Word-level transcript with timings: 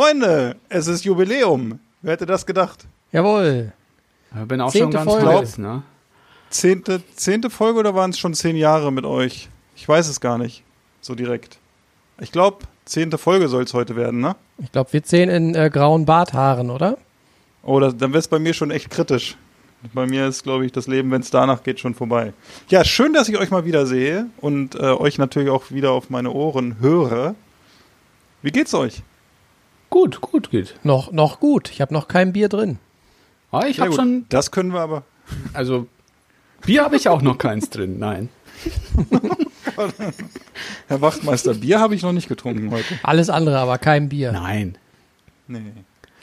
Freunde, 0.00 0.56
es 0.70 0.86
ist 0.86 1.04
Jubiläum. 1.04 1.78
Wer 2.00 2.12
hätte 2.12 2.24
das 2.24 2.46
gedacht? 2.46 2.86
Jawohl. 3.12 3.70
Ich 4.34 4.48
bin 4.48 4.58
auch 4.62 4.72
Zehnte 4.72 4.96
schon 4.96 5.06
ganz 5.06 5.10
Folge. 5.10 5.38
heiß, 5.38 5.58
ne? 5.58 5.82
Zehnte, 6.48 7.02
zehnte 7.16 7.50
Folge 7.50 7.80
oder 7.80 7.94
waren 7.94 8.08
es 8.08 8.18
schon 8.18 8.32
zehn 8.32 8.56
Jahre 8.56 8.90
mit 8.92 9.04
euch? 9.04 9.50
Ich 9.76 9.86
weiß 9.86 10.08
es 10.08 10.18
gar 10.18 10.38
nicht. 10.38 10.62
So 11.02 11.14
direkt. 11.14 11.58
Ich 12.18 12.32
glaube, 12.32 12.64
zehnte 12.86 13.18
Folge 13.18 13.48
soll 13.48 13.64
es 13.64 13.74
heute 13.74 13.94
werden, 13.94 14.20
ne? 14.20 14.36
Ich 14.56 14.72
glaube, 14.72 14.90
wir 14.94 15.02
zählen 15.02 15.28
in 15.28 15.54
äh, 15.54 15.68
grauen 15.68 16.06
Barthaaren, 16.06 16.70
oder? 16.70 16.96
Oder 17.62 17.92
dann 17.92 18.12
wäre 18.12 18.20
es 18.20 18.28
bei 18.28 18.38
mir 18.38 18.54
schon 18.54 18.70
echt 18.70 18.88
kritisch. 18.88 19.36
Bei 19.92 20.06
mir 20.06 20.28
ist, 20.28 20.44
glaube 20.44 20.64
ich, 20.64 20.72
das 20.72 20.86
Leben, 20.86 21.10
wenn 21.10 21.20
es 21.20 21.28
danach 21.28 21.62
geht, 21.62 21.78
schon 21.78 21.94
vorbei. 21.94 22.32
Ja, 22.70 22.84
schön, 22.86 23.12
dass 23.12 23.28
ich 23.28 23.36
euch 23.36 23.50
mal 23.50 23.66
wieder 23.66 23.84
sehe 23.84 24.28
und 24.40 24.76
äh, 24.76 24.78
euch 24.78 25.18
natürlich 25.18 25.50
auch 25.50 25.70
wieder 25.70 25.90
auf 25.90 26.08
meine 26.08 26.30
Ohren 26.30 26.78
höre. 26.80 27.34
Wie 28.40 28.50
geht's 28.50 28.72
euch? 28.72 29.02
Gut, 29.90 30.20
gut 30.20 30.50
geht. 30.50 30.76
Noch, 30.84 31.12
noch 31.12 31.40
gut. 31.40 31.70
Ich 31.70 31.80
habe 31.80 31.92
noch 31.92 32.08
kein 32.08 32.32
Bier 32.32 32.48
drin. 32.48 32.78
Ah, 33.52 33.66
ich 33.66 33.80
habe 33.80 33.92
schon, 33.92 34.26
Das 34.28 34.50
können 34.52 34.72
wir 34.72 34.80
aber. 34.80 35.02
also 35.52 35.86
Bier 36.64 36.84
habe 36.84 36.96
ich 36.96 37.08
auch 37.08 37.22
noch 37.22 37.38
keins 37.38 37.70
drin, 37.70 37.98
nein. 37.98 38.28
Herr 40.88 41.00
Wachtmeister, 41.00 41.54
Bier 41.54 41.80
habe 41.80 41.94
ich 41.94 42.02
noch 42.02 42.12
nicht 42.12 42.28
getrunken 42.28 42.70
heute. 42.70 42.98
Alles 43.02 43.30
andere, 43.30 43.58
aber 43.58 43.78
kein 43.78 44.08
Bier. 44.08 44.32
Nein. 44.32 44.76
Nee. 45.48 45.72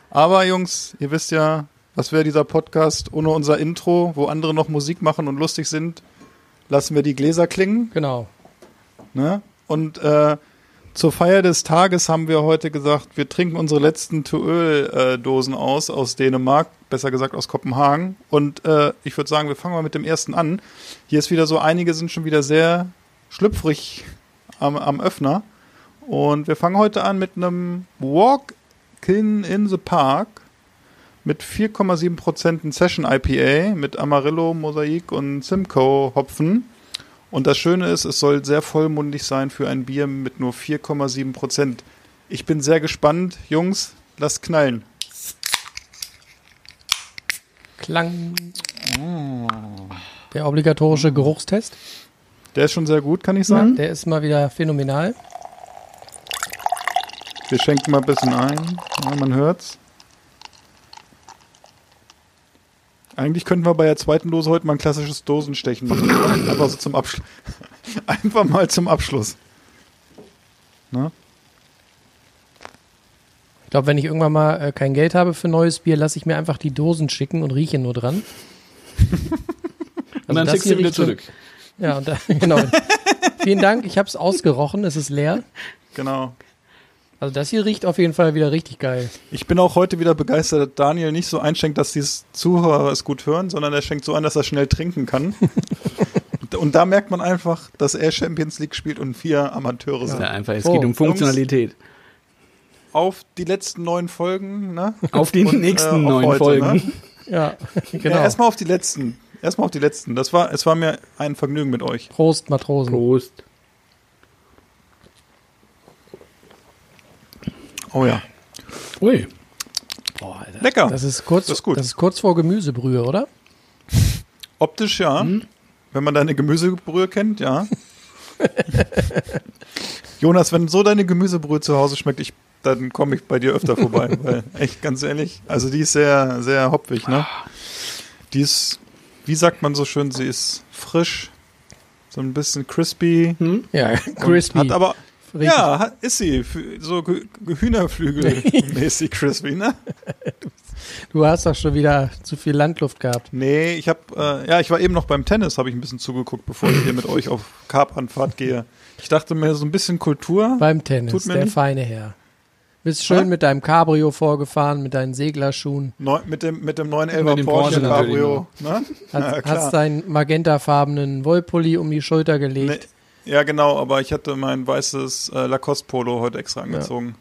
Aber 0.09 0.45
Jungs, 0.45 0.95
ihr 0.99 1.11
wisst 1.11 1.31
ja, 1.31 1.65
was 1.95 2.11
wäre 2.11 2.23
dieser 2.23 2.43
Podcast 2.43 3.11
ohne 3.11 3.29
unser 3.29 3.57
Intro, 3.57 4.11
wo 4.15 4.25
andere 4.25 4.53
noch 4.53 4.69
Musik 4.69 5.01
machen 5.01 5.27
und 5.27 5.37
lustig 5.37 5.67
sind? 5.67 6.01
Lassen 6.69 6.95
wir 6.95 7.01
die 7.03 7.15
Gläser 7.15 7.47
klingen. 7.47 7.91
Genau. 7.93 8.27
Ne? 9.13 9.41
Und 9.67 9.97
äh, 9.97 10.37
zur 10.97 11.11
Feier 11.11 11.43
des 11.43 11.61
Tages 11.61 12.09
haben 12.09 12.27
wir 12.27 12.41
heute 12.41 12.71
gesagt, 12.71 13.09
wir 13.17 13.29
trinken 13.29 13.55
unsere 13.55 13.79
letzten 13.79 14.23
Tuöl-Dosen 14.23 15.53
aus, 15.53 15.91
aus 15.91 16.15
Dänemark, 16.15 16.69
besser 16.89 17.11
gesagt 17.11 17.35
aus 17.35 17.47
Kopenhagen. 17.47 18.15
Und 18.31 18.65
äh, 18.65 18.93
ich 19.03 19.15
würde 19.15 19.29
sagen, 19.29 19.47
wir 19.47 19.55
fangen 19.55 19.75
mal 19.75 19.83
mit 19.83 19.93
dem 19.93 20.03
ersten 20.03 20.33
an. 20.33 20.59
Hier 21.05 21.19
ist 21.19 21.29
wieder 21.29 21.45
so, 21.45 21.59
einige 21.59 21.93
sind 21.93 22.11
schon 22.11 22.25
wieder 22.25 22.41
sehr 22.41 22.87
schlüpfrig 23.29 24.05
am, 24.59 24.75
am 24.75 24.99
Öffner. 24.99 25.43
Und 26.07 26.47
wir 26.47 26.55
fangen 26.55 26.77
heute 26.77 27.03
an 27.03 27.19
mit 27.19 27.31
einem 27.35 27.85
Walk-in 27.99 29.43
in 29.43 29.67
the 29.67 29.77
Park 29.77 30.41
mit 31.23 31.43
4,7% 31.43 32.73
Session 32.73 33.05
IPA 33.05 33.75
mit 33.75 33.99
Amarillo, 33.99 34.55
Mosaik 34.55 35.11
und 35.11 35.43
Simcoe 35.43 36.11
Hopfen. 36.15 36.63
Und 37.29 37.47
das 37.47 37.57
Schöne 37.57 37.91
ist, 37.91 38.05
es 38.05 38.19
soll 38.19 38.45
sehr 38.45 38.61
vollmundig 38.61 39.23
sein 39.23 39.49
für 39.49 39.67
ein 39.67 39.85
Bier 39.85 40.07
mit 40.07 40.39
nur 40.39 40.53
4,7 40.53 41.33
Prozent. 41.33 41.83
Ich 42.29 42.45
bin 42.45 42.61
sehr 42.61 42.79
gespannt. 42.79 43.37
Jungs, 43.49 43.93
lasst 44.17 44.41
knallen. 44.41 44.83
Klang. 47.77 48.33
Der 50.33 50.47
obligatorische 50.47 51.11
Geruchstest. 51.11 51.75
Der 52.55 52.65
ist 52.65 52.71
schon 52.71 52.87
sehr 52.87 53.01
gut, 53.01 53.23
kann 53.23 53.37
ich 53.37 53.47
sagen. 53.47 53.75
Der 53.75 53.89
ist 53.89 54.07
mal 54.07 54.21
wieder 54.21 54.49
phänomenal. 54.49 55.13
Wir 57.49 57.59
schenken 57.59 57.91
mal 57.91 57.99
ein 57.99 58.05
bisschen 58.05 58.33
ein. 58.33 58.77
Ja, 59.03 59.15
man 59.15 59.33
hört's. 59.33 59.77
Eigentlich 63.17 63.45
könnten 63.45 63.65
wir 63.65 63.73
bei 63.73 63.85
der 63.85 63.95
zweiten 63.95 64.29
Dose 64.29 64.49
heute 64.51 64.67
mal 64.67 64.73
ein 64.73 64.77
klassisches 64.77 65.23
Dosenstechen 65.23 65.87
machen. 65.87 66.09
Einfach 66.49 66.69
so 66.69 66.77
zum 66.77 66.93
Abschluss. 66.93 67.25
Einfach 68.05 68.43
mal 68.43 68.69
zum 68.69 68.87
Abschluss. 68.87 69.35
Ne? 70.91 71.11
Ich 73.65 73.71
glaube, 73.71 73.87
wenn 73.87 73.97
ich 73.97 74.05
irgendwann 74.05 74.31
mal 74.31 74.61
äh, 74.61 74.71
kein 74.71 74.93
Geld 74.93 75.15
habe 75.15 75.33
für 75.33 75.47
neues 75.47 75.79
Bier, 75.79 75.97
lasse 75.97 76.17
ich 76.17 76.25
mir 76.25 76.37
einfach 76.37 76.57
die 76.57 76.71
Dosen 76.71 77.09
schicken 77.09 77.43
und 77.43 77.51
rieche 77.51 77.79
nur 77.79 77.93
dran. 77.93 78.23
Und 80.27 80.35
dann 80.35 80.45
das 80.45 80.51
schickst 80.53 80.69
du 80.69 80.77
wieder 80.77 80.93
zurück. 80.93 81.23
Ja, 81.79 81.97
und 81.97 82.07
da, 82.07 82.17
genau. 82.27 82.61
Vielen 83.39 83.59
Dank, 83.59 83.85
ich 83.85 83.97
habe 83.97 84.07
es 84.07 84.15
ausgerochen, 84.15 84.85
es 84.85 84.95
ist 84.95 85.09
leer. 85.09 85.43
Genau. 85.95 86.35
Also 87.19 87.33
das 87.33 87.49
hier 87.49 87.65
riecht 87.65 87.85
auf 87.85 87.97
jeden 87.97 88.13
Fall 88.13 88.35
wieder 88.35 88.51
richtig 88.51 88.77
geil. 88.77 89.09
Ich 89.31 89.47
bin 89.47 89.57
auch 89.57 89.75
heute 89.75 89.99
wieder 89.99 90.13
begeistert, 90.13 90.59
dass 90.61 90.75
Daniel 90.75 91.11
nicht 91.11 91.27
so 91.27 91.39
einschenkt, 91.39 91.77
dass 91.79 91.91
die 91.91 92.03
Zuhörer 92.31 92.91
es 92.91 93.03
gut 93.03 93.25
hören, 93.25 93.49
sondern 93.49 93.73
er 93.73 93.81
schenkt 93.81 94.05
so 94.05 94.13
an, 94.13 94.21
dass 94.21 94.35
er 94.35 94.43
schnell 94.43 94.67
trinken 94.67 95.07
kann. 95.07 95.33
und 96.59 96.75
da 96.75 96.85
merkt 96.85 97.09
man 97.09 97.19
einfach, 97.19 97.71
dass 97.77 97.95
er 97.95 98.11
Champions 98.11 98.59
League 98.59 98.75
spielt 98.75 98.99
und 98.99 99.15
vier 99.15 99.51
Amateure 99.53 100.07
sind. 100.07 100.21
Ja, 100.21 100.29
einfach, 100.29 100.53
es 100.53 100.65
Oh, 100.65 100.73
geht 100.73 100.85
um 100.85 100.93
Funktionalität. 100.93 101.75
Auf 102.93 103.21
die 103.37 103.45
letzten 103.45 103.83
neun 103.83 104.09
Folgen, 104.09 104.75
ne? 104.75 104.93
Auf 105.11 105.31
die 105.31 105.45
Und, 105.45 105.59
nächsten 105.59 106.03
äh, 106.03 106.05
auf 106.07 106.11
neun 106.11 106.25
heute, 106.25 106.37
Folgen. 106.37 106.73
Ne? 106.73 106.81
Ja, 107.29 107.57
genau. 107.91 108.15
Ja, 108.15 108.21
erstmal 108.23 108.47
auf 108.47 108.55
die 108.55 108.63
letzten. 108.63 109.17
Erstmal 109.41 109.65
auf 109.65 109.71
die 109.71 109.79
letzten. 109.79 110.15
Das 110.15 110.31
war, 110.31 110.53
es 110.53 110.65
war 110.65 110.75
mir 110.75 110.97
ein 111.17 111.35
Vergnügen 111.35 111.69
mit 111.69 111.83
euch. 111.83 112.07
Prost, 112.07 112.49
Matrosen. 112.49 112.93
Prost. 112.93 113.43
Oh 117.93 118.05
ja. 118.05 118.21
Ui. 119.01 119.27
Boah, 120.19 120.43
Alter. 120.45 120.61
Lecker. 120.61 120.87
Das 120.89 121.03
ist 121.03 121.25
kurz, 121.25 121.47
Das 121.47 121.59
ist 121.59 121.63
gut. 121.63 121.77
Das 121.77 121.85
ist 121.85 121.95
kurz 121.95 122.19
vor 122.19 122.35
Gemüsebrühe, 122.35 123.03
oder? 123.03 123.27
Optisch 124.59 124.99
ja. 124.99 125.21
Hm? 125.21 125.43
Wenn 125.93 126.03
man 126.03 126.13
deine 126.13 126.35
Gemüsebrühe 126.35 127.07
kennt, 127.07 127.39
ja. 127.39 127.67
Jonas, 130.19 130.51
wenn 130.51 130.67
so 130.67 130.83
deine 130.83 131.05
Gemüsebrühe 131.05 131.59
zu 131.59 131.77
Hause 131.77 131.95
schmeckt, 131.95 132.19
ich, 132.19 132.33
dann 132.63 132.91
komme 132.91 133.15
ich 133.15 133.23
bei 133.23 133.39
dir 133.39 133.53
öfter 133.53 133.77
vorbei. 133.77 134.09
weil, 134.21 134.43
echt, 134.55 134.81
ganz 134.81 135.03
ehrlich, 135.03 135.41
also 135.47 135.69
die 135.69 135.79
ist 135.79 135.93
sehr, 135.93 136.41
sehr 136.41 136.71
hopfig, 136.71 137.07
ne? 137.07 137.25
Die 138.33 138.41
ist, 138.41 138.79
wie 139.25 139.35
sagt 139.35 139.61
man 139.61 139.75
so 139.75 139.85
schön, 139.85 140.11
sie 140.11 140.25
ist 140.25 140.63
frisch, 140.71 141.31
so 142.09 142.21
ein 142.21 142.33
bisschen 142.33 142.65
crispy. 142.65 143.35
Ja, 143.71 143.91
und 143.91 144.15
crispy. 144.15 144.59
Hat 144.59 144.71
aber, 144.71 144.95
Richtig. 145.33 145.49
ja, 145.51 145.91
ist 146.01 146.17
sie. 146.17 146.43
So 146.79 147.03
Ge- 147.03 147.23
Hühnerflügel-mäßig 147.45 149.09
crispy, 149.11 149.51
ne? 149.55 149.73
Du 151.11 151.25
hast 151.25 151.45
doch 151.45 151.55
schon 151.55 151.73
wieder 151.73 152.11
zu 152.23 152.37
viel 152.37 152.55
Landluft 152.55 152.99
gehabt. 152.99 153.29
Nee, 153.31 153.73
ich 153.75 153.89
habe, 153.89 153.99
äh, 154.15 154.47
ja, 154.49 154.59
ich 154.59 154.69
war 154.69 154.79
eben 154.79 154.93
noch 154.93 155.05
beim 155.05 155.25
Tennis, 155.25 155.57
habe 155.57 155.69
ich 155.69 155.75
ein 155.75 155.81
bisschen 155.81 155.99
zugeguckt, 155.99 156.45
bevor 156.45 156.69
ich 156.69 156.77
hier 156.83 156.93
mit 156.93 157.05
euch 157.07 157.27
auf 157.29 157.41
Karpanfahrt 157.67 158.37
gehe. 158.37 158.63
Ich 159.01 159.09
dachte 159.09 159.35
mir, 159.35 159.53
so 159.55 159.65
ein 159.65 159.71
bisschen 159.71 159.99
Kultur. 159.99 160.55
Beim 160.59 160.83
Tennis, 160.83 161.11
Tut 161.11 161.25
mir 161.25 161.33
der 161.33 161.43
nicht- 161.45 161.53
feine 161.53 161.81
Herr. 161.81 162.13
Bist 162.83 163.03
schön 163.03 163.23
Hä? 163.23 163.25
mit 163.25 163.43
deinem 163.43 163.61
Cabrio 163.61 164.11
vorgefahren, 164.11 164.81
mit 164.81 164.93
deinen 164.93 165.13
Seglerschuhen. 165.13 165.93
Neu, 165.97 166.19
mit 166.25 166.41
dem 166.43 166.63
mit 166.63 166.77
dem 166.77 166.89
neuen 166.89 167.07
Mit 167.07 167.17
11er 167.17 167.35
dem 167.35 167.45
Porsche 167.45 167.81
Porsche 167.81 167.81
Cabrio, 167.81 168.47
ne? 168.59 168.81
Hast, 169.11 169.35
Ja, 169.35 169.41
hast 169.45 169.73
deinen 169.73 170.03
magentafarbenen 170.09 171.25
Wollpulli 171.25 171.75
um 171.77 171.91
die 171.91 172.01
Schulter 172.01 172.39
gelegt. 172.39 172.69
Nee, 172.69 172.87
ja, 173.27 173.43
genau, 173.43 173.77
aber 173.77 174.01
ich 174.01 174.11
hatte 174.13 174.35
mein 174.35 174.65
weißes 174.65 175.29
äh, 175.35 175.45
Lacoste 175.47 175.85
Polo 175.87 176.19
heute 176.19 176.37
extra 176.39 176.61
angezogen. 176.61 177.15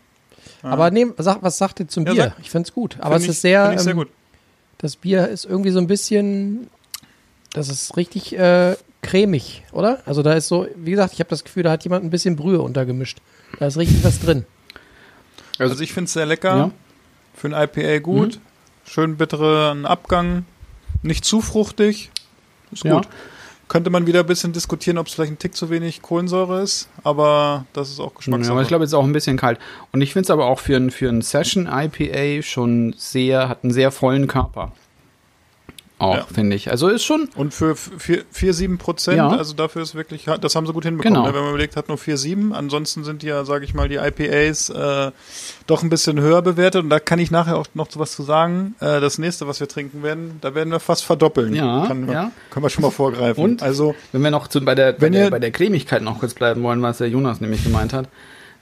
Aber 0.62 0.90
nee, 0.90 1.06
sag, 1.18 1.42
was 1.42 1.58
sagt 1.58 1.80
ihr 1.80 1.88
zum 1.88 2.06
Ja, 2.06 2.12
Bier? 2.12 2.22
sag. 2.24 2.36
ich 2.40 2.50
find's 2.50 2.72
gut. 2.72 2.96
Aber 3.00 3.16
Find 3.16 3.20
es 3.20 3.24
ich- 3.24 3.30
ist 3.30 3.40
sehr, 3.42 3.72
ich 3.74 3.80
sehr 3.80 3.92
ähm, 3.92 3.98
gut. 3.98 4.08
das 4.78 4.96
Bier 4.96 5.28
ist 5.28 5.44
irgendwie 5.44 5.70
so 5.70 5.78
ein 5.78 5.86
bisschen, 5.86 6.68
das 7.52 7.68
ist 7.68 7.96
richtig 7.96 8.36
äh, 8.38 8.76
cremig, 9.02 9.62
oder? 9.72 10.02
Also 10.06 10.22
da 10.22 10.32
ist 10.34 10.48
so, 10.48 10.66
wie 10.76 10.90
gesagt, 10.90 11.12
ich 11.12 11.20
habe 11.20 11.30
das 11.30 11.44
Gefühl, 11.44 11.62
da 11.62 11.70
hat 11.70 11.84
jemand 11.84 12.04
ein 12.04 12.10
bisschen 12.10 12.34
Brühe 12.36 12.60
untergemischt. 12.60 13.18
Da 13.58 13.66
ist 13.66 13.76
richtig 13.76 14.02
was 14.02 14.18
drin. 14.20 14.44
Also 15.58 15.80
ich 15.82 15.92
finde 15.92 16.06
es 16.06 16.12
sehr 16.14 16.26
lecker. 16.26 16.56
Ja. 16.56 16.70
Für 17.34 17.48
ein 17.48 17.68
IPA 17.68 17.98
gut. 18.00 18.40
Schön 18.84 19.16
bitteren 19.16 19.86
Abgang. 19.86 20.44
Nicht 21.02 21.24
zu 21.24 21.40
fruchtig. 21.40 22.10
Ist 22.72 22.84
Ja. 22.84 22.94
gut. 22.96 23.08
Könnte 23.68 23.90
man 23.90 24.06
wieder 24.06 24.20
ein 24.20 24.26
bisschen 24.26 24.52
diskutieren, 24.52 24.96
ob 24.96 25.08
es 25.08 25.14
vielleicht 25.14 25.32
ein 25.32 25.38
Tick 25.38 25.56
zu 25.56 25.70
wenig 25.70 26.00
Kohlensäure 26.00 26.62
ist, 26.62 26.88
aber 27.02 27.66
das 27.72 27.90
ist 27.90 27.98
auch 27.98 28.12
Ja, 28.12 28.16
Geschmackssache. 28.18 28.52
aber 28.52 28.62
ich 28.62 28.68
glaube, 28.68 28.84
es 28.84 28.90
ist 28.90 28.94
auch 28.94 29.04
ein 29.04 29.12
bisschen 29.12 29.36
kalt. 29.36 29.58
Und 29.92 30.02
ich 30.02 30.12
finde 30.12 30.24
es 30.26 30.30
aber 30.30 30.46
auch 30.46 30.60
für 30.60 30.76
ein, 30.76 30.90
für 30.92 31.08
ein 31.08 31.20
Session 31.20 31.66
IPA 31.70 32.42
schon 32.42 32.94
sehr, 32.96 33.48
hat 33.48 33.64
einen 33.64 33.72
sehr 33.72 33.90
vollen 33.90 34.28
Körper. 34.28 34.72
Auch, 35.98 36.14
Ja. 36.16 36.26
finde 36.32 36.56
ich. 36.56 36.70
Also 36.70 36.88
ist 36.88 37.04
schon, 37.04 37.28
Und 37.36 37.54
für 37.54 37.74
4,7 37.74 38.76
Prozent, 38.78 39.16
Ja. 39.16 39.28
also 39.28 39.54
dafür 39.54 39.82
ist 39.82 39.94
wirklich, 39.94 40.26
das 40.40 40.54
haben 40.54 40.66
sie 40.66 40.72
gut 40.72 40.84
hinbekommen. 40.84 41.14
Genau. 41.14 41.26
Ne? 41.26 41.34
Wenn 41.34 41.40
man 41.42 41.50
überlegt, 41.50 41.76
hat 41.76 41.88
nur 41.88 41.96
4,7. 41.96 42.52
Ansonsten 42.52 43.02
sind 43.04 43.22
ja, 43.22 43.44
sage 43.44 43.64
ich 43.64 43.72
mal, 43.72 43.88
die 43.88 43.96
IPAs 43.96 44.68
äh, 44.70 45.10
doch 45.66 45.82
ein 45.82 45.88
bisschen 45.88 46.20
höher 46.20 46.42
bewertet. 46.42 46.82
Und 46.82 46.90
da 46.90 47.00
kann 47.00 47.18
ich 47.18 47.30
nachher 47.30 47.56
auch 47.56 47.66
noch 47.74 47.88
was 47.94 48.12
zu 48.12 48.22
sagen. 48.22 48.74
Äh, 48.80 49.00
das 49.00 49.18
nächste, 49.18 49.46
was 49.48 49.58
wir 49.60 49.68
trinken 49.68 50.02
werden, 50.02 50.38
da 50.42 50.54
werden 50.54 50.70
wir 50.70 50.80
fast 50.80 51.04
verdoppeln. 51.04 51.54
Ja, 51.54 51.86
Kann, 51.86 52.08
ja. 52.10 52.30
Können 52.50 52.64
wir 52.64 52.70
schon 52.70 52.82
mal 52.82 52.90
vorgreifen. 52.90 53.42
Und? 53.42 53.62
Also, 53.62 53.94
wenn 54.12 54.22
wir 54.22 54.30
noch 54.30 54.48
zu, 54.48 54.60
bei, 54.64 54.74
der, 54.74 54.92
bei, 54.92 55.08
der, 55.08 55.30
bei 55.30 55.38
der 55.38 55.50
Cremigkeit 55.50 56.02
noch 56.02 56.18
kurz 56.20 56.34
bleiben 56.34 56.62
wollen, 56.62 56.82
was 56.82 56.98
der 56.98 57.08
Jonas 57.08 57.40
nämlich 57.40 57.64
gemeint 57.64 57.92
hat, 57.94 58.08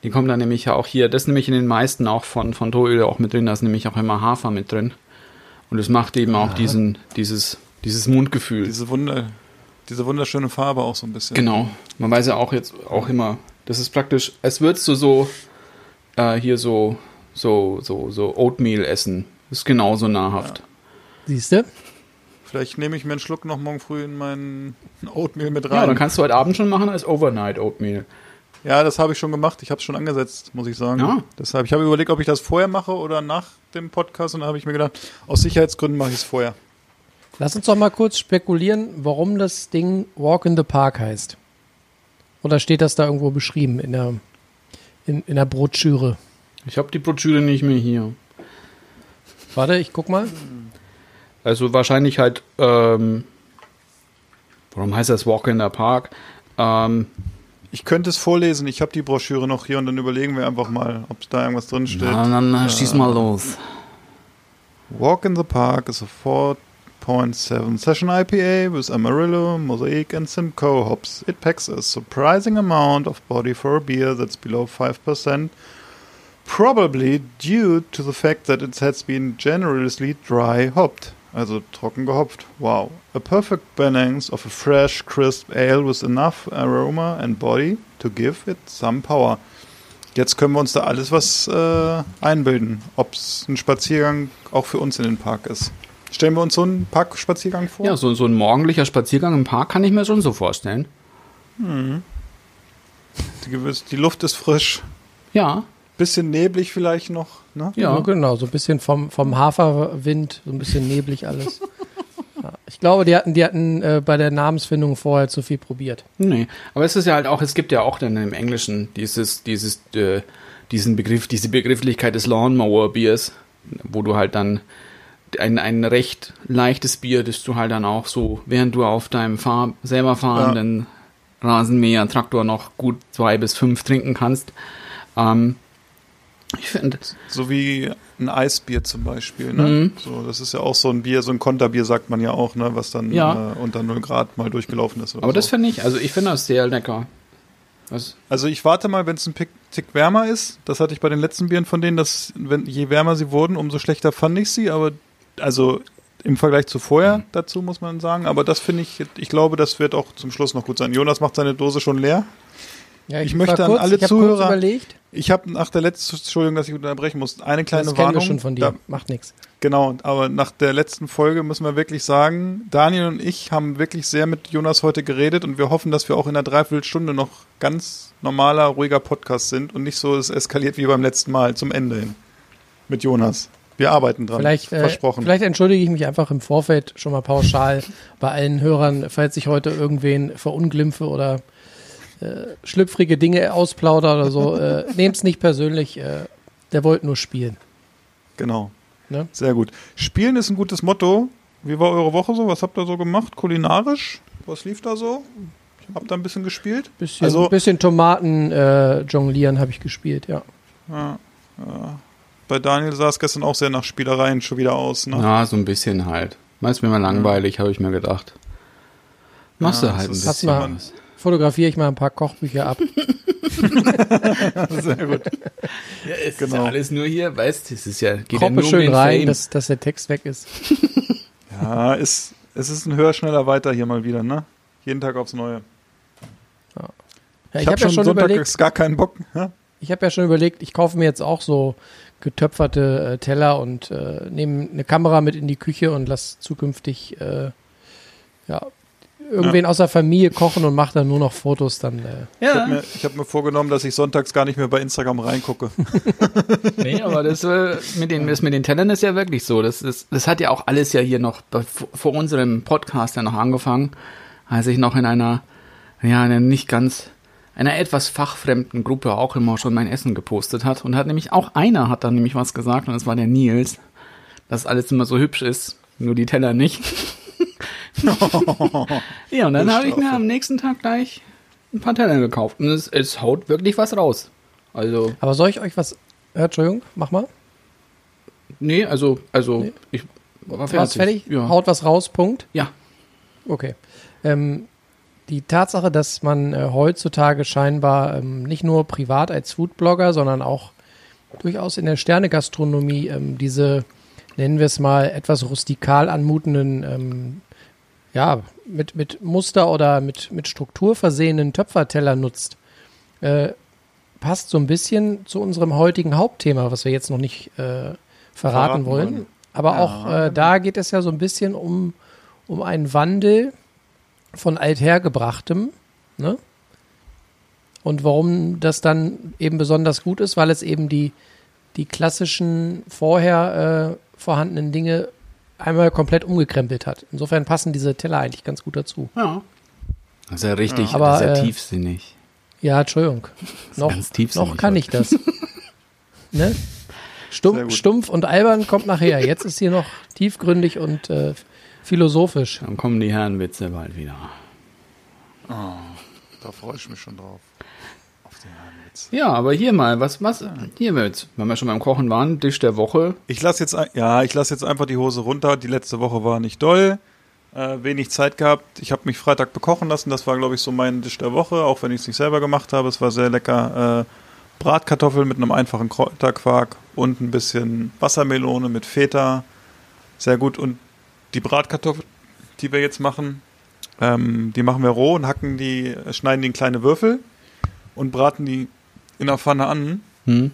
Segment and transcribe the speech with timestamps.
[0.05, 2.53] die kommt dann nämlich ja auch hier, das ist nämlich in den meisten auch von,
[2.55, 4.93] von Toöl auch mit drin, da ist nämlich auch immer Hafer mit drin.
[5.75, 8.65] Und es macht eben auch diesen, dieses, dieses Mundgefühl.
[8.65, 9.27] diese, Wunder,
[9.89, 11.35] diese wunderschöne Farbe auch so ein bisschen.
[11.35, 11.69] Genau.
[11.99, 15.29] Man weiß ja auch jetzt auch immer, das ist praktisch, als würdest du so
[16.15, 16.97] äh, hier so,
[17.33, 19.25] so, so, so Oatmeal essen.
[19.51, 20.63] Ist genauso nahrhaft.
[21.27, 21.65] Siehst du?
[22.45, 24.77] Vielleicht nehme ich mir einen Schluck noch morgen früh in meinen
[25.13, 25.89] Oatmeal mit Ja, rein.
[25.89, 28.05] dann kannst du heute Abend schon machen als Overnight Oatmeal.
[28.63, 29.61] Ja, das habe ich schon gemacht.
[29.65, 31.01] Ich habe es schon angesetzt, muss ich sagen.
[31.01, 31.25] Ja.
[31.37, 34.35] Deshalb, ich habe überlegt, ob ich das vorher mache oder nach dem Podcast.
[34.35, 36.55] Und dann habe ich mir gedacht, aus Sicherheitsgründen mache ich es vorher.
[37.39, 41.37] Lass uns doch mal kurz spekulieren, warum das Ding Walk in the Park heißt.
[42.43, 44.15] Oder steht das da irgendwo beschrieben in der,
[45.07, 46.17] in, in der Broschüre?
[46.67, 48.13] Ich habe die Broschüre nicht mehr hier.
[49.55, 50.29] Warte, ich guck mal.
[51.43, 53.25] Also wahrscheinlich halt, ähm,
[54.75, 56.11] warum heißt das Walk in the Park?
[56.57, 57.07] Ähm,
[57.75, 58.69] Ich könnte es vorlesen.
[58.69, 61.67] Ich habe die Broschüre noch hier und dann überlegen wir einfach mal, ob da irgendwas
[61.67, 62.03] drin steht.
[62.03, 63.59] na, na, na, schieß mal los.
[64.91, 71.25] Walk in the Park is a 4.7 session IPA with Amarillo, Mosaic, and Simcoe hops.
[71.27, 75.51] It packs a surprising amount of body for a beer that's below 5%,
[76.45, 81.13] probably due to the fact that it has been generously dry hopped.
[81.35, 82.45] Also trocken gehopft.
[82.61, 82.93] Wow.
[83.15, 88.37] A perfect balance of a fresh, crisp ale with enough aroma and body to give
[88.51, 89.39] it some power.
[90.17, 94.79] Jetzt können wir uns da alles was äh, einbilden, ob es ein Spaziergang auch für
[94.79, 95.71] uns in den Park ist.
[96.11, 97.87] Stellen wir uns so einen Parkspaziergang vor?
[97.87, 100.87] Ja, so, so ein morgendlicher Spaziergang im Park kann ich mir schon so vorstellen.
[101.59, 104.83] Die, gewiss- die Luft ist frisch,
[105.33, 105.65] Ja,
[105.99, 107.29] bisschen neblig vielleicht noch.
[107.55, 107.73] Ne?
[107.77, 108.01] Ja, ja.
[108.01, 111.61] genau, so ein bisschen vom, vom Haferwind, so ein bisschen neblig alles.
[112.45, 116.05] Ja, ich glaube, die hatten, die hatten äh, bei der Namensfindung vorher zu viel probiert.
[116.19, 119.43] Nee, aber es ist ja halt auch, es gibt ja auch dann im Englischen dieses,
[119.45, 120.21] dieses, äh,
[120.71, 123.33] diesen Begriff, diese Begrifflichkeit des Lawnmower Biers,
[123.83, 124.61] wo du halt dann
[125.39, 129.39] ein, ein recht leichtes Bier, das du halt dann auch so, während du auf deinem
[129.39, 130.87] Fahr selber fahrenden
[131.41, 134.53] Rasenmäher, Traktor noch gut zwei bis fünf trinken kannst.
[135.17, 135.57] Ähm,
[136.59, 136.99] ich finde,
[137.29, 139.53] So wie ein Eisbier zum Beispiel.
[139.53, 139.63] Ne?
[139.63, 139.93] Mhm.
[140.03, 142.55] So, das ist ja auch so ein Bier, so ein Konterbier sagt man ja auch,
[142.55, 142.71] ne?
[142.75, 143.53] was dann Ja.
[143.53, 145.15] äh, unter 0 Grad mal durchgelaufen ist.
[145.15, 145.37] Oder aber so.
[145.37, 147.07] das finde ich, also ich finde das sehr lecker.
[147.91, 150.59] Das, Also ich warte mal, wenn es ein Pick- Tick wärmer ist.
[150.65, 153.57] Das hatte ich bei den letzten Bieren von denen, dass wenn, je wärmer sie wurden,
[153.57, 154.71] umso schlechter fand ich sie.
[154.71, 154.93] Aber
[155.41, 155.81] also
[156.23, 157.23] im Vergleich zu vorher Mhm.
[157.33, 158.25] dazu muss man sagen.
[158.27, 160.95] Aber das finde ich, ich glaube, das wird auch zum Schluss noch gut sein.
[160.95, 162.25] Jonas macht seine Dose schon leer.
[163.09, 165.71] Ja, Ich war möchte an kurz, alle ich hab kurz Zuhörer- überlegt, Ich habe nach
[165.71, 168.15] der letzten, Entschuldigung, dass ich unterbrechen muss, eine kleine das Warnung.
[168.15, 168.73] wir schon von dir.
[168.73, 169.33] Da, Macht nichts.
[169.61, 174.07] Genau, aber nach der letzten Folge müssen wir wirklich sagen, Daniel und ich haben wirklich
[174.07, 177.31] sehr mit Jonas heute geredet und wir hoffen, dass wir auch in einer Dreiviertelstunde noch
[177.61, 181.73] ganz normaler, ruhiger Podcast sind und nicht so es eskaliert wie beim letzten Mal zum
[181.73, 182.15] Ende hin.
[182.89, 183.49] Mit Jonas.
[183.77, 184.41] Wir arbeiten dran.
[184.41, 185.23] Vielleicht, äh, Versprochen.
[185.23, 187.83] vielleicht entschuldige ich mich einfach im Vorfeld schon mal pauschal
[188.21, 191.41] bei allen Hörern, falls ich heute irgendwen verunglimpfe oder
[192.25, 194.57] äh, schlüpfrige Dinge ausplauder oder so.
[194.57, 196.25] Äh, Nehmt's nicht persönlich, äh,
[196.73, 197.57] der wollte nur spielen.
[198.37, 198.71] Genau.
[199.11, 199.29] Ne?
[199.33, 199.71] Sehr gut.
[199.97, 201.29] Spielen ist ein gutes Motto.
[201.63, 202.47] Wie war eure Woche so?
[202.49, 203.37] Was habt ihr so gemacht?
[203.37, 204.21] Kulinarisch?
[204.47, 205.23] Was lief da so?
[205.95, 206.91] Habt ihr ein bisschen gespielt?
[206.99, 210.43] Bisschen, Also- bisschen Tomaten äh, jonglieren habe ich gespielt, ja.
[210.89, 211.19] Ja,
[211.59, 211.99] ja.
[212.49, 215.07] Bei Daniel sah es gestern auch sehr nach Spielereien schon wieder aus.
[215.07, 215.17] Ne?
[215.17, 216.37] ja, so ein bisschen halt.
[216.61, 218.35] Meist mir mal langweilig, habe ich mir gedacht.
[219.59, 220.93] Machst Ja, du halt ein bisschen mal- was.
[221.25, 222.77] Fotografiere ich mal ein paar Kochbücher ab.
[224.83, 225.23] Sehr gut.
[226.07, 226.57] Ja, es ist Genau.
[226.57, 229.21] ja alles nur hier, weißt du, es ist ja, geht ja Kroppe nur schön rein,
[229.21, 229.27] Fame.
[229.29, 230.47] dass, dass der Text weg ist.
[231.63, 234.45] Ja, ist, es ist ein höher, schneller, weiter hier mal wieder, ne?
[234.85, 235.63] Jeden Tag aufs Neue.
[236.77, 236.89] Ja,
[237.61, 239.17] Ich, habe ja schon schon Sonntag überlegt, gar keinen Bock.
[239.35, 239.51] Ja?
[239.81, 241.75] ich habe ja schon überlegt, ich kaufe mir jetzt auch so
[242.21, 247.19] getöpferte äh, Teller und äh, nehme eine Kamera mit in die Küche und lass zukünftig
[247.21, 247.53] äh,
[248.49, 248.67] ja,
[249.31, 251.99] irgendwen aus der Familie kochen und mache dann nur noch Fotos dann.
[252.01, 252.27] Äh.
[252.41, 254.81] Ich habe Ja, mir, ich hab mir vorgenommen, dass ich sonntags gar nicht mehr bei
[254.81, 255.71] Instagram reingucke.
[256.77, 259.63] nee, aber das, äh, mit den, das mit den Tellern ist ja wirklich so.
[259.63, 261.43] Das, ist, das hat ja auch alles ja hier noch
[261.95, 263.93] vor unserem Podcast ja noch angefangen,
[264.49, 265.43] als ich noch in einer,
[266.03, 267.11] ja, einer nicht ganz,
[267.57, 270.85] einer etwas fachfremden Gruppe auch immer schon mein Essen gepostet hat.
[270.85, 273.79] Und hat nämlich auch einer hat dann nämlich was gesagt und das war der Nils,
[274.49, 276.83] dass alles immer so hübsch ist, nur die Teller nicht.
[279.31, 281.23] ja, und dann habe ich mir am nächsten Tag gleich
[281.73, 282.61] ein paar Teller gekauft.
[282.61, 284.31] Und es, es haut wirklich was raus.
[284.73, 285.97] Also, Aber soll ich euch was.
[286.35, 287.29] Ja, Entschuldigung, mach mal.
[288.61, 289.73] nee, also, also, Nee.
[289.93, 290.03] ich
[290.47, 290.95] war War's fertig.
[290.97, 291.27] fertig?
[291.29, 291.49] Ja.
[291.49, 292.47] Haut was raus, Punkt.
[292.53, 292.71] ja.
[293.47, 293.75] Okay.
[294.25, 294.67] Ähm,
[295.29, 300.73] die Tatsache, dass man äh, heutzutage scheinbar ähm, nicht nur privat als Foodblogger, sondern auch
[301.41, 303.85] durchaus in der Sternegastronomie ähm, diese,
[304.37, 307.41] nennen wir es mal, etwas rustikal anmutenden, ähm,
[308.15, 312.57] ja, mit, mit Muster oder mit, mit Struktur versehenen Töpferteller nutzt,
[313.21, 313.51] äh,
[314.21, 317.97] passt so ein bisschen zu unserem heutigen Hauptthema, was wir jetzt noch nicht äh, verraten,
[318.33, 319.15] Verraten wollen.
[319.15, 319.27] wollen.
[319.53, 321.93] Aber Ja, auch äh, da geht es ja so ein bisschen um,
[322.47, 323.53] um einen Wandel
[324.33, 325.71] von althergebrachtem.
[326.17, 326.39] Ne?
[327.83, 331.13] Und warum das dann eben besonders gut ist, weil es eben die,
[331.77, 335.09] die klassischen vorher äh, vorhandenen Dinge
[335.59, 337.07] einmal komplett umgekrempelt hat.
[337.13, 339.09] Insofern passen diese Teller eigentlich ganz gut dazu.
[339.17, 339.43] Ja.
[340.29, 342.17] Das ist ja richtig, Aber, das ist ja äh, tiefsinnig.
[342.61, 343.29] Ja, Entschuldigung.
[343.77, 344.79] Noch, ganz tiefsinnig noch kann heute.
[344.79, 345.13] ich das.
[346.33, 346.55] ne?
[347.31, 349.25] Stumpf, stumpf und albern kommt nachher.
[349.27, 351.35] Jetzt ist hier noch tiefgründig und äh,
[351.83, 352.61] philosophisch.
[352.61, 354.15] Dann kommen die Herrenwitze bald wieder.
[355.49, 357.41] Da freue ich mich schon drauf.
[358.95, 359.09] Herrenwitz.
[359.11, 360.45] Ja, aber hier mal, was, was,
[360.79, 363.15] hier mit, wenn wir schon beim Kochen waren, Tisch der Woche.
[363.27, 365.57] Ich lasse jetzt, ja, ich lasse jetzt einfach die Hose runter.
[365.57, 366.99] Die letzte Woche war nicht doll.
[367.55, 368.81] Äh, wenig Zeit gehabt.
[368.81, 370.11] Ich habe mich Freitag bekochen lassen.
[370.11, 372.41] Das war, glaube ich, so mein Dish der Woche, auch wenn ich es nicht selber
[372.41, 372.89] gemacht habe.
[372.89, 374.01] Es war sehr lecker.
[374.01, 379.45] Äh, Bratkartoffeln mit einem einfachen Kräuterquark und ein bisschen Wassermelone mit Feta.
[380.19, 380.59] Sehr gut.
[380.59, 380.79] Und
[381.35, 382.07] die Bratkartoffeln,
[382.61, 383.43] die wir jetzt machen,
[384.01, 387.21] ähm, die machen wir roh und hacken die, schneiden die in kleine Würfel
[387.95, 388.69] und braten die
[389.19, 390.01] in der Pfanne an.
[390.27, 390.51] Hm?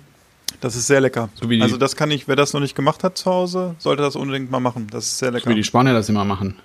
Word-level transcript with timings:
Das 0.60 0.76
ist 0.76 0.86
sehr 0.88 1.00
lecker. 1.00 1.28
So 1.34 1.48
also 1.48 1.76
das 1.76 1.96
kann 1.96 2.10
ich, 2.10 2.28
wer 2.28 2.36
das 2.36 2.52
noch 2.52 2.60
nicht 2.60 2.74
gemacht 2.74 3.04
hat 3.04 3.16
zu 3.16 3.30
Hause, 3.30 3.74
sollte 3.78 4.02
das 4.02 4.16
unbedingt 4.16 4.50
mal 4.50 4.60
machen. 4.60 4.88
Das 4.90 5.06
ist 5.06 5.18
sehr 5.18 5.30
So 5.30 5.34
lecker. 5.36 5.50
wie 5.50 5.54
die 5.54 5.64
Spanier 5.64 5.92
das 5.94 6.08
immer 6.08 6.24
machen. 6.24 6.56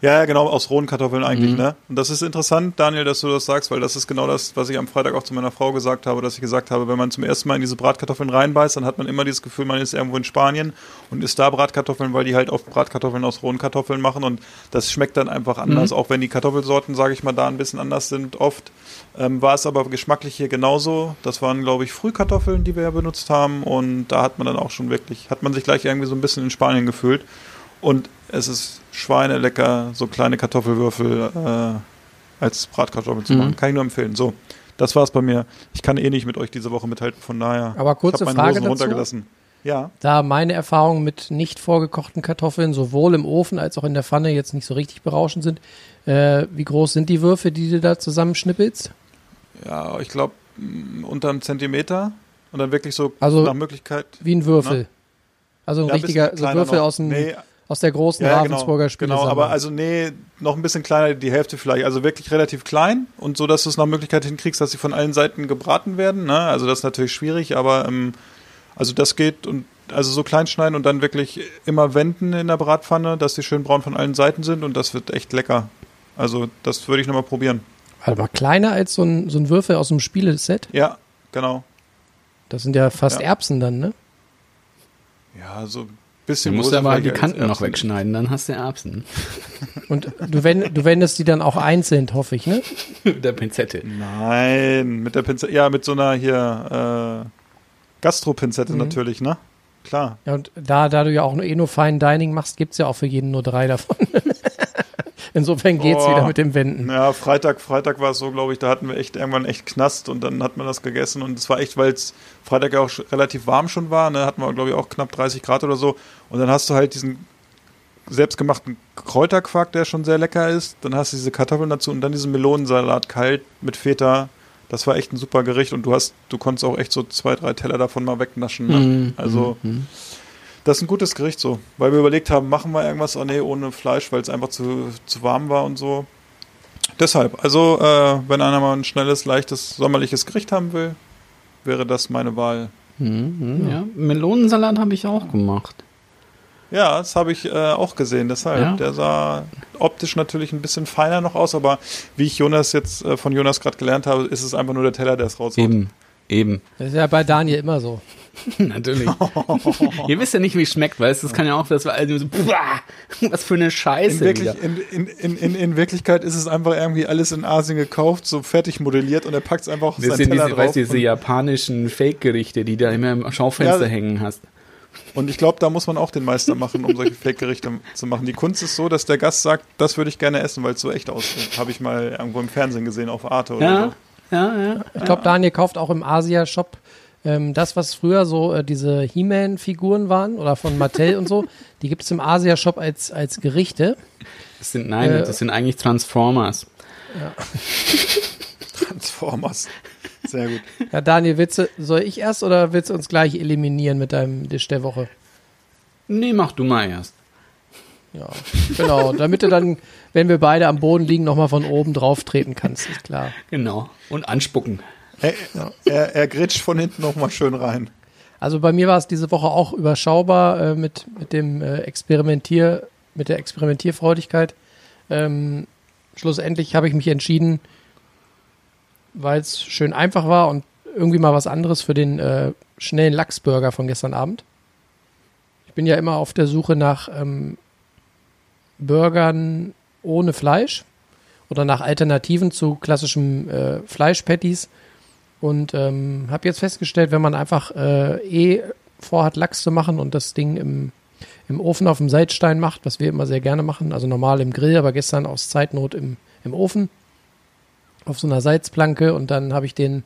Ja, 0.00 0.12
ja, 0.18 0.24
genau, 0.26 0.48
aus 0.48 0.68
rohen 0.68 0.84
Kartoffeln 0.84 1.24
eigentlich, 1.24 1.52
Mhm. 1.52 1.56
ne? 1.56 1.76
Und 1.88 1.96
das 1.96 2.10
ist 2.10 2.20
interessant, 2.22 2.78
Daniel, 2.78 3.04
dass 3.04 3.20
du 3.20 3.28
das 3.28 3.46
sagst, 3.46 3.70
weil 3.70 3.80
das 3.80 3.96
ist 3.96 4.06
genau 4.06 4.26
das, 4.26 4.54
was 4.54 4.68
ich 4.68 4.76
am 4.76 4.86
Freitag 4.86 5.14
auch 5.14 5.22
zu 5.22 5.32
meiner 5.32 5.50
Frau 5.50 5.72
gesagt 5.72 6.06
habe, 6.06 6.20
dass 6.20 6.34
ich 6.34 6.42
gesagt 6.42 6.70
habe, 6.70 6.86
wenn 6.88 6.98
man 6.98 7.10
zum 7.10 7.24
ersten 7.24 7.48
Mal 7.48 7.54
in 7.54 7.62
diese 7.62 7.74
Bratkartoffeln 7.76 8.28
reinbeißt, 8.28 8.76
dann 8.76 8.84
hat 8.84 8.98
man 8.98 9.06
immer 9.06 9.24
dieses 9.24 9.40
Gefühl, 9.40 9.64
man 9.64 9.80
ist 9.80 9.94
irgendwo 9.94 10.18
in 10.18 10.24
Spanien 10.24 10.74
und 11.10 11.24
isst 11.24 11.38
da 11.38 11.48
Bratkartoffeln, 11.48 12.12
weil 12.12 12.24
die 12.24 12.34
halt 12.34 12.50
oft 12.50 12.68
Bratkartoffeln 12.68 13.24
aus 13.24 13.42
rohen 13.42 13.56
Kartoffeln 13.56 14.02
machen 14.02 14.24
und 14.24 14.40
das 14.72 14.92
schmeckt 14.92 15.16
dann 15.16 15.30
einfach 15.30 15.56
anders, 15.56 15.90
auch 15.90 16.10
wenn 16.10 16.20
die 16.20 16.28
Kartoffelsorten, 16.28 16.94
sage 16.94 17.14
ich 17.14 17.22
mal, 17.22 17.32
da 17.32 17.48
ein 17.48 17.56
bisschen 17.56 17.78
anders 17.78 18.10
sind 18.10 18.38
oft. 18.42 18.72
Ähm, 19.16 19.40
war 19.40 19.54
es 19.54 19.64
aber 19.64 19.84
geschmacklich 19.84 20.34
hier 20.34 20.48
genauso. 20.48 21.16
Das 21.22 21.40
waren, 21.40 21.62
glaube 21.62 21.84
ich, 21.84 21.92
Frühkartoffeln, 21.92 22.62
die 22.62 22.76
wir 22.76 22.82
ja 22.82 22.90
benutzt 22.90 23.30
haben 23.30 23.62
und 23.62 24.08
da 24.08 24.20
hat 24.22 24.36
man 24.38 24.46
dann 24.46 24.56
auch 24.56 24.70
schon 24.70 24.90
wirklich, 24.90 25.30
hat 25.30 25.42
man 25.42 25.54
sich 25.54 25.64
gleich 25.64 25.86
irgendwie 25.86 26.08
so 26.08 26.14
ein 26.14 26.20
bisschen 26.20 26.42
in 26.44 26.50
Spanien 26.50 26.84
gefühlt. 26.84 27.24
Und 27.80 28.08
es 28.28 28.48
ist 28.48 28.80
schweinelecker, 28.94 29.90
so 29.94 30.06
kleine 30.06 30.36
Kartoffelwürfel 30.36 31.30
äh, 31.34 32.42
als 32.44 32.66
Bratkartoffeln 32.68 33.24
zu 33.26 33.32
Mhm. 33.34 33.38
machen. 33.40 33.56
Kann 33.56 33.68
ich 33.70 33.74
nur 33.74 33.82
empfehlen. 33.82 34.14
So, 34.14 34.32
das 34.76 34.94
war's 34.96 35.10
bei 35.10 35.20
mir. 35.22 35.46
Ich 35.72 35.82
kann 35.82 35.96
eh 35.96 36.10
nicht 36.10 36.26
mit 36.26 36.36
euch 36.36 36.50
diese 36.50 36.70
Woche 36.70 36.86
mithalten, 36.88 37.20
von 37.20 37.38
daher. 37.40 37.74
Aber 37.76 37.94
kurze 37.96 38.24
ich 38.24 38.26
meine 38.26 38.36
Frage 38.38 38.50
Hosen 38.50 38.62
dazu. 38.62 38.68
runtergelassen. 38.70 39.26
Ja, 39.64 39.90
Da 40.00 40.22
meine 40.22 40.52
Erfahrungen 40.52 41.04
mit 41.04 41.30
nicht 41.30 41.58
vorgekochten 41.58 42.20
Kartoffeln 42.20 42.74
sowohl 42.74 43.14
im 43.14 43.24
Ofen 43.24 43.58
als 43.58 43.78
auch 43.78 43.84
in 43.84 43.94
der 43.94 44.02
Pfanne 44.02 44.30
jetzt 44.30 44.52
nicht 44.52 44.66
so 44.66 44.74
richtig 44.74 45.00
berauschend 45.02 45.42
sind, 45.42 45.58
äh, 46.04 46.46
wie 46.54 46.64
groß 46.64 46.92
sind 46.92 47.08
die 47.08 47.22
Würfe, 47.22 47.50
die 47.50 47.70
du 47.70 47.80
da 47.80 47.98
zusammenschnippelst? 47.98 48.90
ja, 49.64 49.98
ich 50.00 50.08
glaube 50.08 50.34
unter 51.02 51.30
einem 51.30 51.40
Zentimeter 51.40 52.12
und 52.52 52.58
dann 52.58 52.70
wirklich 52.72 52.94
so 52.94 53.12
Also- 53.20 53.42
nach 53.42 53.54
Möglichkeit. 53.54 54.06
Wie 54.20 54.34
ein 54.34 54.44
Würfel. 54.44 54.86
Also 55.66 55.80
ein 55.82 55.88
Ja, 55.88 55.94
ein 55.94 56.00
richtiger 56.00 56.28
bisschen 56.28 56.46
so 56.48 56.54
Würfel 56.54 56.78
noch. 56.78 56.84
aus, 56.84 56.96
dem, 56.96 57.08
Nee, 57.08 57.34
aus 57.68 57.80
der 57.80 57.92
großen 57.92 58.24
ja, 58.24 58.38
Ravensburger 58.38 58.88
genau, 58.88 59.20
genau, 59.22 59.30
aber 59.30 59.48
also 59.48 59.70
nee, 59.70 60.12
noch 60.38 60.56
ein 60.56 60.62
bisschen 60.62 60.82
kleiner, 60.82 61.14
die 61.14 61.32
Hälfte 61.32 61.56
vielleicht, 61.56 61.84
also 61.84 62.04
wirklich 62.04 62.30
relativ 62.30 62.64
klein 62.64 63.06
und 63.16 63.36
so, 63.36 63.46
dass 63.46 63.62
du 63.62 63.70
es 63.70 63.76
nach 63.76 63.86
Möglichkeit 63.86 64.24
hinkriegst, 64.24 64.60
dass 64.60 64.70
sie 64.70 64.78
von 64.78 64.92
allen 64.92 65.12
Seiten 65.12 65.48
gebraten 65.48 65.96
werden, 65.96 66.24
ne? 66.26 66.38
Also 66.38 66.66
das 66.66 66.80
ist 66.80 66.84
natürlich 66.84 67.12
schwierig, 67.12 67.56
aber 67.56 67.86
ähm, 67.88 68.12
also 68.76 68.92
das 68.92 69.16
geht 69.16 69.46
und 69.46 69.64
also 69.92 70.12
so 70.12 70.22
klein 70.22 70.46
schneiden 70.46 70.74
und 70.74 70.84
dann 70.84 71.02
wirklich 71.02 71.40
immer 71.66 71.94
wenden 71.94 72.32
in 72.32 72.48
der 72.48 72.56
Bratpfanne, 72.56 73.16
dass 73.16 73.34
die 73.34 73.42
schön 73.42 73.64
braun 73.64 73.82
von 73.82 73.96
allen 73.96 74.14
Seiten 74.14 74.42
sind 74.42 74.62
und 74.62 74.76
das 74.76 74.94
wird 74.94 75.12
echt 75.12 75.32
lecker. 75.32 75.68
Also 76.16 76.48
das 76.62 76.86
würde 76.88 77.02
ich 77.02 77.06
nochmal 77.06 77.22
probieren. 77.22 77.60
Warte 78.04 78.20
mal, 78.20 78.28
kleiner 78.28 78.72
als 78.72 78.94
so 78.94 79.02
ein, 79.02 79.30
so 79.30 79.38
ein 79.38 79.48
Würfel 79.48 79.76
aus 79.76 79.90
einem 79.90 80.00
Spieleset? 80.00 80.68
Ja, 80.72 80.98
genau. 81.32 81.64
Das 82.48 82.62
sind 82.62 82.76
ja 82.76 82.90
fast 82.90 83.20
Ja. 83.20 83.28
Erbsen 83.28 83.60
dann, 83.60 83.78
ne? 83.78 83.94
Ja, 85.38 85.66
so 85.66 85.86
ein 86.24 86.26
Du 86.26 86.32
bisschen. 86.32 86.54
musst 86.54 86.72
aber 86.72 86.96
die 86.96 87.02
vielleicht 87.02 87.22
als 87.22 87.32
Kanten 87.32 87.46
noch 87.46 87.60
wegschneiden, 87.60 88.12
dann 88.14 88.30
hast 88.30 88.48
du 88.48 88.54
Erbsen. 88.54 89.04
Und 89.88 90.10
du, 90.28 90.42
wend, 90.42 90.76
du 90.76 90.84
wendest 90.84 91.18
die 91.18 91.24
dann 91.24 91.42
auch 91.42 91.56
einzeln, 91.56 92.08
hoffe 92.14 92.36
ich, 92.36 92.46
ne? 92.46 92.62
Mit 93.04 93.24
der 93.24 93.32
Pinzette. 93.32 93.82
Nein, 93.86 95.02
mit 95.02 95.14
der 95.14 95.22
Pinzette, 95.22 95.52
ja, 95.52 95.68
mit 95.70 95.84
so 95.84 95.92
einer 95.92 96.14
hier 96.14 97.24
äh, 97.26 97.28
Gastropinzette 98.00 98.72
Mhm. 98.72 98.78
natürlich, 98.78 99.20
ne? 99.20 99.36
Klar. 99.84 100.16
Ja, 100.24 100.32
und 100.34 100.50
da, 100.54 100.88
da 100.88 101.04
du 101.04 101.12
ja 101.12 101.22
auch 101.22 101.34
nur 101.34 101.44
eh 101.44 101.54
nur 101.54 101.68
Fine 101.68 101.98
Dining 101.98 102.32
machst, 102.32 102.56
gibt's 102.56 102.78
ja 102.78 102.86
auch 102.86 102.94
für 102.96 103.04
jeden 103.06 103.30
nur 103.30 103.42
drei 103.42 103.66
davon. 103.66 103.96
Insofern 105.36 105.78
geht's 105.80 106.04
Oh. 106.06 106.10
wieder 106.12 106.26
mit 106.26 106.38
dem 106.38 106.54
Wenden. 106.54 106.88
Ja, 106.88 107.12
Freitag, 107.12 107.60
Freitag 107.60 107.98
war 107.98 108.12
es 108.12 108.18
so, 108.18 108.30
glaube 108.30 108.52
ich, 108.52 108.60
da 108.60 108.68
hatten 108.68 108.88
wir 108.88 108.96
echt 108.96 109.16
irgendwann 109.16 109.44
echt 109.44 109.66
Knast 109.66 110.08
und 110.08 110.22
dann 110.22 110.42
hat 110.42 110.56
man 110.56 110.66
das 110.66 110.80
gegessen 110.80 111.22
und 111.22 111.36
es 111.38 111.50
war 111.50 111.58
echt, 111.58 111.76
weil 111.76 111.92
es 111.92 112.14
Freitag 112.44 112.72
ja 112.72 112.80
auch 112.80 112.90
relativ 113.10 113.46
warm 113.48 113.68
schon 113.68 113.90
war, 113.90 114.10
ne, 114.10 114.24
hatten 114.24 114.40
wir, 114.40 114.52
glaube 114.52 114.70
ich, 114.70 114.76
auch 114.76 114.88
knapp 114.88 115.10
30 115.10 115.42
Grad 115.42 115.64
oder 115.64 115.74
so 115.76 115.96
und 116.30 116.38
dann 116.38 116.48
hast 116.48 116.70
du 116.70 116.74
halt 116.74 116.94
diesen 116.94 117.26
selbstgemachten 118.08 118.76
Kräuterquark, 118.96 119.72
der 119.72 119.84
schon 119.84 120.04
sehr 120.04 120.18
lecker 120.18 120.48
ist, 120.50 120.76
dann 120.82 120.94
hast 120.94 121.12
du 121.12 121.16
diese 121.16 121.30
Kartoffeln 121.30 121.70
dazu 121.70 121.90
und 121.90 122.00
dann 122.00 122.12
diesen 122.12 122.30
Melonensalat 122.32 123.08
kalt 123.08 123.42
mit 123.60 123.76
Feta, 123.76 124.28
das 124.68 124.86
war 124.86 124.96
echt 124.96 125.12
ein 125.12 125.16
super 125.16 125.42
Gericht 125.42 125.72
und 125.72 125.82
du 125.84 125.94
hast, 125.94 126.14
du 126.28 126.38
konntest 126.38 126.64
auch 126.64 126.78
echt 126.78 126.92
so 126.92 127.02
zwei, 127.02 127.34
drei 127.34 127.54
Teller 127.54 127.78
davon 127.78 128.04
mal 128.04 128.18
wegnaschen, 128.18 128.66
ne? 128.68 128.76
Mhm, 128.78 129.12
also 129.16 129.56
mhm. 129.62 129.86
Das 130.64 130.78
ist 130.78 130.82
ein 130.82 130.86
gutes 130.86 131.14
Gericht 131.14 131.38
so, 131.38 131.58
weil 131.78 131.92
wir 131.92 132.00
überlegt 132.00 132.30
haben, 132.30 132.48
machen 132.48 132.72
wir 132.72 132.84
irgendwas, 132.84 133.16
oh 133.16 133.24
nee, 133.24 133.40
ohne 133.40 133.70
Fleisch, 133.70 134.10
weil 134.10 134.20
es 134.20 134.30
einfach 134.30 134.48
zu, 134.48 134.90
zu 135.06 135.22
warm 135.22 135.48
war 135.48 135.64
und 135.64 135.78
so. 135.78 136.06
Deshalb, 136.98 137.42
also 137.42 137.78
äh, 137.80 138.20
wenn 138.28 138.40
einer 138.40 138.60
mal 138.60 138.74
ein 138.74 138.84
schnelles, 138.84 139.24
leichtes, 139.24 139.76
sommerliches 139.76 140.26
Gericht 140.26 140.52
haben 140.52 140.72
will, 140.72 140.94
wäre 141.64 141.86
das 141.86 142.10
meine 142.10 142.36
Wahl. 142.36 142.68
Mhm, 142.98 143.36
mhm, 143.38 143.68
ja. 143.68 143.84
Melonensalat 143.94 144.78
habe 144.78 144.94
ich 144.94 145.06
auch 145.06 145.30
gemacht. 145.30 145.74
Ja, 146.70 146.98
das 146.98 147.14
habe 147.14 147.32
ich 147.32 147.44
äh, 147.44 147.72
auch 147.72 147.94
gesehen, 147.94 148.28
deshalb. 148.28 148.60
Ja. 148.60 148.76
Der 148.76 148.92
sah 148.92 149.44
optisch 149.78 150.16
natürlich 150.16 150.52
ein 150.52 150.62
bisschen 150.62 150.86
feiner 150.86 151.20
noch 151.20 151.34
aus, 151.34 151.54
aber 151.54 151.78
wie 152.16 152.24
ich 152.24 152.38
Jonas 152.38 152.72
jetzt 152.72 153.04
äh, 153.04 153.16
von 153.16 153.32
Jonas 153.32 153.60
gerade 153.60 153.76
gelernt 153.76 154.06
habe, 154.06 154.24
ist 154.24 154.42
es 154.42 154.54
einfach 154.54 154.74
nur 154.74 154.82
der 154.82 154.92
Teller, 154.92 155.16
der 155.16 155.26
es 155.26 155.38
raushaut. 155.38 155.58
Eben, 155.58 155.90
eben. 156.28 156.60
Das 156.78 156.88
ist 156.88 156.94
ja 156.94 157.06
bei 157.06 157.24
Daniel 157.24 157.58
immer 157.58 157.80
so. 157.80 158.00
Natürlich. 158.58 159.08
Ihr 160.08 160.18
wisst 160.18 160.34
ja 160.34 160.40
nicht, 160.40 160.56
wie 160.56 160.62
es 160.62 160.72
schmeckt, 160.72 160.98
weißt 160.98 161.22
du? 161.22 161.28
Das 161.28 161.34
kann 161.36 161.46
ja 161.46 161.54
auch, 161.54 161.68
das 161.68 161.84
war 161.84 161.94
also 161.94 162.18
so, 162.18 162.26
was 163.30 163.44
für 163.44 163.54
eine 163.54 163.66
In, 163.66 163.70
Scheiße. 163.70 164.20
wirklich, 164.20 164.52
wieder. 164.52 164.56
in, 164.60 164.76
in, 164.90 165.06
in, 165.06 165.36
in, 165.36 165.54
in 165.54 165.76
Wirklichkeit 165.76 166.24
ist 166.24 166.34
es 166.34 166.48
einfach 166.48 166.74
irgendwie 166.74 167.06
alles 167.06 167.30
in 167.30 167.44
Asien 167.44 167.76
gekauft, 167.78 168.26
so 168.26 168.42
fertig 168.42 168.80
modelliert 168.80 169.24
und 169.24 169.34
er 169.34 169.40
packt 169.40 169.62
es 169.62 169.68
einfach 169.68 169.86
auf 169.88 169.98
seinen 169.98 170.16
sind 170.16 170.30
Teller 170.30 170.44
diese, 170.46 170.48
drauf. 170.56 170.58
weißt, 170.66 170.76
diese 170.76 170.98
japanischen 170.98 171.88
Fake-Gerichte, 171.88 172.64
die 172.64 172.76
du 172.76 172.88
immer 172.90 173.12
im 173.12 173.30
Schaufenster 173.30 173.82
Ja. 173.82 173.86
hängen 173.86 174.20
hast. 174.20 174.40
Und 175.14 175.28
ich 175.30 175.38
glaube, 175.38 175.58
da 175.60 175.70
muss 175.70 175.86
man 175.86 175.96
auch 175.96 176.10
den 176.10 176.24
Meister 176.24 176.54
machen, 176.56 176.84
um 176.84 176.94
solche 176.96 177.14
Fake-Gerichte 177.14 177.70
zu 177.94 178.06
machen. 178.06 178.26
Die 178.26 178.32
Kunst 178.32 178.62
ist 178.64 178.74
so, 178.76 178.88
dass 178.88 179.04
der 179.04 179.18
Gast 179.18 179.42
sagt, 179.42 179.64
das 179.78 179.96
würde 179.96 180.08
ich 180.08 180.18
gerne 180.18 180.40
essen, 180.40 180.62
weil 180.64 180.74
es 180.74 180.80
so 180.80 180.90
echt 180.90 181.08
aussieht. 181.10 181.56
Habe 181.58 181.70
ich 181.70 181.80
mal 181.80 182.16
irgendwo 182.18 182.40
im 182.40 182.48
Fernsehen 182.48 182.84
gesehen, 182.84 183.08
auf 183.08 183.30
Arte 183.30 183.54
oder 183.54 183.64
Ja, 183.66 183.84
so. 183.86 183.92
Ja, 184.30 184.62
ja. 184.62 184.84
Ich 184.94 185.04
glaube, 185.04 185.22
Daniel 185.22 185.50
kauft 185.50 185.78
auch 185.78 185.90
im 185.90 186.02
Asia-Shop 186.02 186.76
ähm, 187.24 187.54
das, 187.54 187.76
was 187.76 187.94
früher 187.94 188.26
so 188.26 188.52
äh, 188.52 188.64
diese 188.64 189.02
He-Man-Figuren 189.02 190.08
waren 190.08 190.36
oder 190.36 190.56
von 190.56 190.76
Mattel 190.76 191.16
und 191.16 191.28
so. 191.28 191.44
Die 191.82 191.88
gibt 191.88 192.02
es 192.02 192.10
im 192.10 192.20
Asia-Shop 192.20 192.78
als, 192.78 193.10
als 193.10 193.40
Gerichte. 193.40 193.96
Das 194.58 194.72
sind, 194.72 194.88
nein, 194.88 195.10
Äh, 195.10 195.18
das 195.24 195.38
sind 195.38 195.50
eigentlich 195.50 195.76
Transformers. 195.76 196.66
Transformers. 198.74 199.68
Sehr 200.26 200.48
gut. 200.48 200.60
Ja, 200.92 201.00
Daniel, 201.00 201.38
willst 201.38 201.58
du, 201.58 201.68
soll 201.78 202.00
ich 202.00 202.18
erst 202.18 202.42
oder 202.42 202.72
willst 202.72 202.90
du 202.90 202.94
uns 202.94 203.08
gleich 203.08 203.34
eliminieren 203.34 203.98
mit 203.98 204.12
deinem 204.12 204.48
Dish 204.48 204.68
der 204.68 204.82
Woche? 204.82 205.08
Nee, 206.08 206.32
mach 206.32 206.52
du 206.52 206.64
mal 206.64 206.88
erst. 206.88 207.13
Ja, 208.14 208.28
genau. 208.76 209.12
Damit 209.12 209.42
du 209.42 209.48
dann, 209.48 209.76
wenn 210.12 210.28
wir 210.28 210.38
beide 210.38 210.68
am 210.68 210.78
Boden 210.78 211.04
liegen, 211.04 211.24
nochmal 211.24 211.48
von 211.48 211.64
oben 211.64 211.92
drauf 211.92 212.22
treten 212.22 212.54
kannst, 212.54 212.88
ist 212.88 213.04
klar. 213.04 213.32
Genau. 213.50 213.90
Und 214.08 214.28
anspucken. 214.28 214.80
Er, 215.20 215.34
er, 215.84 216.14
er 216.14 216.28
grätscht 216.28 216.60
von 216.60 216.78
hinten 216.78 217.02
nochmal 217.02 217.30
schön 217.30 217.54
rein. 217.54 217.90
Also 218.40 218.60
bei 218.60 218.72
mir 218.72 218.86
war 218.86 218.98
es 218.98 219.06
diese 219.06 219.30
Woche 219.30 219.46
auch 219.46 219.72
überschaubar 219.72 220.60
äh, 220.60 220.74
mit, 220.74 221.06
mit 221.18 221.32
dem 221.32 221.60
äh, 221.60 221.78
Experimentier, 221.78 222.86
mit 223.14 223.28
der 223.28 223.38
Experimentierfreudigkeit. 223.38 224.54
Ähm, 225.10 225.66
schlussendlich 226.14 226.74
habe 226.74 226.86
ich 226.86 226.94
mich 226.94 227.08
entschieden, 227.08 227.58
weil 229.12 229.40
es 229.40 229.60
schön 229.62 229.92
einfach 229.92 230.28
war 230.28 230.48
und 230.48 230.64
irgendwie 230.94 231.18
mal 231.18 231.32
was 231.32 231.46
anderes 231.46 231.82
für 231.82 231.94
den 231.94 232.18
äh, 232.18 232.52
schnellen 232.78 233.12
Lachsburger 233.12 233.72
von 233.72 233.86
gestern 233.86 234.14
Abend. 234.14 234.44
Ich 235.66 235.74
bin 235.74 235.86
ja 235.86 235.96
immer 235.96 236.16
auf 236.16 236.32
der 236.32 236.46
Suche 236.46 236.76
nach 236.76 237.08
ähm, 237.08 237.56
Burgern 238.78 239.74
ohne 240.02 240.32
Fleisch 240.32 240.84
oder 241.48 241.64
nach 241.64 241.80
Alternativen 241.80 242.50
zu 242.50 242.74
klassischem 242.76 243.48
äh, 243.48 243.78
Fleischpatties. 243.86 244.68
Und 245.40 245.74
ähm, 245.74 246.28
habe 246.30 246.48
jetzt 246.48 246.60
festgestellt, 246.60 247.10
wenn 247.10 247.20
man 247.20 247.34
einfach 247.34 247.70
äh, 247.72 248.16
eh 248.26 248.62
vorhat, 248.98 249.36
Lachs 249.36 249.62
zu 249.62 249.70
machen 249.70 249.98
und 249.98 250.14
das 250.14 250.32
Ding 250.32 250.56
im, 250.56 250.92
im 251.48 251.60
Ofen 251.60 251.86
auf 251.86 251.98
dem 251.98 252.08
Seitstein 252.08 252.58
macht, 252.58 252.86
was 252.86 252.98
wir 252.98 253.08
immer 253.08 253.26
sehr 253.26 253.40
gerne 253.40 253.62
machen, 253.62 253.92
also 253.92 254.06
normal 254.06 254.40
im 254.40 254.52
Grill, 254.52 254.76
aber 254.76 254.92
gestern 254.92 255.26
aus 255.26 255.50
Zeitnot 255.50 255.94
im, 255.94 256.16
im 256.44 256.54
Ofen, 256.54 256.88
auf 258.06 258.18
so 258.18 258.26
einer 258.26 258.40
Salzplanke 258.40 259.12
und 259.12 259.30
dann 259.30 259.52
habe 259.52 259.66
ich 259.66 259.74
den, 259.74 260.04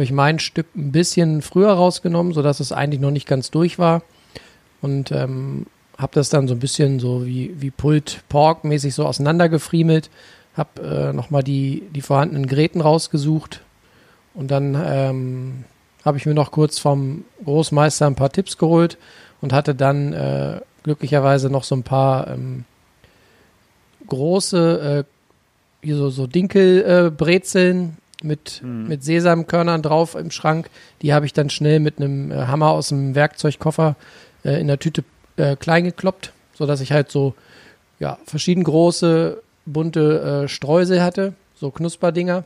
ich 0.00 0.12
mein 0.12 0.40
Stück 0.40 0.66
ein 0.74 0.90
bisschen 0.90 1.42
früher 1.42 1.72
rausgenommen, 1.72 2.32
sodass 2.32 2.58
es 2.58 2.72
eigentlich 2.72 3.00
noch 3.00 3.12
nicht 3.12 3.28
ganz 3.28 3.50
durch 3.50 3.78
war 3.78 4.02
und 4.80 5.12
ähm, 5.12 5.66
habe 5.98 6.12
das 6.14 6.28
dann 6.28 6.48
so 6.48 6.54
ein 6.54 6.60
bisschen 6.60 6.98
so 6.98 7.26
wie, 7.26 7.54
wie 7.60 7.70
Pulled 7.70 8.22
Pork 8.28 8.64
mäßig 8.64 8.94
so 8.94 9.06
auseinandergefriemelt, 9.06 10.10
habe 10.56 10.82
äh, 10.82 11.12
nochmal 11.12 11.42
die, 11.42 11.82
die 11.94 12.00
vorhandenen 12.00 12.46
Gräten 12.46 12.80
rausgesucht 12.80 13.62
und 14.34 14.50
dann 14.50 14.76
ähm, 14.84 15.64
habe 16.04 16.18
ich 16.18 16.26
mir 16.26 16.34
noch 16.34 16.50
kurz 16.50 16.78
vom 16.78 17.24
Großmeister 17.44 18.06
ein 18.06 18.16
paar 18.16 18.30
Tipps 18.30 18.58
geholt 18.58 18.98
und 19.40 19.52
hatte 19.52 19.74
dann 19.74 20.12
äh, 20.12 20.60
glücklicherweise 20.82 21.50
noch 21.50 21.64
so 21.64 21.74
ein 21.76 21.82
paar 21.82 22.28
ähm, 22.28 22.64
große, 24.06 25.04
äh, 25.04 25.84
hier 25.86 25.96
so, 25.96 26.10
so 26.10 26.26
Dinkelbrezeln 26.26 27.96
äh, 28.22 28.26
mit, 28.26 28.62
mit 28.64 29.04
Sesamkörnern 29.04 29.82
drauf 29.82 30.14
im 30.14 30.30
Schrank. 30.30 30.70
Die 31.02 31.12
habe 31.12 31.26
ich 31.26 31.32
dann 31.32 31.50
schnell 31.50 31.80
mit 31.80 31.98
einem 31.98 32.30
äh, 32.30 32.46
Hammer 32.46 32.70
aus 32.70 32.88
dem 32.88 33.14
Werkzeugkoffer 33.14 33.96
äh, 34.44 34.60
in 34.60 34.66
der 34.66 34.78
Tüte 34.78 35.04
äh, 35.36 35.56
klein 35.56 35.84
gekloppt, 35.84 36.32
sodass 36.54 36.80
ich 36.80 36.92
halt 36.92 37.10
so 37.10 37.34
ja, 37.98 38.18
verschieden 38.24 38.64
große, 38.64 39.42
bunte 39.66 40.44
äh, 40.44 40.48
Streusel 40.48 41.02
hatte, 41.02 41.34
so 41.54 41.70
Knusperdinger. 41.70 42.44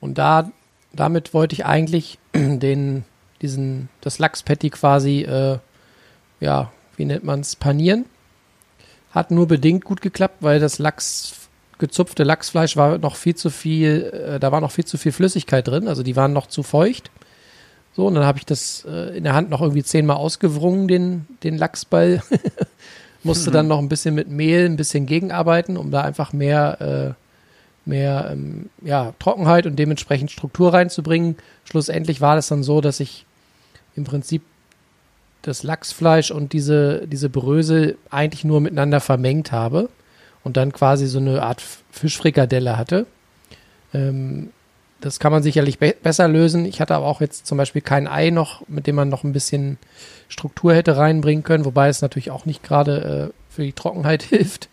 Und 0.00 0.18
da, 0.18 0.50
damit 0.92 1.34
wollte 1.34 1.54
ich 1.54 1.66
eigentlich 1.66 2.18
den, 2.34 3.04
diesen, 3.42 3.88
das 4.00 4.18
Lachspatty 4.18 4.70
quasi, 4.70 5.22
äh, 5.22 5.58
ja, 6.40 6.72
wie 6.96 7.04
nennt 7.04 7.24
man 7.24 7.40
es, 7.40 7.56
panieren. 7.56 8.06
Hat 9.10 9.30
nur 9.30 9.48
bedingt 9.48 9.84
gut 9.84 10.00
geklappt, 10.00 10.36
weil 10.40 10.60
das 10.60 10.78
Lachs, 10.78 11.48
gezupfte 11.78 12.24
Lachsfleisch 12.24 12.76
war 12.76 12.98
noch 12.98 13.16
viel 13.16 13.34
zu 13.34 13.50
viel, 13.50 14.10
äh, 14.12 14.40
da 14.40 14.52
war 14.52 14.60
noch 14.60 14.72
viel 14.72 14.84
zu 14.84 14.98
viel 14.98 15.12
Flüssigkeit 15.12 15.66
drin, 15.66 15.88
also 15.88 16.02
die 16.02 16.16
waren 16.16 16.32
noch 16.32 16.46
zu 16.46 16.62
feucht. 16.62 17.10
So, 17.98 18.06
und 18.06 18.14
dann 18.14 18.24
habe 18.24 18.38
ich 18.38 18.46
das 18.46 18.86
äh, 18.88 19.16
in 19.16 19.24
der 19.24 19.34
Hand 19.34 19.50
noch 19.50 19.60
irgendwie 19.60 19.82
zehnmal 19.82 20.18
ausgewrungen, 20.18 20.86
den, 20.86 21.26
den 21.42 21.58
Lachsball. 21.58 22.22
Musste 23.24 23.50
dann 23.50 23.66
noch 23.66 23.80
ein 23.80 23.88
bisschen 23.88 24.14
mit 24.14 24.28
Mehl, 24.28 24.66
ein 24.66 24.76
bisschen 24.76 25.04
gegenarbeiten, 25.04 25.76
um 25.76 25.90
da 25.90 26.02
einfach 26.02 26.32
mehr, 26.32 27.16
äh, 27.16 27.90
mehr 27.90 28.28
ähm, 28.30 28.70
ja, 28.82 29.14
Trockenheit 29.18 29.66
und 29.66 29.74
dementsprechend 29.80 30.30
Struktur 30.30 30.72
reinzubringen. 30.74 31.38
Schlussendlich 31.64 32.20
war 32.20 32.36
das 32.36 32.46
dann 32.46 32.62
so, 32.62 32.80
dass 32.80 33.00
ich 33.00 33.26
im 33.96 34.04
Prinzip 34.04 34.42
das 35.42 35.64
Lachsfleisch 35.64 36.30
und 36.30 36.52
diese, 36.52 37.04
diese 37.08 37.28
Brösel 37.28 37.98
eigentlich 38.10 38.44
nur 38.44 38.60
miteinander 38.60 39.00
vermengt 39.00 39.50
habe 39.50 39.88
und 40.44 40.56
dann 40.56 40.70
quasi 40.70 41.08
so 41.08 41.18
eine 41.18 41.42
Art 41.42 41.64
Fischfrikadelle 41.90 42.78
hatte. 42.78 43.06
Ähm, 43.92 44.50
das 45.00 45.20
kann 45.20 45.32
man 45.32 45.42
sicherlich 45.42 45.78
be 45.78 45.94
besser 46.02 46.28
lösen. 46.28 46.64
Ich 46.64 46.80
hatte 46.80 46.94
aber 46.94 47.06
auch 47.06 47.20
jetzt 47.20 47.46
zum 47.46 47.58
Beispiel 47.58 47.82
kein 47.82 48.08
Ei 48.08 48.30
noch, 48.30 48.66
mit 48.68 48.86
dem 48.86 48.96
man 48.96 49.08
noch 49.08 49.24
ein 49.24 49.32
bisschen 49.32 49.78
Struktur 50.28 50.74
hätte 50.74 50.96
reinbringen 50.96 51.44
können, 51.44 51.64
wobei 51.64 51.88
es 51.88 52.02
natürlich 52.02 52.30
auch 52.30 52.46
nicht 52.46 52.62
gerade 52.62 53.30
äh, 53.30 53.54
für 53.54 53.62
die 53.62 53.72
Trockenheit 53.72 54.22
hilft. 54.24 54.68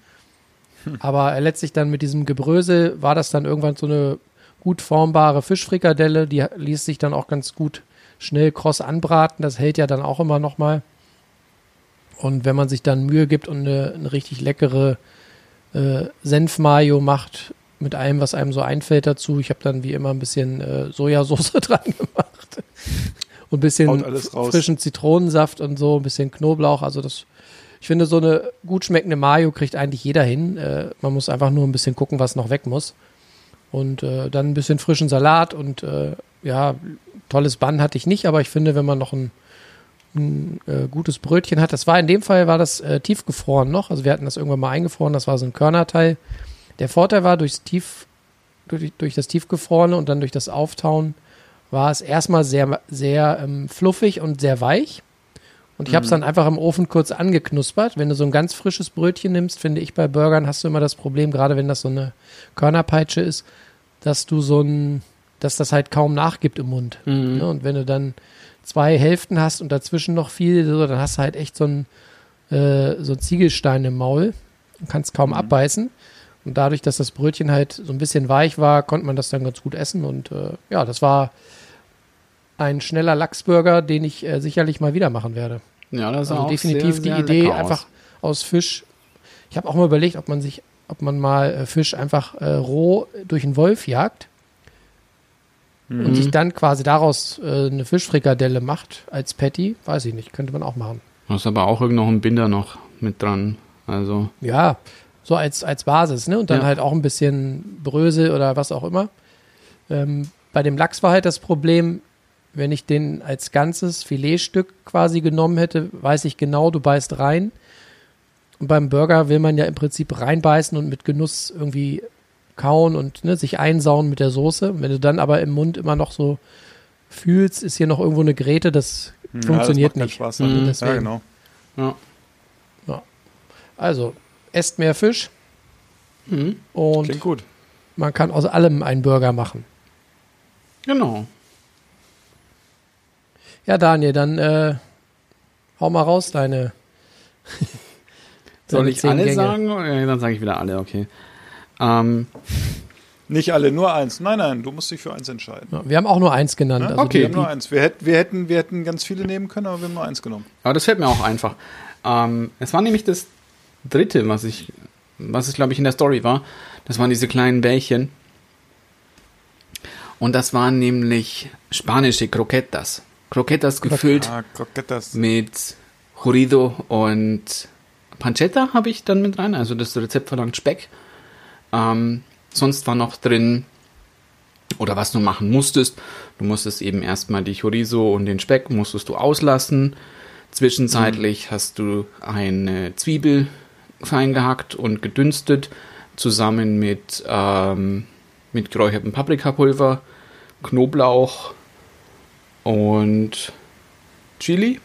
Aber 1.00 1.36
äh, 1.36 1.40
letztlich 1.40 1.74
dann 1.74 1.90
mit 1.90 2.02
diesem 2.02 2.26
Gebrösel 2.26 3.02
war 3.02 3.16
das 3.16 3.30
dann 3.30 3.46
irgendwann 3.46 3.76
so 3.76 3.86
eine 3.86 4.20
gut 4.60 4.82
formbare 4.82 5.42
Fischfrikadelle. 5.42 6.28
Die 6.28 6.46
ließ 6.56 6.86
sich 6.86 6.98
dann 6.98 7.14
auch 7.14 7.28
ganz 7.28 7.54
gut 7.54 7.84
schnell 8.18 8.52
kross 8.52 8.82
anbraten. 8.82 9.44
Das 9.44 9.60
hält 9.60 9.78
ja 9.78 9.88
dann 9.88 10.02
auch 10.02 10.20
immer 10.20 10.40
noch 10.40 10.58
mal. 10.58 10.82
Und 12.18 12.46
wenn 12.46 12.56
man 12.56 12.70
sich 12.70 12.82
dann 12.82 13.06
Mühe 13.06 13.28
gibt 13.28 13.48
und 13.48 13.60
eine, 13.60 13.94
eine 13.94 14.12
richtig 14.12 14.42
leckere 14.42 14.98
äh, 15.74 16.06
Senfmayo 16.24 17.02
macht, 17.02 17.54
mit 17.80 17.96
allem, 17.96 18.20
was 18.20 18.34
einem 18.34 18.54
so 18.54 18.62
einfällt 18.62 19.08
dazu. 19.08 19.40
Ich 19.40 19.50
habe 19.50 19.60
dann 19.62 19.84
wie 19.84 19.94
immer 19.94 20.10
ein 20.10 20.20
bisschen 20.20 20.62
äh, 20.62 20.92
Sojasauce 20.92 21.52
dran 21.62 21.84
gemacht. 21.84 22.64
Und 23.52 23.60
ein 23.60 23.62
bisschen 23.62 24.16
frischen 24.32 24.78
Zitronensaft 24.78 25.62
und 25.62 25.78
so, 25.78 25.98
ein 25.98 26.04
bisschen 26.04 26.32
Knoblauch. 26.32 26.82
Also 26.82 27.02
das, 27.02 27.26
ich 27.80 27.88
finde, 27.88 28.06
so 28.06 28.18
eine 28.18 28.52
gut 28.66 28.86
schmeckende 28.86 29.16
Mayo 29.16 29.52
kriegt 29.52 29.76
eigentlich 29.76 30.04
jeder 30.04 30.24
hin. 30.24 30.58
Äh, 30.58 30.90
man 31.02 31.14
muss 31.14 31.30
einfach 31.30 31.52
nur 31.52 31.66
ein 31.66 31.72
bisschen 31.72 31.96
gucken, 31.96 32.20
was 32.20 32.36
noch 32.36 32.50
weg 32.50 32.66
muss. 32.66 32.94
Und 33.72 34.04
äh, 34.04 34.30
dann 34.30 34.52
ein 34.52 34.54
bisschen 34.54 34.80
frischen 34.80 35.10
Salat 35.10 35.54
und 35.54 35.84
äh, 35.84 36.14
ja, 36.44 36.76
tolles 37.30 37.58
Bann 37.58 37.82
hatte 37.82 37.98
ich 37.98 38.08
nicht, 38.08 38.26
aber 38.26 38.40
ich 38.40 38.50
finde, 38.50 38.76
wenn 38.76 38.86
man 38.86 38.98
noch 38.98 39.12
ein, 39.12 39.32
ein 40.16 40.62
äh, 40.68 40.88
gutes 40.90 41.20
Brötchen 41.20 41.60
hat, 41.60 41.74
das 41.74 41.88
war 41.88 42.00
in 42.00 42.08
dem 42.08 42.22
Fall, 42.22 42.48
war 42.48 42.58
das 42.58 42.80
äh, 42.80 43.00
tiefgefroren 43.00 43.70
noch. 43.72 43.90
Also 43.90 44.06
wir 44.06 44.14
hatten 44.14 44.26
das 44.26 44.38
irgendwann 44.38 44.60
mal 44.60 44.70
eingefroren, 44.70 45.12
das 45.12 45.28
war 45.28 45.38
so 45.38 45.46
ein 45.46 45.54
Körnerteil. 45.54 46.18
Der 46.80 46.90
Vorteil 46.90 47.24
war, 47.24 47.38
durchs 47.38 47.64
Tief, 47.64 48.08
durch, 48.68 48.92
durch 48.98 49.16
das 49.16 49.28
Tiefgefrorene 49.28 49.96
und 49.96 50.10
dann 50.10 50.20
durch 50.20 50.32
das 50.32 50.50
Auftauen 50.50 51.16
war 51.72 51.92
es 51.92 52.02
erstmal 52.02 52.44
sehr, 52.44 52.82
sehr 52.88 53.40
ähm, 53.42 53.70
fluffig 53.70 54.22
und 54.22 54.42
sehr 54.42 54.62
weich. 54.62 55.02
Und 55.78 55.90
ich 55.90 55.96
habe 55.96 56.06
es 56.06 56.10
dann 56.10 56.24
einfach 56.24 56.48
im 56.48 56.58
Ofen 56.58 56.88
kurz 56.88 57.12
angeknuspert. 57.12 57.98
Wenn 57.98 58.08
du 58.08 58.16
so 58.16 58.24
ein 58.24 58.32
ganz 58.32 58.54
frisches 58.54 58.90
Brötchen 58.90 59.34
nimmst, 59.34 59.60
finde 59.60 59.82
ich 59.82 59.94
bei 59.94 60.08
Burgern 60.08 60.48
hast 60.48 60.64
du 60.64 60.70
immer 60.70 60.80
das 60.80 60.96
Problem, 60.96 61.32
gerade 61.32 61.58
wenn 61.58 61.68
das 61.68 61.82
so 61.82 61.90
eine 61.90 62.14
Körnerpeitsche 62.56 63.20
ist, 63.20 63.44
dass 64.00 64.26
du 64.26 64.40
so 64.40 64.62
ein, 64.62 65.02
dass 65.42 65.58
das 65.58 65.74
halt 65.74 65.92
kaum 65.92 66.14
nachgibt 66.14 66.60
im 66.60 66.68
Mund. 66.68 67.00
Ne? 67.40 67.48
Und 67.50 67.64
wenn 67.66 67.76
du 67.76 67.84
dann 67.84 68.14
zwei 68.64 68.98
Hälften 68.98 69.40
hast 69.40 69.62
und 69.62 69.72
dazwischen 69.72 70.16
noch 70.16 70.30
viel, 70.30 70.66
so, 70.66 70.88
dann 70.88 70.98
hast 70.98 71.18
du 71.18 71.24
halt 71.24 71.36
echt 71.36 71.58
so 71.58 71.66
ein, 71.66 71.86
äh, 72.52 72.96
so 73.04 73.14
ein 73.14 73.20
Ziegelstein 73.20 73.84
im 73.84 73.98
Maul 73.98 74.34
und 74.80 74.90
kannst 74.90 75.14
kaum 75.14 75.34
abbeißen. 75.34 75.90
Und 76.46 76.56
dadurch, 76.58 76.82
dass 76.82 76.98
das 76.98 77.12
Brötchen 77.12 77.52
halt 77.52 77.74
so 77.74 77.92
ein 77.92 77.98
bisschen 77.98 78.30
weich 78.30 78.58
war, 78.60 78.84
konnte 78.84 79.06
man 79.06 79.16
das 79.16 79.30
dann 79.30 79.44
ganz 79.44 79.62
gut 79.64 79.74
essen. 79.76 80.06
Und 80.06 80.32
äh, 80.32 80.52
ja, 80.70 80.86
das 80.86 81.02
war 81.02 81.32
ein 82.58 82.82
schneller 82.82 83.16
Lachsburger, 83.16 83.82
den 83.82 84.04
ich 84.04 84.26
äh, 84.26 84.40
sicherlich 84.40 84.80
mal 84.80 84.94
wieder 84.94 85.10
machen 85.10 85.36
werde. 85.36 85.62
Ja, 85.92 86.12
das 86.12 86.28
ist 86.28 86.32
Also 86.32 86.44
auch 86.44 86.50
definitiv 86.50 86.96
sehr, 86.96 87.02
die 87.02 87.10
sehr 87.10 87.20
Idee, 87.20 87.42
lecker 87.42 87.54
aus. 87.56 87.60
einfach 87.60 87.86
aus 88.22 88.44
Fisch. 88.44 88.84
Ich 89.50 89.58
habe 89.58 89.68
auch 89.68 89.76
mal 89.76 89.86
überlegt, 89.86 90.16
ob 90.18 90.28
man 90.30 90.42
sich, 90.42 90.62
ob 90.88 91.02
man 91.02 91.20
mal 91.20 91.52
äh, 91.54 91.66
Fisch 91.66 91.94
einfach 91.96 92.36
äh, 92.36 92.46
roh 92.54 93.08
durch 93.28 93.44
einen 93.44 93.56
Wolf 93.58 93.88
jagt 93.88 94.28
Mhm. 95.88 96.06
und 96.08 96.16
sich 96.16 96.32
dann 96.32 96.52
quasi 96.56 96.82
daraus 96.82 97.40
äh, 97.44 97.68
eine 97.68 97.86
Fischfrikadelle 97.86 98.60
macht 98.60 99.04
als 99.12 99.36
Patty. 99.36 99.76
Weiß 99.86 100.06
ich 100.06 100.16
nicht, 100.16 100.34
könnte 100.34 100.52
man 100.52 100.64
auch 100.64 100.76
machen. 100.76 101.00
Da 101.28 101.36
ist 101.36 101.46
aber 101.46 101.68
auch 101.68 101.80
irgend 101.80 101.98
noch 101.98 102.08
ein 102.08 102.22
Binder 102.22 102.48
noch 102.48 102.80
mit 103.02 103.22
dran. 103.22 103.58
Also, 103.86 104.30
Ja, 104.42 104.78
so 105.26 105.36
als, 105.36 105.64
als 105.66 105.84
Basis, 105.84 106.28
ne? 106.30 106.40
Und 106.40 106.50
dann 106.50 106.62
Ja. 106.62 106.66
halt 106.68 106.80
auch 106.80 106.94
ein 106.94 107.02
bisschen 107.02 107.82
Brösel 107.84 108.32
oder 108.32 108.56
was 108.56 108.72
auch 108.72 108.84
immer. 108.86 109.10
Ähm, 109.90 110.30
bei 110.54 110.64
dem 110.64 110.78
Lachs 110.78 111.04
war 111.04 111.12
halt 111.12 111.26
das 111.26 111.40
Problem, 111.40 112.02
wenn 112.54 112.72
ich 112.72 112.86
den 112.86 113.22
als 113.22 113.52
ganzes 113.52 114.04
Filetstück 114.04 114.74
quasi 114.86 115.20
genommen 115.20 115.58
hätte, 115.58 115.90
weiß 115.92 116.24
ich 116.26 116.38
genau, 116.38 116.72
du 116.72 116.80
beißt 116.80 117.20
rein. 117.20 117.52
Und 118.60 118.68
beim 118.68 118.88
Burger 118.88 119.28
will 119.28 119.40
man 119.40 119.58
ja 119.58 119.66
im 119.66 119.76
Prinzip 119.76 120.18
reinbeißen 120.22 120.78
und 120.78 120.88
mit 120.88 121.04
Genuss 121.04 121.50
irgendwie 121.50 122.02
kauen 122.56 122.96
und 122.96 123.26
ne, 123.26 123.36
sich 123.36 123.60
einsauen 123.60 124.10
mit 124.10 124.22
der 124.22 124.30
Soße. 124.30 124.72
Und 124.72 124.82
wenn 124.82 124.92
du 124.92 125.00
dann 125.00 125.20
aber 125.20 125.42
im 125.42 125.50
Mund 125.50 125.76
immer 125.76 125.98
noch 125.98 126.12
so 126.14 126.38
fühlst, 127.10 127.64
ist 127.64 127.76
hier 127.76 127.88
noch 127.88 128.00
irgendwo 128.00 128.22
eine 128.22 128.34
Gräte, 128.34 128.72
das 128.72 129.12
funktioniert 129.46 129.98
ja, 129.98 130.00
das 130.04 130.06
nicht. 130.06 130.16
Spaß, 130.16 130.40
Also 130.42 130.56
ja, 130.56 130.64
deswegen- 130.66 130.94
genau. 131.00 131.22
Ja. 131.76 131.96
Also, 133.78 134.14
esst 134.56 134.80
mehr 134.80 134.96
Fisch 134.96 135.30
Mhm. 136.28 136.56
und 136.74 137.06
Klingt 137.06 137.22
gut. 137.22 137.44
man 137.98 138.12
kann 138.13 138.32
aus 138.32 138.46
allem 138.46 138.82
einen 138.82 139.02
Burger 139.04 139.32
machen. 139.32 139.63
Genau. 140.86 141.26
Ja, 143.68 143.78
Daniel, 143.78 144.13
dann 144.13 144.38
äh, 144.39 144.76
hau 145.80 145.89
mal 145.89 146.02
raus 146.02 146.32
deine. 146.32 146.72
Soll 148.68 148.88
ich 148.89 149.00
zehn 149.00 149.12
alle 149.12 149.24
Gänge. 149.26 149.36
sagen? 149.36 149.68
Ja, 149.68 150.06
dann 150.06 150.20
sage 150.20 150.34
ich 150.34 150.41
wieder 150.41 150.60
alle, 150.60 150.80
okay. 150.80 151.08
Ähm, 151.80 152.28
Nicht 153.28 153.54
alle, 153.54 153.72
nur 153.72 153.94
eins. 153.94 154.20
Nein, 154.20 154.38
nein, 154.39 154.63
du 154.63 154.72
musst 154.72 154.89
dich 154.91 155.02
für 155.02 155.13
eins 155.13 155.30
entscheiden. 155.30 155.68
Ja, 155.72 155.82
wir 155.86 155.98
haben 155.98 156.08
auch 156.08 156.20
nur 156.20 156.32
eins 156.34 156.56
genannt. 156.56 156.84
Ja? 156.86 156.89
Also 156.91 157.02
Okay. 157.04 157.20
Wir 157.20 157.26
haben 157.26 157.34
nur 157.36 157.48
eins. 157.48 157.70
Wir, 157.72 157.82
hätten, 157.82 158.06
wir, 158.06 158.18
hätten, 158.18 158.50
wir 158.50 158.58
hätten 158.58 158.84
ganz 158.84 159.04
viele 159.04 159.26
nehmen 159.26 159.48
können, 159.48 159.68
aber 159.68 159.80
wir 159.82 159.86
haben 159.88 159.94
nur 159.96 160.04
eins 160.06 160.22
genommen. 160.22 160.46
aber 160.63 160.74
das 160.74 160.86
fällt 160.86 161.00
mir 161.00 161.08
auch 161.08 161.22
einfach. 161.22 161.56
Ähm, 162.04 162.52
es 162.60 162.74
war 162.74 162.82
nämlich 162.82 163.04
das 163.04 163.28
dritte, 163.89 164.28
was 164.28 164.43
ich, 164.43 164.71
was 165.17 165.48
es 165.48 165.56
glaube 165.56 165.74
ich 165.74 165.80
in 165.80 165.84
der 165.86 165.93
Story 165.93 166.24
war. 166.24 166.43
Das 166.86 167.00
waren 167.00 167.10
diese 167.10 167.28
kleinen 167.28 167.62
Bällchen. 167.62 168.10
Und 170.19 170.34
das 170.34 170.54
waren 170.54 170.80
nämlich 170.80 171.50
spanische 171.71 172.28
Croquetas. 172.28 173.02
Croquetas 173.30 173.82
gefüllt 173.82 174.30
Ah, 174.30 174.43
Croquetas. 174.54 175.13
mit 175.13 175.76
Chorizo 176.15 176.86
und 176.88 177.67
Pancetta 178.19 178.69
habe 178.74 178.89
ich 178.89 179.04
dann 179.04 179.21
mit 179.21 179.38
rein. 179.38 179.56
Also 179.56 179.76
das 179.76 179.95
Rezept 179.98 180.30
verlangt 180.30 180.56
Speck. 180.56 180.88
Ähm, 181.74 182.24
sonst 182.54 182.88
war 182.88 182.95
noch 182.95 183.17
drin, 183.17 183.65
oder 184.78 184.95
was 184.95 185.12
du 185.12 185.19
machen 185.19 185.52
musstest, 185.52 185.98
du 186.38 186.45
musstest 186.45 186.82
eben 186.82 187.02
erstmal 187.04 187.43
die 187.43 187.56
Chorizo 187.56 188.13
und 188.13 188.26
den 188.26 188.39
Speck 188.39 188.69
musstest 188.69 189.10
du 189.10 189.15
auslassen. 189.17 189.95
Zwischenzeitlich 190.52 191.52
hast 191.52 191.78
du 191.80 192.06
eine 192.21 192.95
Zwiebel 192.95 193.48
fein 194.06 194.34
gehackt 194.34 194.76
und 194.76 195.02
gedünstet, 195.02 195.70
zusammen 196.15 196.80
mit, 196.80 197.24
ähm, 197.28 198.06
mit 198.54 198.72
geräuchertem 198.72 199.12
Paprikapulver, 199.12 200.02
Knoblauch 200.63 201.54
und 202.63 203.52
Chili. 204.39 204.80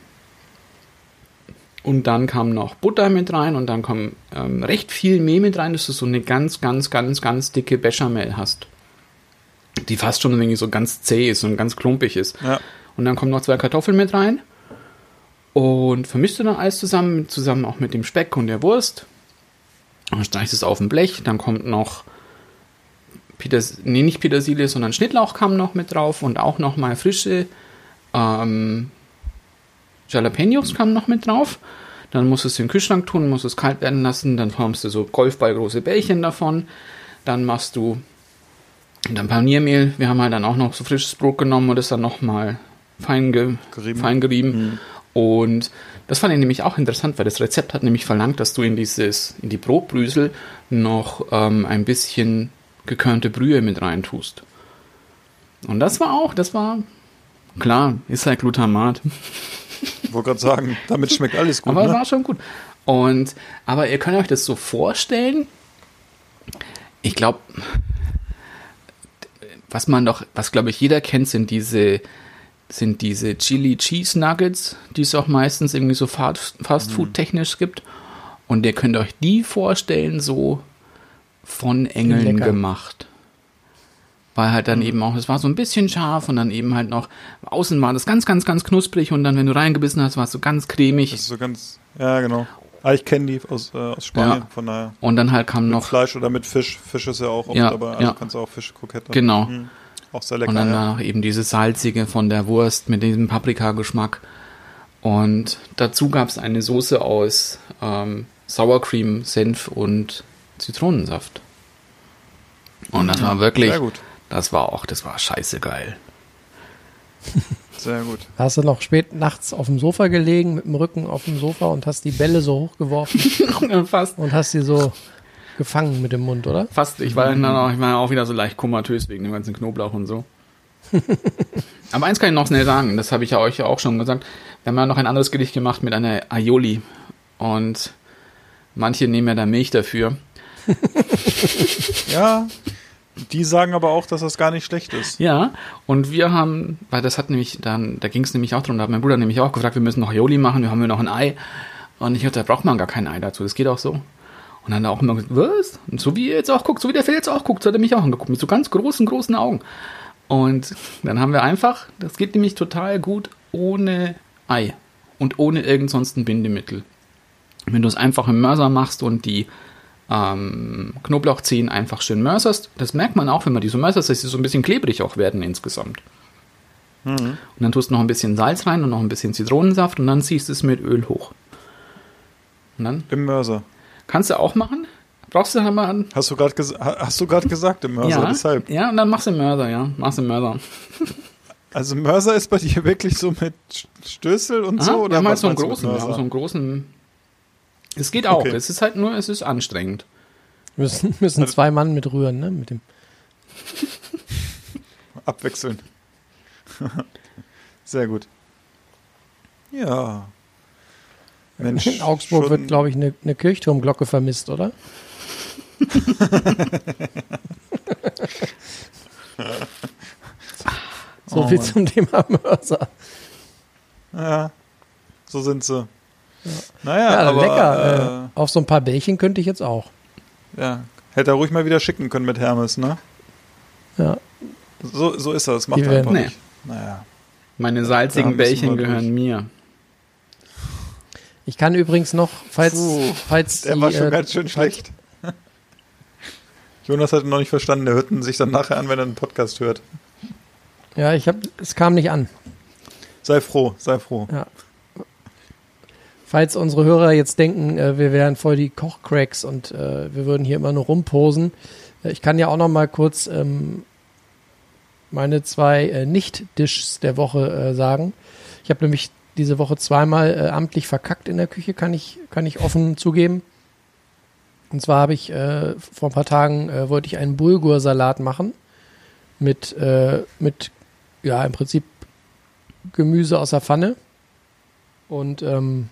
Und 1.83 2.07
dann 2.07 2.27
kam 2.27 2.53
noch 2.53 2.75
Butter 2.75 3.09
mit 3.09 3.33
rein 3.33 3.57
und 3.57 3.67
dann 3.67 3.83
kam 3.83 4.13
ähm, 4.35 4.63
recht 4.63 4.93
viel 4.93 5.21
Mehl 5.21 5.41
mit 5.41 5.57
rein, 5.57 5.73
dass 5.73 5.87
du 5.87 5.93
so 5.93 6.05
eine 6.05 6.21
ganz, 6.21 6.61
ganz, 6.61 6.91
ganz, 6.91 7.23
ganz 7.23 7.53
dicke 7.53 7.79
Bechamel 7.79 8.37
hast. 8.37 8.67
Die 9.89 9.97
fast 9.97 10.21
schon 10.21 10.33
irgendwie 10.33 10.57
so 10.57 10.69
ganz 10.69 11.01
zäh 11.01 11.31
ist 11.31 11.43
und 11.43 11.57
ganz 11.57 11.77
klumpig 11.77 12.17
ist. 12.17 12.37
Ja. 12.43 12.61
Und 12.97 13.07
dann 13.07 13.17
kommen 13.17 13.31
noch 13.31 13.41
zwei 13.41 13.57
Kartoffeln 13.57 13.97
mit 13.97 14.13
rein. 14.13 14.41
Und 15.53 16.07
vermisst 16.07 16.39
du 16.39 16.45
dann 16.45 16.57
alles 16.57 16.79
zusammen, 16.79 17.29
zusammen 17.29 17.65
auch 17.65 17.81
mit 17.81 17.93
dem 17.95 18.05
Speck 18.05 18.37
und 18.37 18.47
der 18.47 18.63
Wurst. 18.63 19.07
Dann 20.11 20.25
streichst 20.25 20.55
es 20.55 20.63
auf 20.63 20.79
dem 20.79 20.89
Blech. 20.89 21.23
Dann 21.25 21.39
kommt 21.39 21.67
noch 21.67 22.05
Peters, 23.39 23.79
nee, 23.85 24.03
nicht 24.03 24.21
Petersilie, 24.21 24.69
sondern 24.69 24.93
Schnittlauch 24.93 25.35
kam 25.35 25.57
noch 25.57 25.75
mit 25.75 25.95
drauf 25.95 26.23
und 26.23 26.39
auch 26.39 26.59
noch 26.59 26.77
mal 26.77 26.95
frische 26.95 27.47
ähm, 28.13 28.91
Jalapenos 30.09 30.75
kamen 30.75 30.93
noch 30.93 31.09
mit 31.09 31.27
drauf. 31.27 31.59
Dann 32.11 32.29
musst 32.29 32.45
du 32.45 32.49
es 32.49 32.59
in 32.59 32.67
den 32.67 32.71
Kühlschrank 32.71 33.07
tun, 33.07 33.29
musst 33.29 33.45
es 33.45 33.57
kalt 33.57 33.81
werden 33.81 34.03
lassen. 34.03 34.37
Dann 34.37 34.51
formst 34.51 34.85
du 34.85 34.89
so 34.89 35.05
Golfballgroße 35.05 35.81
Bällchen 35.81 36.23
davon. 36.23 36.67
Dann 37.25 37.45
machst 37.45 37.77
du 37.77 37.99
dann 39.09 39.29
Paniermehl. 39.29 39.95
Wir 39.97 40.09
haben 40.09 40.21
halt 40.21 40.33
dann 40.33 40.45
auch 40.45 40.57
noch 40.57 40.75
so 40.75 40.85
frisches 40.85 41.15
Brot 41.15 41.39
genommen 41.39 41.71
und 41.71 41.77
das 41.77 41.89
dann 41.89 42.01
nochmal 42.01 42.59
fein, 42.99 43.33
ge 43.33 43.55
Gerieben. 43.75 44.01
fein 44.01 44.21
gerieben. 44.21 44.81
Und 45.13 45.71
das 46.07 46.21
fand 46.21 46.33
ich 46.33 46.39
nämlich 46.39 46.63
auch 46.63 46.79
interessant, 46.79 47.19
weil 47.19 47.25
das 47.25 47.41
Rezept 47.41 47.75
hat 47.75 47.83
nämlich 47.83 48.05
verlangt, 48.05 48.41
dass 48.41 48.55
du 48.55 48.63
in 48.63 48.77
dieses, 48.77 49.35
in 49.43 49.49
die 49.49 49.57
Brotbrüsel 49.57 50.33
noch 50.71 51.27
ähm, 51.33 51.67
ein 51.67 51.85
bisschen 51.85 52.51
gekörnte 52.87 53.31
Brühe 53.31 53.61
mit 53.63 53.83
rein 53.83 54.03
tust. 54.03 54.43
Und 55.67 55.81
das 55.81 56.01
war 56.01 56.15
auch, 56.15 56.35
das 56.35 56.55
war 56.55 56.79
klar, 57.59 57.99
ist 58.09 58.27
halt 58.27 58.41
Glutamat. 58.41 59.01
Ich 60.03 60.13
wollte 60.13 60.29
gerade 60.31 60.41
sagen, 60.41 60.77
damit 60.89 61.13
schmeckt 61.13 61.37
alles 61.37 61.63
gut. 61.63 61.71
aber 61.71 61.83
es 61.83 61.89
ne? 61.89 61.95
war 61.95 62.05
schon 62.05 62.23
gut. 62.23 62.39
Und, 62.85 63.35
aber 63.67 63.89
ihr 63.89 63.99
könnt 63.99 64.17
euch 64.17 64.27
das 64.27 64.45
so 64.45 64.57
vorstellen. 64.57 65.47
Ich 67.03 67.15
glaube, 67.15 67.39
was 69.71 69.89
man 69.89 70.05
doch, 70.05 70.25
was 70.35 70.53
glaube 70.53 70.71
ich 70.71 70.81
jeder 70.81 71.01
kennt, 71.01 71.29
sind 71.29 71.51
diese, 71.51 72.01
sind 72.71 73.03
diese 73.03 73.37
Chili 73.37 73.77
Cheese 73.77 74.19
Nuggets, 74.19 74.77
die 74.97 75.03
es 75.03 75.15
auch 75.15 75.27
meistens 75.27 75.75
irgendwie 75.75 75.95
so 75.95 76.07
Fast, 76.07 76.57
Fast 76.63 76.93
Food 76.93 77.15
technisch 77.15 77.59
gibt. 77.59 77.83
Und 78.49 78.65
ihr 78.67 78.73
könnt 78.73 78.97
euch 78.97 79.15
die 79.23 79.43
vorstellen, 79.43 80.21
so 80.21 80.61
von 81.45 81.87
Engeln 81.87 82.25
Lecker. 82.37 82.47
gemacht. 82.47 83.07
Weil 84.35 84.53
halt 84.53 84.69
dann 84.69 84.83
eben 84.83 85.03
auch, 85.03 85.17
es 85.17 85.29
war 85.29 85.39
so 85.39 85.49
ein 85.49 85.55
bisschen 85.57 85.89
scharf 85.89 86.29
und 86.29 86.37
dann 86.37 86.51
eben 86.51 86.75
halt 86.75 86.89
noch, 86.89 87.09
außen 87.43 87.81
war 87.81 87.93
das 87.93 88.07
ganz, 88.07 88.25
ganz, 88.27 88.45
ganz 88.45 88.63
knusprig 88.65 89.13
und 89.13 89.25
dann, 89.25 89.37
wenn 89.37 89.47
du 89.47 89.55
reingebissen 89.55 90.01
hast, 90.03 90.17
war 90.17 90.25
es 90.25 90.33
so 90.33 90.39
ganz 90.39 90.69
cremig. 90.69 91.11
Das 91.11 91.21
ist 91.21 91.27
so 91.27 91.37
ganz, 91.39 91.81
ja 91.99 92.21
genau. 92.21 92.47
Ah, 92.83 92.95
ich 92.95 93.05
kenne 93.05 93.27
die 93.27 93.41
aus, 93.51 93.73
äh, 93.75 93.79
aus 93.79 94.07
Spanien, 94.07 94.39
Ja. 94.39 94.47
von 94.49 94.65
daher. 94.67 94.95
Und 95.01 95.17
dann 95.17 95.33
halt 95.33 95.47
kam 95.49 95.65
Mit 95.65 95.73
noch, 95.73 95.85
Fleisch 95.85 96.17
oder 96.17 96.31
mit 96.31 96.47
Fisch. 96.47 96.79
Fisch 96.79 97.07
ist 97.09 97.21
ja 97.21 97.27
auch 97.27 97.49
oft 97.49 97.57
Ja, 97.59 97.71
dabei. 97.71 97.91
Also 97.91 98.03
ja. 98.05 98.17
kannst 98.19 98.35
du 98.35 98.39
auch 98.39 98.49
Fischkrokette. 98.49 99.13
Genau. 99.13 99.45
Mhm. 99.47 99.69
Auch 100.13 100.23
sehr 100.23 100.39
lecker. 100.39 100.51
und 100.51 100.57
dann 100.57 100.73
ja. 100.73 100.93
noch 100.93 101.01
eben 101.01 101.23
dieses 101.23 101.51
salzige 101.51 102.07
von 102.07 102.29
der 102.29 102.47
Wurst 102.47 102.89
mit 102.89 103.03
diesem 103.03 103.29
Paprikageschmack. 103.29 104.21
Und 105.03 105.59
dazu 105.77 106.11
gab 106.11 106.29
es 106.29 106.39
eine 106.39 106.63
Soße 106.63 107.01
aus 107.01 107.59
ähm, 107.81 108.27
Sour 108.47 108.81
Cream, 108.83 109.25
Senf 109.25 109.69
und 109.69 110.25
Zitronensaft. 110.59 111.41
Und 112.91 113.09
das 113.09 113.23
war 113.23 113.39
wirklich, 113.39 113.71
Sehr 113.71 113.81
gut. 113.81 114.01
das 114.29 114.53
war 114.53 114.73
auch, 114.73 114.85
das 114.85 115.05
war 115.05 115.19
scheiße 115.19 115.61
geil. 115.61 115.97
Sehr 117.77 118.03
gut. 118.03 118.19
Hast 118.37 118.57
du 118.57 118.63
noch 118.63 118.83
spät 118.83 119.15
nachts 119.15 119.55
auf 119.55 119.67
dem 119.67 119.79
Sofa 119.79 120.09
gelegen, 120.09 120.55
mit 120.55 120.65
dem 120.65 120.75
Rücken 120.75 121.07
auf 121.07 121.25
dem 121.25 121.39
Sofa 121.39 121.67
und 121.67 121.87
hast 121.87 122.05
die 122.05 122.11
Bälle 122.11 122.43
so 122.43 122.55
hochgeworfen 122.61 123.87
Fast. 123.87 124.19
und 124.19 124.33
hast 124.33 124.51
sie 124.51 124.61
so 124.63 124.93
gefangen 125.61 126.01
mit 126.01 126.11
dem 126.11 126.23
Mund, 126.23 126.47
oder? 126.47 126.69
Fast, 126.69 127.01
ich 127.01 127.17
war 127.17 127.27
dann 127.27 127.45
auch, 127.45 127.71
ich 127.71 127.79
war 127.79 127.99
auch 127.99 128.11
wieder 128.11 128.25
so 128.25 128.33
leicht 128.33 128.57
komatös 128.57 129.11
wegen 129.11 129.25
dem 129.25 129.33
ganzen 129.33 129.53
Knoblauch 129.53 129.93
und 129.93 130.07
so. 130.07 130.25
Aber 131.93 132.07
eins 132.07 132.19
kann 132.19 132.31
ich 132.31 132.35
noch 132.35 132.47
schnell 132.47 132.65
sagen, 132.65 132.97
das 132.97 133.13
habe 133.13 133.25
ich 133.25 133.31
ja 133.31 133.39
euch 133.39 133.59
ja 133.59 133.67
auch 133.67 133.79
schon 133.79 133.99
gesagt. 133.99 134.25
Wir 134.63 134.71
haben 134.71 134.79
ja 134.79 134.87
noch 134.87 134.97
ein 134.97 135.07
anderes 135.07 135.31
Gericht 135.31 135.53
gemacht 135.53 135.83
mit 135.83 135.93
einer 135.93 136.23
Aioli. 136.31 136.81
Und 137.37 137.93
manche 138.75 139.07
nehmen 139.07 139.29
ja 139.29 139.35
da 139.35 139.45
Milch 139.45 139.71
dafür. 139.71 140.17
Ja, 142.09 142.49
die 143.33 143.45
sagen 143.45 143.75
aber 143.75 143.91
auch, 143.91 144.07
dass 144.07 144.23
das 144.23 144.37
gar 144.37 144.51
nicht 144.51 144.65
schlecht 144.65 144.95
ist. 144.95 145.21
Ja, 145.21 145.53
und 145.87 146.11
wir 146.11 146.33
haben, 146.33 146.79
weil 146.91 147.03
das 147.03 147.19
hat 147.19 147.31
nämlich 147.31 147.59
dann, 147.61 148.01
da 148.01 148.09
ging 148.09 148.25
es 148.25 148.35
nämlich 148.35 148.55
auch 148.55 148.63
drum, 148.63 148.79
da 148.79 148.85
hat 148.85 148.91
mein 148.91 149.01
Bruder 149.01 149.17
nämlich 149.17 149.41
auch 149.41 149.53
gefragt, 149.53 149.77
wir 149.77 149.83
müssen 149.83 150.01
noch 150.01 150.11
Aioli 150.11 150.39
machen, 150.39 150.63
wir 150.63 150.71
haben 150.71 150.81
wir 150.81 150.89
noch 150.89 150.99
ein 150.99 151.09
Ei. 151.09 151.37
Und 152.01 152.17
ich 152.17 152.23
dachte, 152.23 152.41
da 152.41 152.45
braucht 152.45 152.65
man 152.65 152.79
gar 152.79 152.87
kein 152.87 153.07
Ei 153.07 153.21
dazu, 153.21 153.43
das 153.43 153.55
geht 153.55 153.69
auch 153.69 153.79
so. 153.79 154.01
Und 154.65 154.73
dann 154.73 154.87
auch 154.87 155.01
immer 155.01 155.15
gesagt, 155.15 155.35
was? 155.35 155.79
Und 155.91 156.01
so 156.01 156.17
wie 156.17 156.29
ihr 156.29 156.35
jetzt 156.35 156.51
auch 156.51 156.65
guckt, 156.65 156.81
so 156.81 156.89
wie 156.89 156.93
der 156.93 157.05
Phil 157.05 157.15
jetzt 157.15 157.29
auch 157.29 157.45
guckt, 157.45 157.63
so 157.63 157.69
hat 157.69 157.75
er 157.75 157.81
mich 157.81 157.95
auch 157.95 158.03
angeguckt, 158.03 158.31
mit 158.31 158.41
so 158.41 158.47
ganz 158.47 158.71
großen, 158.71 159.07
großen 159.07 159.35
Augen. 159.35 159.61
Und 160.29 160.75
dann 161.03 161.19
haben 161.19 161.33
wir 161.33 161.43
einfach, 161.43 161.87
das 161.99 162.17
geht 162.17 162.35
nämlich 162.35 162.55
total 162.55 163.01
gut 163.01 163.31
ohne 163.53 164.15
Ei 164.49 164.75
und 165.19 165.39
ohne 165.39 165.63
irgend 165.63 165.91
sonst 165.91 166.17
ein 166.17 166.25
Bindemittel. 166.25 166.85
Wenn 167.67 167.83
du 167.83 167.89
es 167.89 167.97
einfach 167.97 168.29
im 168.29 168.41
Mörser 168.41 168.69
machst 168.69 169.03
und 169.03 169.25
die 169.25 169.47
ähm, 170.09 170.95
Knoblauchzehen 171.03 171.69
einfach 171.69 172.03
schön 172.03 172.23
mörserst, 172.23 172.71
das 172.77 172.95
merkt 172.95 173.17
man 173.17 173.29
auch, 173.29 173.47
wenn 173.47 173.53
man 173.53 173.63
die 173.63 173.69
so 173.69 173.79
mörsert, 173.79 174.09
dass 174.09 174.21
sie 174.21 174.29
so 174.29 174.39
ein 174.39 174.43
bisschen 174.43 174.63
klebrig 174.63 175.03
auch 175.03 175.17
werden 175.17 175.43
insgesamt. 175.43 176.01
Und 177.05 177.39
dann 177.59 177.73
tust 177.73 177.91
du 177.91 177.95
noch 177.95 178.01
ein 178.01 178.07
bisschen 178.07 178.37
Salz 178.37 178.67
rein 178.67 178.85
und 178.85 178.91
noch 178.91 179.01
ein 179.01 179.09
bisschen 179.09 179.33
Zitronensaft 179.35 179.99
und 179.99 180.07
dann 180.07 180.23
ziehst 180.23 180.49
du 180.49 180.53
es 180.53 180.63
mit 180.63 180.81
Öl 180.81 181.09
hoch. 181.09 181.33
Und 182.79 182.85
dann 182.85 183.05
Im 183.11 183.25
Mörser. 183.25 183.63
Kannst 184.11 184.31
du 184.31 184.39
auch 184.39 184.55
machen. 184.55 184.87
Brauchst 185.31 185.55
du 185.55 185.61
dann 185.61 185.73
mal 185.75 185.89
einen 185.89 186.09
Hast 186.13 186.29
du 186.31 186.37
gerade 186.37 186.55
ges 186.55 186.75
hast 186.79 187.21
du 187.21 187.27
gerade 187.27 187.49
gesagt 187.49 187.85
im 187.85 187.95
Mörser, 187.95 188.11
ja, 188.11 188.27
deshalb. 188.27 188.69
ja, 188.69 188.91
und 188.91 188.97
dann 188.97 189.09
machst 189.09 189.29
du 189.29 189.31
Mörser, 189.31 189.69
ja. 189.71 189.89
Machst 189.97 190.19
du 190.19 190.23
Mörser. 190.23 190.59
Also 191.73 191.95
Mörser 191.95 192.35
ist 192.35 192.51
bei 192.51 192.59
dir 192.59 192.83
wirklich 192.83 193.17
so 193.17 193.33
mit 193.41 193.55
Stößel 194.05 194.65
und 194.65 194.81
Aha, 194.81 194.87
so 194.87 194.93
wir 194.93 194.99
oder 195.05 195.17
haben 195.19 195.27
halt 195.29 195.35
was 195.35 195.41
so 195.43 195.47
einen 195.47 195.55
großen, 195.57 195.89
Mörser? 195.89 196.15
so 196.15 196.19
einen 196.19 196.29
großen. 196.31 196.85
Es 197.95 198.11
geht 198.11 198.27
auch. 198.27 198.41
Okay. 198.41 198.57
Es 198.57 198.71
ist 198.71 198.83
halt 198.83 198.97
nur, 198.97 199.15
es 199.15 199.29
ist 199.29 199.45
anstrengend. 199.45 200.05
Müssen, 200.77 201.15
müssen 201.21 201.47
zwei 201.47 201.71
Mann 201.71 201.95
mit 201.95 202.13
rühren, 202.13 202.41
ne? 202.41 202.51
Mit 202.51 202.71
dem. 202.71 202.81
Abwechseln. 205.25 205.79
Sehr 207.85 208.09
gut. 208.09 208.27
Ja. 209.71 210.27
Mensch, 211.63 211.87
In 211.87 212.03
Augsburg 212.03 212.51
wird, 212.51 212.67
glaube 212.69 212.89
ich, 212.89 212.95
eine, 212.97 213.15
eine 213.23 213.35
Kirchturmglocke 213.35 214.07
vermisst, 214.07 214.49
oder? 214.51 214.73
so 221.27 221.37
Oh 221.43 221.49
viel 221.49 221.59
Mann. 221.59 221.67
zum 221.67 221.87
Thema 221.87 222.25
Mörser. 222.29 222.89
Ja, 224.13 224.51
so 225.27 225.41
sind 225.41 225.63
sie. 225.65 225.87
Naja, 226.83 227.11
Ja, 227.13 227.19
aber 227.31 227.41
lecker. 227.43 228.25
Äh, 228.35 228.39
auf 228.39 228.51
so 228.51 228.59
ein 228.61 228.67
paar 228.67 228.81
Bällchen 228.81 229.19
könnte 229.19 229.41
ich 229.41 229.47
jetzt 229.47 229.63
auch. 229.63 229.87
Äh, 230.57 230.63
ja, 230.63 230.81
hätte 231.13 231.31
er 231.31 231.35
ruhig 231.35 231.51
mal 231.51 231.65
wieder 231.65 231.79
schicken 231.81 232.09
können 232.09 232.27
mit 232.27 232.39
Hermes, 232.39 232.77
ne? 232.79 232.99
Ja. 233.99 234.17
So, 234.83 235.19
so 235.19 235.33
ist 235.33 235.47
das. 235.47 235.69
Macht 235.69 235.81
Die 235.81 235.85
er 235.85 235.99
einfach 235.99 236.13
werden- 236.13 236.25
nicht. 236.25 236.37
Naja. 236.65 237.05
Meine 237.59 237.85
salzigen 237.85 238.37
Bällchen 238.39 238.77
gehören 238.79 239.01
durch. 239.03 239.13
mir. 239.13 239.47
Ich 241.47 241.57
kann 241.57 241.75
übrigens 241.75 242.13
noch, 242.13 242.31
falls, 242.51 242.75
Puh, 242.75 243.15
falls 243.29 243.63
Der 243.63 243.75
die, 243.75 243.81
war 243.81 243.93
schon 243.93 244.09
äh, 244.09 244.11
ganz 244.11 244.33
schön 244.33 244.49
schlecht. 244.49 244.91
Jonas 246.85 247.13
hat 247.13 247.25
ihn 247.25 247.29
noch 247.29 247.39
nicht 247.39 247.51
verstanden. 247.51 247.87
Der 247.87 247.95
hört 247.95 248.11
ihn 248.11 248.23
sich 248.23 248.37
dann 248.37 248.51
nachher 248.51 248.77
an, 248.77 248.89
wenn 248.89 248.99
er 248.99 249.05
einen 249.05 249.15
Podcast 249.15 249.61
hört. 249.61 249.81
Ja, 250.97 251.15
ich 251.15 251.29
habe, 251.29 251.39
es 251.61 251.75
kam 251.75 251.95
nicht 251.95 252.11
an. 252.11 252.29
Sei 253.23 253.41
froh, 253.41 253.75
sei 253.79 253.99
froh. 253.99 254.27
Falls 256.27 256.57
unsere 256.57 256.85
Hörer 256.85 257.13
jetzt 257.13 257.39
denken, 257.39 257.79
äh, 257.79 257.99
wir 257.99 258.13
wären 258.13 258.37
voll 258.37 258.57
die 258.57 258.71
Kochcracks 258.71 259.45
und 259.45 259.73
äh, 259.73 260.15
wir 260.15 260.27
würden 260.27 260.45
hier 260.45 260.57
immer 260.57 260.73
nur 260.73 260.85
rumposen. 260.85 261.53
Äh, 262.05 262.13
ich 262.13 262.23
kann 262.23 262.39
ja 262.39 262.49
auch 262.49 262.57
noch 262.57 262.69
mal 262.69 262.89
kurz 262.89 263.27
ähm, 263.27 263.85
meine 265.11 265.43
zwei 265.43 265.89
äh, 265.89 266.07
Nicht-Dishes 266.07 267.01
der 267.01 267.17
Woche 267.17 267.51
äh, 267.51 267.75
sagen. 267.75 268.13
Ich 268.65 268.71
habe 268.71 268.85
nämlich 268.85 269.11
diese 269.41 269.59
Woche 269.59 269.77
zweimal 269.77 270.35
äh, 270.35 270.49
amtlich 270.51 270.87
verkackt 270.87 271.27
in 271.27 271.39
der 271.39 271.47
Küche, 271.47 271.73
kann 271.73 271.95
ich, 271.95 272.19
kann 272.31 272.45
ich 272.45 272.61
offen 272.61 272.99
zugeben. 272.99 273.43
Und 274.71 274.83
zwar 274.83 275.01
habe 275.01 275.15
ich 275.15 275.31
äh, 275.31 275.75
vor 275.79 276.11
ein 276.11 276.13
paar 276.13 276.27
Tagen 276.27 276.69
äh, 276.69 276.91
wollte 276.91 277.07
ich 277.07 277.17
einen 277.17 277.39
Bulgursalat 277.39 278.21
machen 278.21 278.53
mit, 279.39 279.73
äh, 279.79 280.25
mit 280.39 280.71
ja 281.23 281.43
im 281.43 281.53
Prinzip 281.53 281.85
Gemüse 282.93 283.39
aus 283.39 283.51
der 283.51 283.63
Pfanne. 283.63 283.97
Und 285.09 285.41
ähm, 285.41 285.89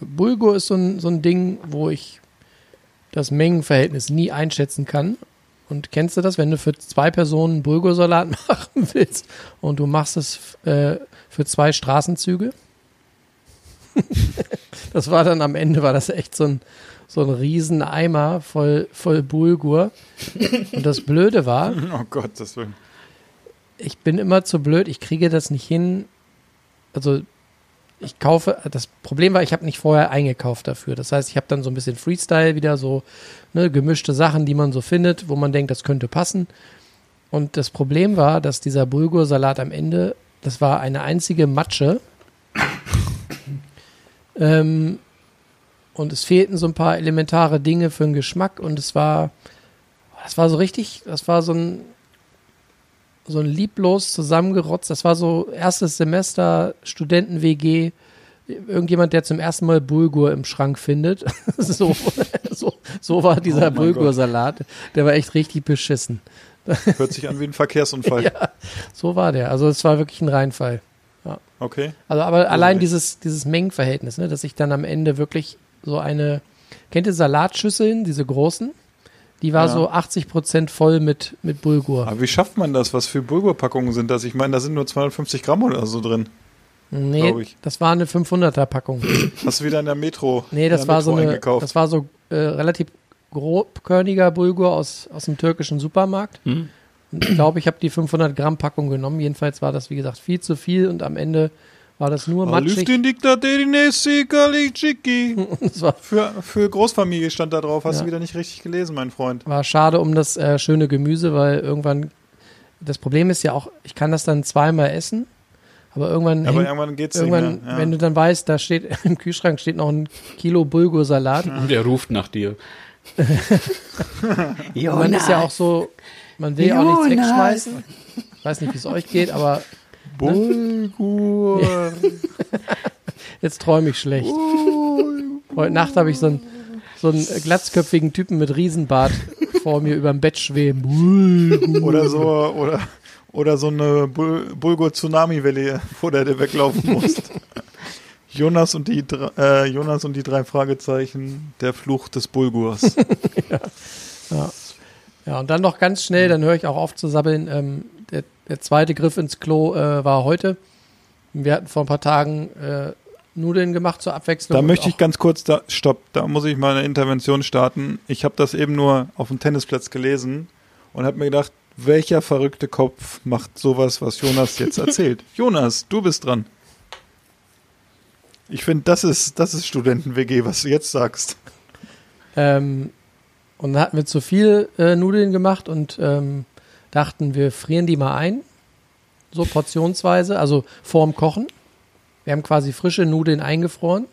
Bulgur 0.00 0.56
ist 0.56 0.66
so 0.66 0.74
ein, 0.74 0.98
so 0.98 1.08
ein 1.08 1.22
Ding, 1.22 1.58
wo 1.64 1.90
ich 1.90 2.20
das 3.12 3.30
Mengenverhältnis 3.30 4.10
nie 4.10 4.32
einschätzen 4.32 4.84
kann. 4.84 5.16
Und 5.68 5.90
kennst 5.90 6.16
du 6.16 6.20
das, 6.20 6.38
wenn 6.38 6.50
du 6.50 6.58
für 6.58 6.72
zwei 6.74 7.10
Personen 7.10 7.62
Bulgursalat 7.62 8.30
machen 8.48 8.88
willst 8.92 9.26
und 9.60 9.78
du 9.78 9.86
machst 9.86 10.16
es 10.16 10.56
äh, 10.64 10.96
für 11.28 11.44
zwei 11.44 11.72
Straßenzüge? 11.72 12.52
das 14.92 15.10
war 15.10 15.24
dann 15.24 15.42
am 15.42 15.54
Ende, 15.54 15.82
war 15.82 15.92
das 15.92 16.08
echt 16.08 16.34
so 16.34 16.44
ein, 16.44 16.60
so 17.06 17.22
ein 17.22 17.30
riesen 17.30 17.82
Eimer 17.82 18.40
voll, 18.40 18.88
voll 18.92 19.22
Bulgur. 19.22 19.90
Und 20.72 20.84
das 20.84 21.00
Blöde 21.02 21.46
war, 21.46 21.74
Oh 21.94 22.04
Gott, 22.08 22.32
das 22.38 22.56
will. 22.56 22.68
ich 23.78 23.98
bin 23.98 24.18
immer 24.18 24.44
zu 24.44 24.60
blöd, 24.60 24.88
ich 24.88 25.00
kriege 25.00 25.28
das 25.28 25.50
nicht 25.50 25.66
hin. 25.66 26.06
Also 26.94 27.22
ich 28.02 28.18
kaufe, 28.18 28.58
das 28.70 28.86
Problem 28.86 29.34
war, 29.34 29.42
ich 29.42 29.52
habe 29.52 29.64
nicht 29.64 29.78
vorher 29.78 30.10
eingekauft 30.10 30.68
dafür. 30.68 30.94
Das 30.94 31.12
heißt, 31.12 31.30
ich 31.30 31.36
habe 31.36 31.46
dann 31.48 31.62
so 31.62 31.70
ein 31.70 31.74
bisschen 31.74 31.96
Freestyle 31.96 32.54
wieder 32.54 32.76
so 32.76 33.02
ne, 33.52 33.70
gemischte 33.70 34.12
Sachen, 34.12 34.44
die 34.44 34.54
man 34.54 34.72
so 34.72 34.80
findet, 34.80 35.28
wo 35.28 35.36
man 35.36 35.52
denkt, 35.52 35.70
das 35.70 35.84
könnte 35.84 36.08
passen. 36.08 36.46
Und 37.30 37.56
das 37.56 37.70
Problem 37.70 38.16
war, 38.16 38.40
dass 38.40 38.60
dieser 38.60 38.86
Bulgursalat 38.86 39.60
am 39.60 39.70
Ende, 39.70 40.16
das 40.42 40.60
war 40.60 40.80
eine 40.80 41.02
einzige 41.02 41.46
Matsche. 41.46 42.00
ähm, 44.36 44.98
und 45.94 46.12
es 46.12 46.24
fehlten 46.24 46.56
so 46.56 46.66
ein 46.66 46.74
paar 46.74 46.96
elementare 46.98 47.60
Dinge 47.60 47.90
für 47.90 48.04
den 48.04 48.14
Geschmack 48.14 48.58
und 48.60 48.78
es 48.78 48.94
war, 48.94 49.30
das 50.24 50.36
war 50.38 50.48
so 50.48 50.56
richtig, 50.56 51.02
das 51.04 51.28
war 51.28 51.42
so 51.42 51.52
ein, 51.52 51.80
so 53.26 53.40
ein 53.40 53.46
lieblos 53.46 54.12
zusammengerotzt. 54.12 54.90
Das 54.90 55.04
war 55.04 55.14
so 55.14 55.48
erstes 55.52 55.96
Semester 55.96 56.74
Studenten-WG. 56.82 57.92
Irgendjemand, 58.48 59.12
der 59.12 59.22
zum 59.22 59.38
ersten 59.38 59.66
Mal 59.66 59.80
Bulgur 59.80 60.32
im 60.32 60.44
Schrank 60.44 60.78
findet. 60.78 61.24
so, 61.56 61.94
so, 62.50 62.74
so 63.00 63.22
war 63.22 63.40
dieser 63.40 63.68
Oh 63.68 63.72
Bulgursalat. 63.72 64.64
Der 64.94 65.04
war 65.04 65.12
echt 65.12 65.34
richtig 65.34 65.64
beschissen. 65.64 66.20
Hört 66.66 67.12
sich 67.12 67.28
an 67.28 67.40
wie 67.40 67.44
ein 67.44 67.52
Verkehrsunfall. 67.52 68.24
Ja, 68.32 68.50
so 68.92 69.16
war 69.16 69.32
der. 69.32 69.50
Also 69.50 69.68
es 69.68 69.82
war 69.84 69.98
wirklich 69.98 70.20
ein 70.20 70.28
Reinfall. 70.28 70.80
Okay. 71.62 71.92
Also 72.08 72.22
aber 72.22 72.50
allein 72.50 72.78
nicht. 72.78 72.82
dieses, 72.82 73.20
dieses 73.20 73.44
Mengenverhältnis, 73.44 74.18
ne, 74.18 74.26
dass 74.26 74.42
ich 74.42 74.56
dann 74.56 74.72
am 74.72 74.82
Ende 74.82 75.16
wirklich 75.16 75.58
so 75.84 75.98
eine, 75.98 76.40
kennt 76.90 77.06
ihr 77.06 77.12
Salatschüsseln, 77.12 78.02
diese 78.02 78.24
großen? 78.24 78.72
Die 79.42 79.52
war 79.52 79.66
Ja. 79.66 79.72
so 79.72 79.88
80 79.90 80.28
Prozent 80.28 80.70
voll 80.70 81.00
mit, 81.00 81.36
mit 81.42 81.60
Bulgur. 81.62 82.06
Aber 82.08 82.20
wie 82.20 82.26
schafft 82.28 82.56
man 82.56 82.72
das? 82.72 82.94
Was 82.94 83.06
für 83.06 83.22
Bulgurpackungen 83.22 83.92
sind 83.92 84.10
das? 84.10 84.24
Ich 84.24 84.34
meine, 84.34 84.52
da 84.52 84.60
sind 84.60 84.74
nur 84.74 84.86
250 84.86 85.42
Gramm 85.42 85.62
oder 85.64 85.84
so 85.86 86.00
drin. 86.00 86.28
Nee, 86.90 87.46
das 87.62 87.80
war 87.80 87.92
eine 87.92 88.04
500er 88.04 88.66
Packung. 88.66 89.02
Hast 89.44 89.60
du 89.60 89.64
wieder 89.64 89.80
in 89.80 89.86
der 89.86 89.94
Metro? 89.94 90.44
Nee, 90.50 90.68
das 90.68 90.86
war 90.86 91.00
so 91.02 91.10
Metro 91.12 91.22
eine, 91.22 91.30
eingekauft? 91.32 91.62
das 91.62 91.74
war 91.74 91.88
so 91.88 92.06
äh, 92.28 92.34
relativ 92.36 92.88
grobkörniger 93.32 94.30
Bulgur 94.30 94.70
aus, 94.70 95.08
aus 95.12 95.24
dem 95.24 95.36
türkischen 95.38 95.80
Supermarkt. 95.80 96.40
Hm? 96.44 96.68
Und 97.10 97.24
ich 97.28 97.34
glaube, 97.34 97.58
ich 97.58 97.66
habe 97.66 97.76
die 97.80 97.90
500 97.90 98.36
Gramm 98.36 98.56
Packung 98.58 98.88
genommen. 98.90 99.20
Jedenfalls 99.20 99.60
war 99.62 99.72
das, 99.72 99.90
wie 99.90 99.96
gesagt, 99.96 100.18
viel 100.18 100.40
zu 100.40 100.54
viel 100.54 100.86
und 100.88 101.02
am 101.02 101.16
Ende 101.16 101.50
war 102.02 102.10
das 102.10 102.26
nur 102.26 102.46
matschig. 102.46 102.78
Es 105.60 105.80
war, 105.82 105.94
Für, 106.00 106.32
für 106.42 106.68
Großfamilie 106.68 107.30
stand 107.30 107.52
da 107.52 107.60
drauf. 107.60 107.84
Hast 107.84 107.96
Ja. 107.96 108.00
du 108.02 108.06
wieder 108.08 108.18
nicht 108.18 108.34
richtig 108.34 108.62
gelesen, 108.62 108.96
mein 108.96 109.12
Freund. 109.12 109.46
war 109.46 109.62
schade 109.62 110.00
um 110.00 110.12
das 110.14 110.36
äh, 110.36 110.58
schöne 110.58 110.88
Gemüse, 110.88 111.32
weil 111.32 111.60
irgendwann, 111.60 112.10
das 112.80 112.98
Problem 112.98 113.30
ist 113.30 113.44
ja 113.44 113.52
auch, 113.52 113.70
ich 113.84 113.94
kann 113.94 114.10
das 114.10 114.24
dann 114.24 114.42
zweimal 114.42 114.90
essen, 114.90 115.26
aber 115.94 116.10
irgendwann, 116.10 116.44
Aber 116.46 116.56
hängt, 116.58 116.66
irgendwann 116.68 116.96
geht's 116.96 117.14
irgendwann 117.16 117.52
nicht 117.52 117.62
mehr. 117.64 117.72
Ja. 117.74 117.78
wenn 117.78 117.90
du 117.92 117.98
dann 117.98 118.16
weißt, 118.16 118.48
da 118.48 118.58
steht 118.58 118.88
im 119.04 119.16
Kühlschrank 119.16 119.60
steht 119.60 119.76
noch 119.76 119.88
ein 119.88 120.08
Kilo 120.38 120.64
Bulgursalat. 120.64 121.46
Und 121.46 121.70
der 121.70 121.82
ruft 121.84 122.10
nach 122.10 122.26
dir. 122.26 122.56
Und 123.16 124.74
man 124.74 125.12
ist 125.14 125.28
ja 125.28 125.40
auch 125.40 125.50
so, 125.50 125.90
man 126.38 126.56
will 126.56 126.66
ja 126.66 126.80
auch 126.80 127.04
nichts 127.06 127.10
wegschmeißen. 127.20 127.84
Ich 128.38 128.44
weiß 128.44 128.60
nicht, 128.60 128.72
wie 128.74 128.78
es 128.78 128.86
euch 128.86 129.06
geht, 129.06 129.30
aber 129.30 129.62
Bulgur. 130.18 131.62
jetzt 133.42 133.62
träume 133.62 133.90
ich 133.90 133.98
schlecht. 133.98 134.32
Heute 135.56 135.72
Nacht 135.72 135.96
habe 135.96 136.10
ich 136.10 136.18
so 136.18 136.26
einen, 136.26 136.40
so 137.00 137.08
einen 137.08 137.26
glatzköpfigen 137.42 138.12
Typen 138.12 138.38
mit 138.38 138.56
Riesenbart 138.56 139.12
vor 139.62 139.80
mir 139.80 139.96
über 139.96 140.12
dem 140.12 140.20
Bett 140.20 140.38
schweben. 140.38 141.82
oder 141.82 142.08
so, 142.08 142.20
oder, 142.20 142.80
oder 143.32 143.56
so 143.56 143.68
eine 143.68 144.06
Bul 144.08 144.54
Bulgur-Tsunami-Welle, 144.54 145.80
vor 145.98 146.10
der 146.10 146.24
du 146.24 146.38
weglaufen 146.38 146.92
musst. 146.92 147.22
Jonas 148.30 148.74
und, 148.74 148.88
die, 148.88 149.04
äh, 149.36 149.66
Jonas 149.66 150.04
und 150.04 150.14
die 150.14 150.22
drei 150.22 150.44
Fragezeichen, 150.44 151.52
der 151.60 151.74
Fluch 151.74 152.08
des 152.08 152.28
Bulgurs. 152.28 152.96
Ja, 155.24 155.38
und 155.38 155.50
dann 155.50 155.62
noch 155.62 155.78
ganz 155.78 156.02
schnell, 156.02 156.28
dann 156.28 156.42
höre 156.42 156.54
ich 156.54 156.66
auch 156.66 156.76
auf 156.76 156.94
zu 156.94 157.08
sabbeln. 157.08 157.48
Ähm, 157.48 157.84
der, 158.48 158.60
zweite 158.60 158.94
Griff 158.94 159.16
ins 159.16 159.40
Klo 159.40 159.74
äh, 159.74 160.04
war 160.04 160.24
heute. 160.24 160.56
Wir 161.32 161.54
hatten 161.54 161.66
vor 161.66 161.84
ein 161.84 161.86
paar 161.86 162.00
Tagen 162.00 162.50
äh, 162.56 162.92
Nudeln 163.34 163.72
gemacht 163.72 164.02
zur 164.02 164.14
Abwechslung. 164.14 164.56
Da 164.56 164.62
möchte 164.62 164.88
ich 164.88 164.96
ganz 164.96 165.18
kurz, 165.18 165.44
da, 165.44 165.62
stopp, 165.68 166.02
da 166.12 166.26
muss 166.26 166.44
ich 166.44 166.56
mal 166.56 166.76
eine 166.76 166.84
Intervention 166.84 167.42
starten. 167.42 167.98
Ich 168.06 168.24
habe 168.24 168.34
das 168.36 168.54
eben 168.54 168.74
nur 168.74 169.08
auf 169.16 169.28
dem 169.28 169.38
Tennisplatz 169.38 169.90
gelesen 169.90 170.48
und 170.92 171.06
habe 171.06 171.18
mir 171.18 171.26
gedacht, 171.26 171.52
welcher 171.76 172.20
verrückte 172.20 172.68
Kopf 172.68 173.20
macht 173.24 173.58
sowas, 173.58 174.02
was 174.02 174.20
Jonas 174.20 174.58
jetzt 174.58 174.78
erzählt? 174.86 175.24
Jonas, 175.34 175.86
du 175.88 176.02
bist 176.02 176.24
dran. 176.24 176.46
Ich 178.48 178.64
finde, 178.64 178.84
das 178.84 179.02
ist, 179.04 179.38
das 179.38 179.54
ist 179.54 179.66
Studenten-WG, 179.66 180.44
was 180.44 180.62
du 180.62 180.68
jetzt 180.68 180.90
sagst. 180.90 181.36
Ähm, 182.36 182.90
und 183.56 183.72
dann 183.72 183.82
hatten 183.82 183.96
wir 183.96 184.04
zu 184.04 184.20
viel 184.20 184.68
äh, 184.76 184.96
Nudeln 184.96 185.32
gemacht 185.32 185.68
und 185.68 185.98
ähm, 186.02 186.44
dachten, 186.92 187.34
wir 187.34 187.50
frieren 187.50 187.88
die 187.88 187.96
mal 187.96 188.16
ein. 188.16 188.42
So 189.32 189.44
portionsweise, 189.44 190.38
also 190.38 190.64
vorm 190.84 191.16
Kochen. 191.16 191.48
Wir 192.24 192.34
haben 192.34 192.44
quasi 192.44 192.72
frische 192.72 193.04
Nudeln 193.04 193.40
eingefroren. 193.40 194.04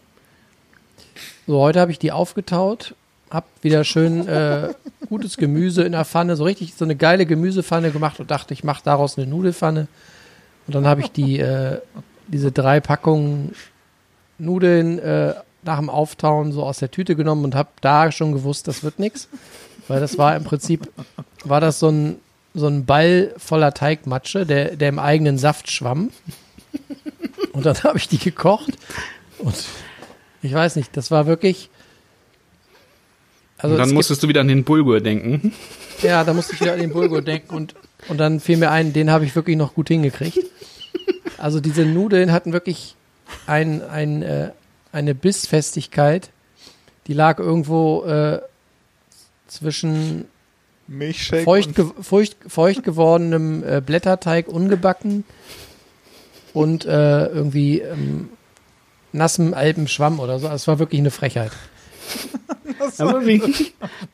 So, 1.46 1.60
heute 1.60 1.80
habe 1.80 1.92
ich 1.92 2.00
die 2.00 2.12
aufgetaut, 2.12 2.96
hab 3.30 3.46
wieder 3.62 3.84
schön 3.84 4.28
äh, 4.28 4.74
gutes 5.08 5.38
Gemüse 5.38 5.84
in 5.84 5.92
der 5.92 6.06
Pfanne, 6.06 6.36
so 6.36 6.46
richtig 6.46 6.74
so 6.76 6.86
eine 6.86 6.96
geile 6.96 7.26
Gemüsepfanne 7.26 7.92
gemacht 7.92 8.20
und 8.20 8.32
dachte, 8.32 8.54
ich 8.54 8.63
mache 8.63 8.82
daraus 8.84 9.18
eine 9.18 9.28
Nudelfanne. 9.28 9.88
Und 10.68 10.76
dann 10.76 10.88
habe 10.88 11.02
ich 11.02 11.12
die, 11.12 11.39
äh, 11.39 11.80
diese 12.28 12.52
drei 12.52 12.80
Packungen 12.80 13.54
Nudeln 14.38 15.00
äh, 15.00 15.34
nach 15.63 15.80
dem 15.80 15.89
Auftauen 15.89 16.52
so 16.52 16.63
aus 16.63 16.80
der 16.80 16.92
Tüte 16.92 17.15
genommen 17.15 17.44
und 17.44 17.56
habe 17.56 17.70
da 17.82 18.12
schon 18.12 18.32
gewusst, 18.32 18.68
das 18.68 18.84
wird 18.84 19.00
nichts. 19.00 19.28
Weil 19.88 20.00
das 20.00 20.18
war 20.18 20.36
im 20.36 20.44
Prinzip, 20.44 20.89
war 21.44 21.60
das 21.60 21.80
so 21.80 21.89
ein, 21.89 22.18
so 22.60 22.67
ein 22.67 22.86
Ball 22.86 23.34
voller 23.38 23.74
Teigmatsche, 23.74 24.45
der, 24.45 24.76
der 24.76 24.89
im 24.89 25.00
eigenen 25.00 25.38
Saft 25.38 25.72
schwamm. 25.72 26.12
Und 27.54 27.65
dann 27.65 27.82
habe 27.84 27.98
ich 27.98 28.08
die 28.08 28.19
gekocht 28.19 28.74
und 29.39 29.56
ich 30.41 30.54
weiß 30.54 30.76
nicht, 30.76 30.95
das 30.95 31.12
war 31.12 31.26
wirklich. 31.26 31.69
Also 33.58 33.74
Und 33.74 33.80
dann 33.80 33.89
es 33.89 33.93
musstest 33.93 34.24
du 34.24 34.28
wieder 34.28 34.41
an 34.41 34.48
den 34.48 34.63
Bulgur 34.63 35.02
denken. 35.02 35.41
gibt, 35.41 35.56
ja, 36.04 36.24
da 36.24 36.34
musste 36.34 36.54
ich 36.54 36.62
wieder 36.62 36.74
an 36.74 36.80
den 36.80 36.93
Bulgur 36.93 37.22
denken 37.22 37.56
und 37.56 37.76
und 38.08 38.17
dann 38.17 38.39
fiel 38.39 38.58
mir 38.58 38.72
ein, 38.72 38.93
den 38.93 39.12
habe 39.12 39.26
ich 39.26 39.36
wirklich 39.36 39.58
noch 39.58 39.74
gut 39.74 39.89
hingekriegt. 39.89 40.39
Also 41.38 41.60
diese 41.60 41.86
Nudeln 41.86 42.32
hatten 42.32 42.54
wirklich 42.54 42.95
ein, 43.45 43.82
ein, 43.82 44.24
äh, 44.24 44.52
eine 44.91 45.15
Bissfestigkeit, 45.15 46.30
die 47.08 47.13
lag 47.13 47.39
irgendwo 47.39 48.04
äh, 48.06 48.41
zwischen 49.48 50.26
Milchshake 50.89 51.43
feucht, 51.43 51.75
ge 51.75 51.86
feucht, 52.02 52.38
feucht 52.47 52.84
gewordenem 52.84 53.63
äh, 53.63 53.82
Blätterteig 53.82 54.47
ungebacken 54.47 55.23
und 56.54 56.86
äh, 56.86 57.25
irgendwie 57.28 57.80
ähm, 57.80 58.30
nassem 59.12 59.54
Alpenschwamm 59.54 60.19
oder 60.19 60.39
so. 60.39 60.47
Also 60.47 60.56
Es 60.56 60.67
war 60.67 60.80
wirklich 60.80 60.99
eine 60.99 61.12
Frechheit. 61.12 61.52
Aber 62.97 63.25
wie, 63.28 63.41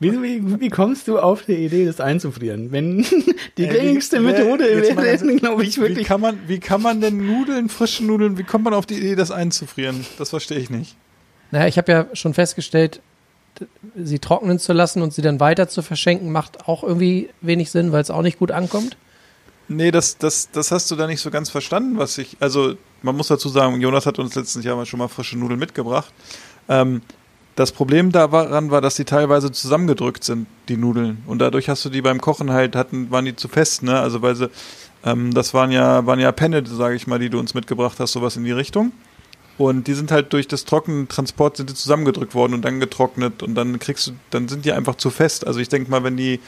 wie, 0.00 0.22
wie, 0.22 0.60
wie 0.60 0.68
kommst 0.68 1.08
du 1.08 1.18
auf 1.18 1.44
die 1.44 1.54
Idee, 1.54 1.86
das 1.86 2.00
einzufrieren? 2.00 2.72
Wenn 2.72 2.98
die 3.56 3.62
wie- 3.64 3.68
gängigste 3.68 4.16
wer- 4.22 4.32
Methode 4.32 4.64
mal 4.94 5.02
wäre, 5.04 5.36
glaube 5.36 5.64
ich, 5.64 5.76
wie 5.78 5.82
wirklich. 5.82 6.06
kann 6.06 6.20
man 6.20 6.38
wie 6.46 6.58
kann 6.60 6.82
man 6.82 7.00
denn 7.00 7.24
Nudeln, 7.26 7.68
frische 7.70 8.04
Nudeln, 8.04 8.36
wie 8.38 8.42
kommt 8.44 8.64
man 8.64 8.74
auf 8.74 8.84
die 8.86 8.94
Idee, 8.98 9.14
das 9.14 9.30
einzufrieren? 9.30 10.04
Das 10.18 10.30
verstehe 10.30 10.58
ich 10.58 10.68
nicht. 10.68 10.96
Naja, 11.52 11.68
ich 11.68 11.78
habe 11.78 11.90
ja 11.92 12.06
schon 12.12 12.34
festgestellt, 12.34 13.00
sie 13.96 14.18
trocknen 14.18 14.58
zu 14.58 14.72
lassen 14.72 15.02
und 15.02 15.12
sie 15.12 15.22
dann 15.22 15.40
weiter 15.40 15.68
zu 15.68 15.82
verschenken, 15.82 16.32
macht 16.32 16.68
auch 16.68 16.82
irgendwie 16.82 17.30
wenig 17.40 17.70
Sinn, 17.70 17.92
weil 17.92 18.02
es 18.02 18.10
auch 18.10 18.22
nicht 18.22 18.38
gut 18.38 18.50
ankommt. 18.50 18.96
Nee, 19.68 19.90
das, 19.90 20.18
das, 20.18 20.50
das 20.50 20.70
hast 20.70 20.90
du 20.90 20.96
da 20.96 21.06
nicht 21.06 21.20
so 21.20 21.30
ganz 21.30 21.50
verstanden, 21.50 21.98
was 21.98 22.18
ich. 22.18 22.36
Also, 22.40 22.74
man 23.02 23.16
muss 23.16 23.28
dazu 23.28 23.48
sagen, 23.48 23.80
Jonas 23.80 24.06
hat 24.06 24.18
uns 24.18 24.34
letztens 24.34 24.64
Jahr 24.64 24.76
mal 24.76 24.86
schon 24.86 24.98
mal 24.98 25.08
frische 25.08 25.36
Nudeln 25.36 25.58
mitgebracht. 25.58 26.12
Ähm, 26.68 27.02
das 27.56 27.72
Problem 27.72 28.12
daran 28.12 28.70
war, 28.70 28.80
dass 28.80 28.96
die 28.96 29.04
teilweise 29.04 29.50
zusammengedrückt 29.50 30.22
sind, 30.22 30.46
die 30.68 30.76
Nudeln. 30.76 31.22
Und 31.26 31.40
dadurch 31.40 31.68
hast 31.68 31.84
du 31.84 31.88
die 31.88 32.02
beim 32.02 32.20
Kochen 32.20 32.52
halt, 32.52 32.76
hatten, 32.76 33.10
waren 33.10 33.24
die 33.24 33.34
zu 33.34 33.48
fest, 33.48 33.82
ne? 33.82 33.98
Also, 33.98 34.22
weil 34.22 34.36
sie, 34.36 34.50
ähm, 35.04 35.34
das 35.34 35.52
waren 35.52 35.72
ja, 35.72 36.06
waren 36.06 36.20
ja 36.20 36.30
Penne, 36.30 36.64
sage 36.64 36.94
ich 36.94 37.08
mal, 37.08 37.18
die 37.18 37.30
du 37.30 37.40
uns 37.40 37.54
mitgebracht 37.54 37.98
hast, 37.98 38.12
sowas 38.12 38.36
in 38.36 38.44
die 38.44 38.52
Richtung. 38.52 38.92
Und 39.58 39.86
die 39.86 39.94
sind 39.94 40.12
halt 40.12 40.32
durch 40.32 40.48
das 40.48 40.66
Trockentransport 40.66 41.56
sind 41.56 41.70
die 41.70 41.74
zusammengedrückt 41.74 42.34
worden 42.34 42.52
und 42.52 42.62
dann 42.62 42.78
getrocknet 42.78 43.42
und 43.42 43.54
dann 43.54 43.78
kriegst 43.78 44.08
du, 44.08 44.12
dann 44.30 44.48
sind 44.48 44.64
die 44.64 44.72
einfach 44.72 44.96
zu 44.96 45.10
fest. 45.10 45.46
Also 45.46 45.60
ich 45.60 45.68
denke 45.68 45.90
mal, 45.90 46.04
wenn 46.04 46.16
die 46.16 46.40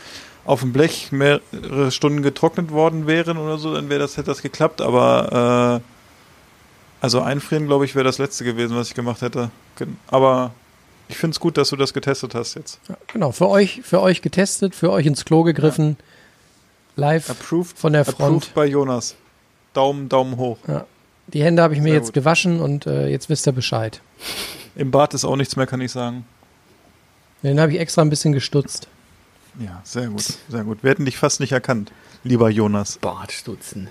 auf 0.44 0.60
dem 0.60 0.72
Blech 0.72 1.10
mehrere 1.10 1.90
Stunden 1.90 2.22
getrocknet 2.22 2.70
worden 2.70 3.06
wären 3.06 3.38
oder 3.38 3.58
so, 3.58 3.74
dann 3.74 3.88
wäre 3.88 4.00
das, 4.00 4.16
hätte 4.16 4.26
das 4.26 4.42
geklappt, 4.42 4.80
aber 4.80 5.80
äh, 5.82 7.00
also 7.00 7.20
einfrieren, 7.20 7.66
glaube 7.66 7.84
ich, 7.84 7.94
wäre 7.94 8.04
das 8.04 8.18
letzte 8.18 8.44
gewesen, 8.44 8.76
was 8.76 8.88
ich 8.88 8.94
gemacht 8.94 9.22
hätte. 9.22 9.50
Aber 10.08 10.52
ich 11.08 11.16
finde 11.16 11.34
es 11.34 11.40
gut, 11.40 11.56
dass 11.56 11.70
du 11.70 11.76
das 11.76 11.94
getestet 11.94 12.34
hast 12.34 12.54
jetzt. 12.54 12.80
Ja, 12.88 12.96
genau, 13.06 13.32
für 13.32 13.48
euch, 13.48 13.82
für 13.82 14.00
euch 14.00 14.20
getestet, 14.20 14.74
für 14.74 14.90
euch 14.90 15.06
ins 15.06 15.24
Klo 15.24 15.42
gegriffen, 15.44 15.96
live 16.96 17.30
Approved, 17.30 17.78
von 17.78 17.92
der 17.92 18.04
Front. 18.04 18.20
approved 18.20 18.54
bei 18.54 18.66
Jonas. 18.66 19.16
Daumen, 19.72 20.08
Daumen 20.08 20.36
hoch. 20.36 20.58
Ja. 20.66 20.84
Die 21.32 21.42
Hände 21.44 21.62
habe 21.62 21.74
ich 21.74 21.80
mir 21.80 21.90
Sehr 21.90 21.94
jetzt 21.94 22.06
gut. 22.06 22.14
gewaschen 22.14 22.60
und 22.60 22.86
äh, 22.86 23.08
jetzt 23.08 23.28
wisst 23.28 23.46
ihr 23.46 23.52
Bescheid. 23.52 24.00
Im 24.74 24.90
Bad 24.90 25.14
ist 25.14 25.24
auch 25.24 25.36
nichts 25.36 25.56
mehr, 25.56 25.66
kann 25.66 25.80
ich 25.80 25.92
sagen. 25.92 26.24
Den 27.42 27.60
habe 27.60 27.72
ich 27.72 27.78
extra 27.78 28.02
ein 28.02 28.10
bisschen 28.10 28.32
gestutzt. 28.32 28.88
Ja, 29.60 29.80
sehr 29.84 30.08
gut, 30.08 30.24
sehr 30.48 30.64
gut. 30.64 30.82
Wir 30.82 30.90
hätten 30.90 31.04
dich 31.04 31.16
fast 31.16 31.40
nicht 31.40 31.52
erkannt, 31.52 31.92
lieber 32.24 32.48
Jonas. 32.48 32.98
Bartstutzen. 32.98 33.88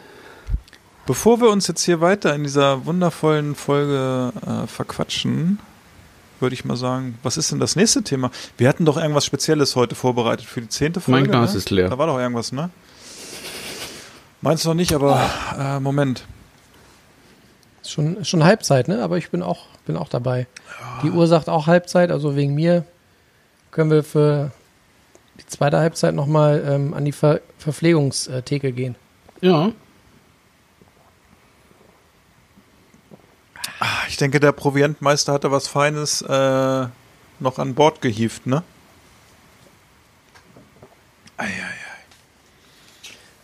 Bevor 1.05 1.39
wir 1.39 1.49
uns 1.49 1.67
jetzt 1.67 1.83
hier 1.83 2.01
weiter 2.01 2.33
in 2.35 2.43
dieser 2.43 2.85
wundervollen 2.85 3.55
Folge 3.55 4.33
äh, 4.45 4.67
verquatschen, 4.67 5.59
würde 6.39 6.53
ich 6.53 6.65
mal 6.65 6.75
sagen, 6.77 7.17
was 7.23 7.37
ist 7.37 7.51
denn 7.51 7.59
das 7.59 7.75
nächste 7.75 8.03
Thema? 8.03 8.31
Wir 8.57 8.67
hatten 8.67 8.85
doch 8.85 8.97
irgendwas 8.97 9.25
Spezielles 9.25 9.75
heute 9.75 9.95
vorbereitet 9.95 10.45
für 10.45 10.61
die 10.61 10.69
zehnte 10.69 10.99
Folge. 10.99 11.21
Mein 11.21 11.31
Glas 11.31 11.53
ne? 11.53 11.57
ist 11.57 11.69
leer. 11.69 11.89
Da 11.89 11.97
war 11.97 12.07
doch 12.07 12.19
irgendwas, 12.19 12.51
ne? 12.51 12.69
Meinst 14.41 14.65
du 14.65 14.69
noch 14.69 14.75
nicht, 14.75 14.93
aber 14.93 15.29
äh, 15.57 15.79
Moment. 15.79 16.25
Ist 17.87 17.93
schon, 17.93 18.17
ist 18.17 18.27
schon 18.27 18.43
Halbzeit, 18.43 18.89
ne? 18.89 19.01
Aber 19.01 19.17
ich 19.17 19.29
bin 19.31 19.41
auch, 19.41 19.65
bin 19.85 19.95
auch 19.95 20.09
dabei. 20.09 20.45
Die 21.03 21.09
Uhr 21.09 21.25
sagt 21.25 21.47
auch 21.47 21.67
Halbzeit, 21.67 22.11
also 22.11 22.35
wegen 22.35 22.53
mir 22.53 22.83
können 23.71 23.89
wir 23.89 24.03
für 24.03 24.51
die 25.39 25.45
zweite 25.45 25.77
Halbzeit 25.77 26.13
nochmal 26.13 26.65
ähm, 26.67 26.93
an 26.93 27.05
die 27.05 27.13
Ver 27.13 27.39
Verpflegungstheke 27.59 28.73
gehen. 28.73 28.95
Ja. 29.39 29.71
Ah, 33.79 33.85
Ich 34.09 34.17
denke, 34.17 34.41
der 34.41 34.51
Proviantmeister 34.51 35.31
hatte 35.31 35.49
was 35.49 35.69
Feines 35.69 36.21
äh, 36.23 36.87
noch 37.39 37.57
an 37.57 37.73
Bord 37.73 38.01
gehievt, 38.01 38.47
ne? 38.47 38.63
Eieiei. 41.37 41.51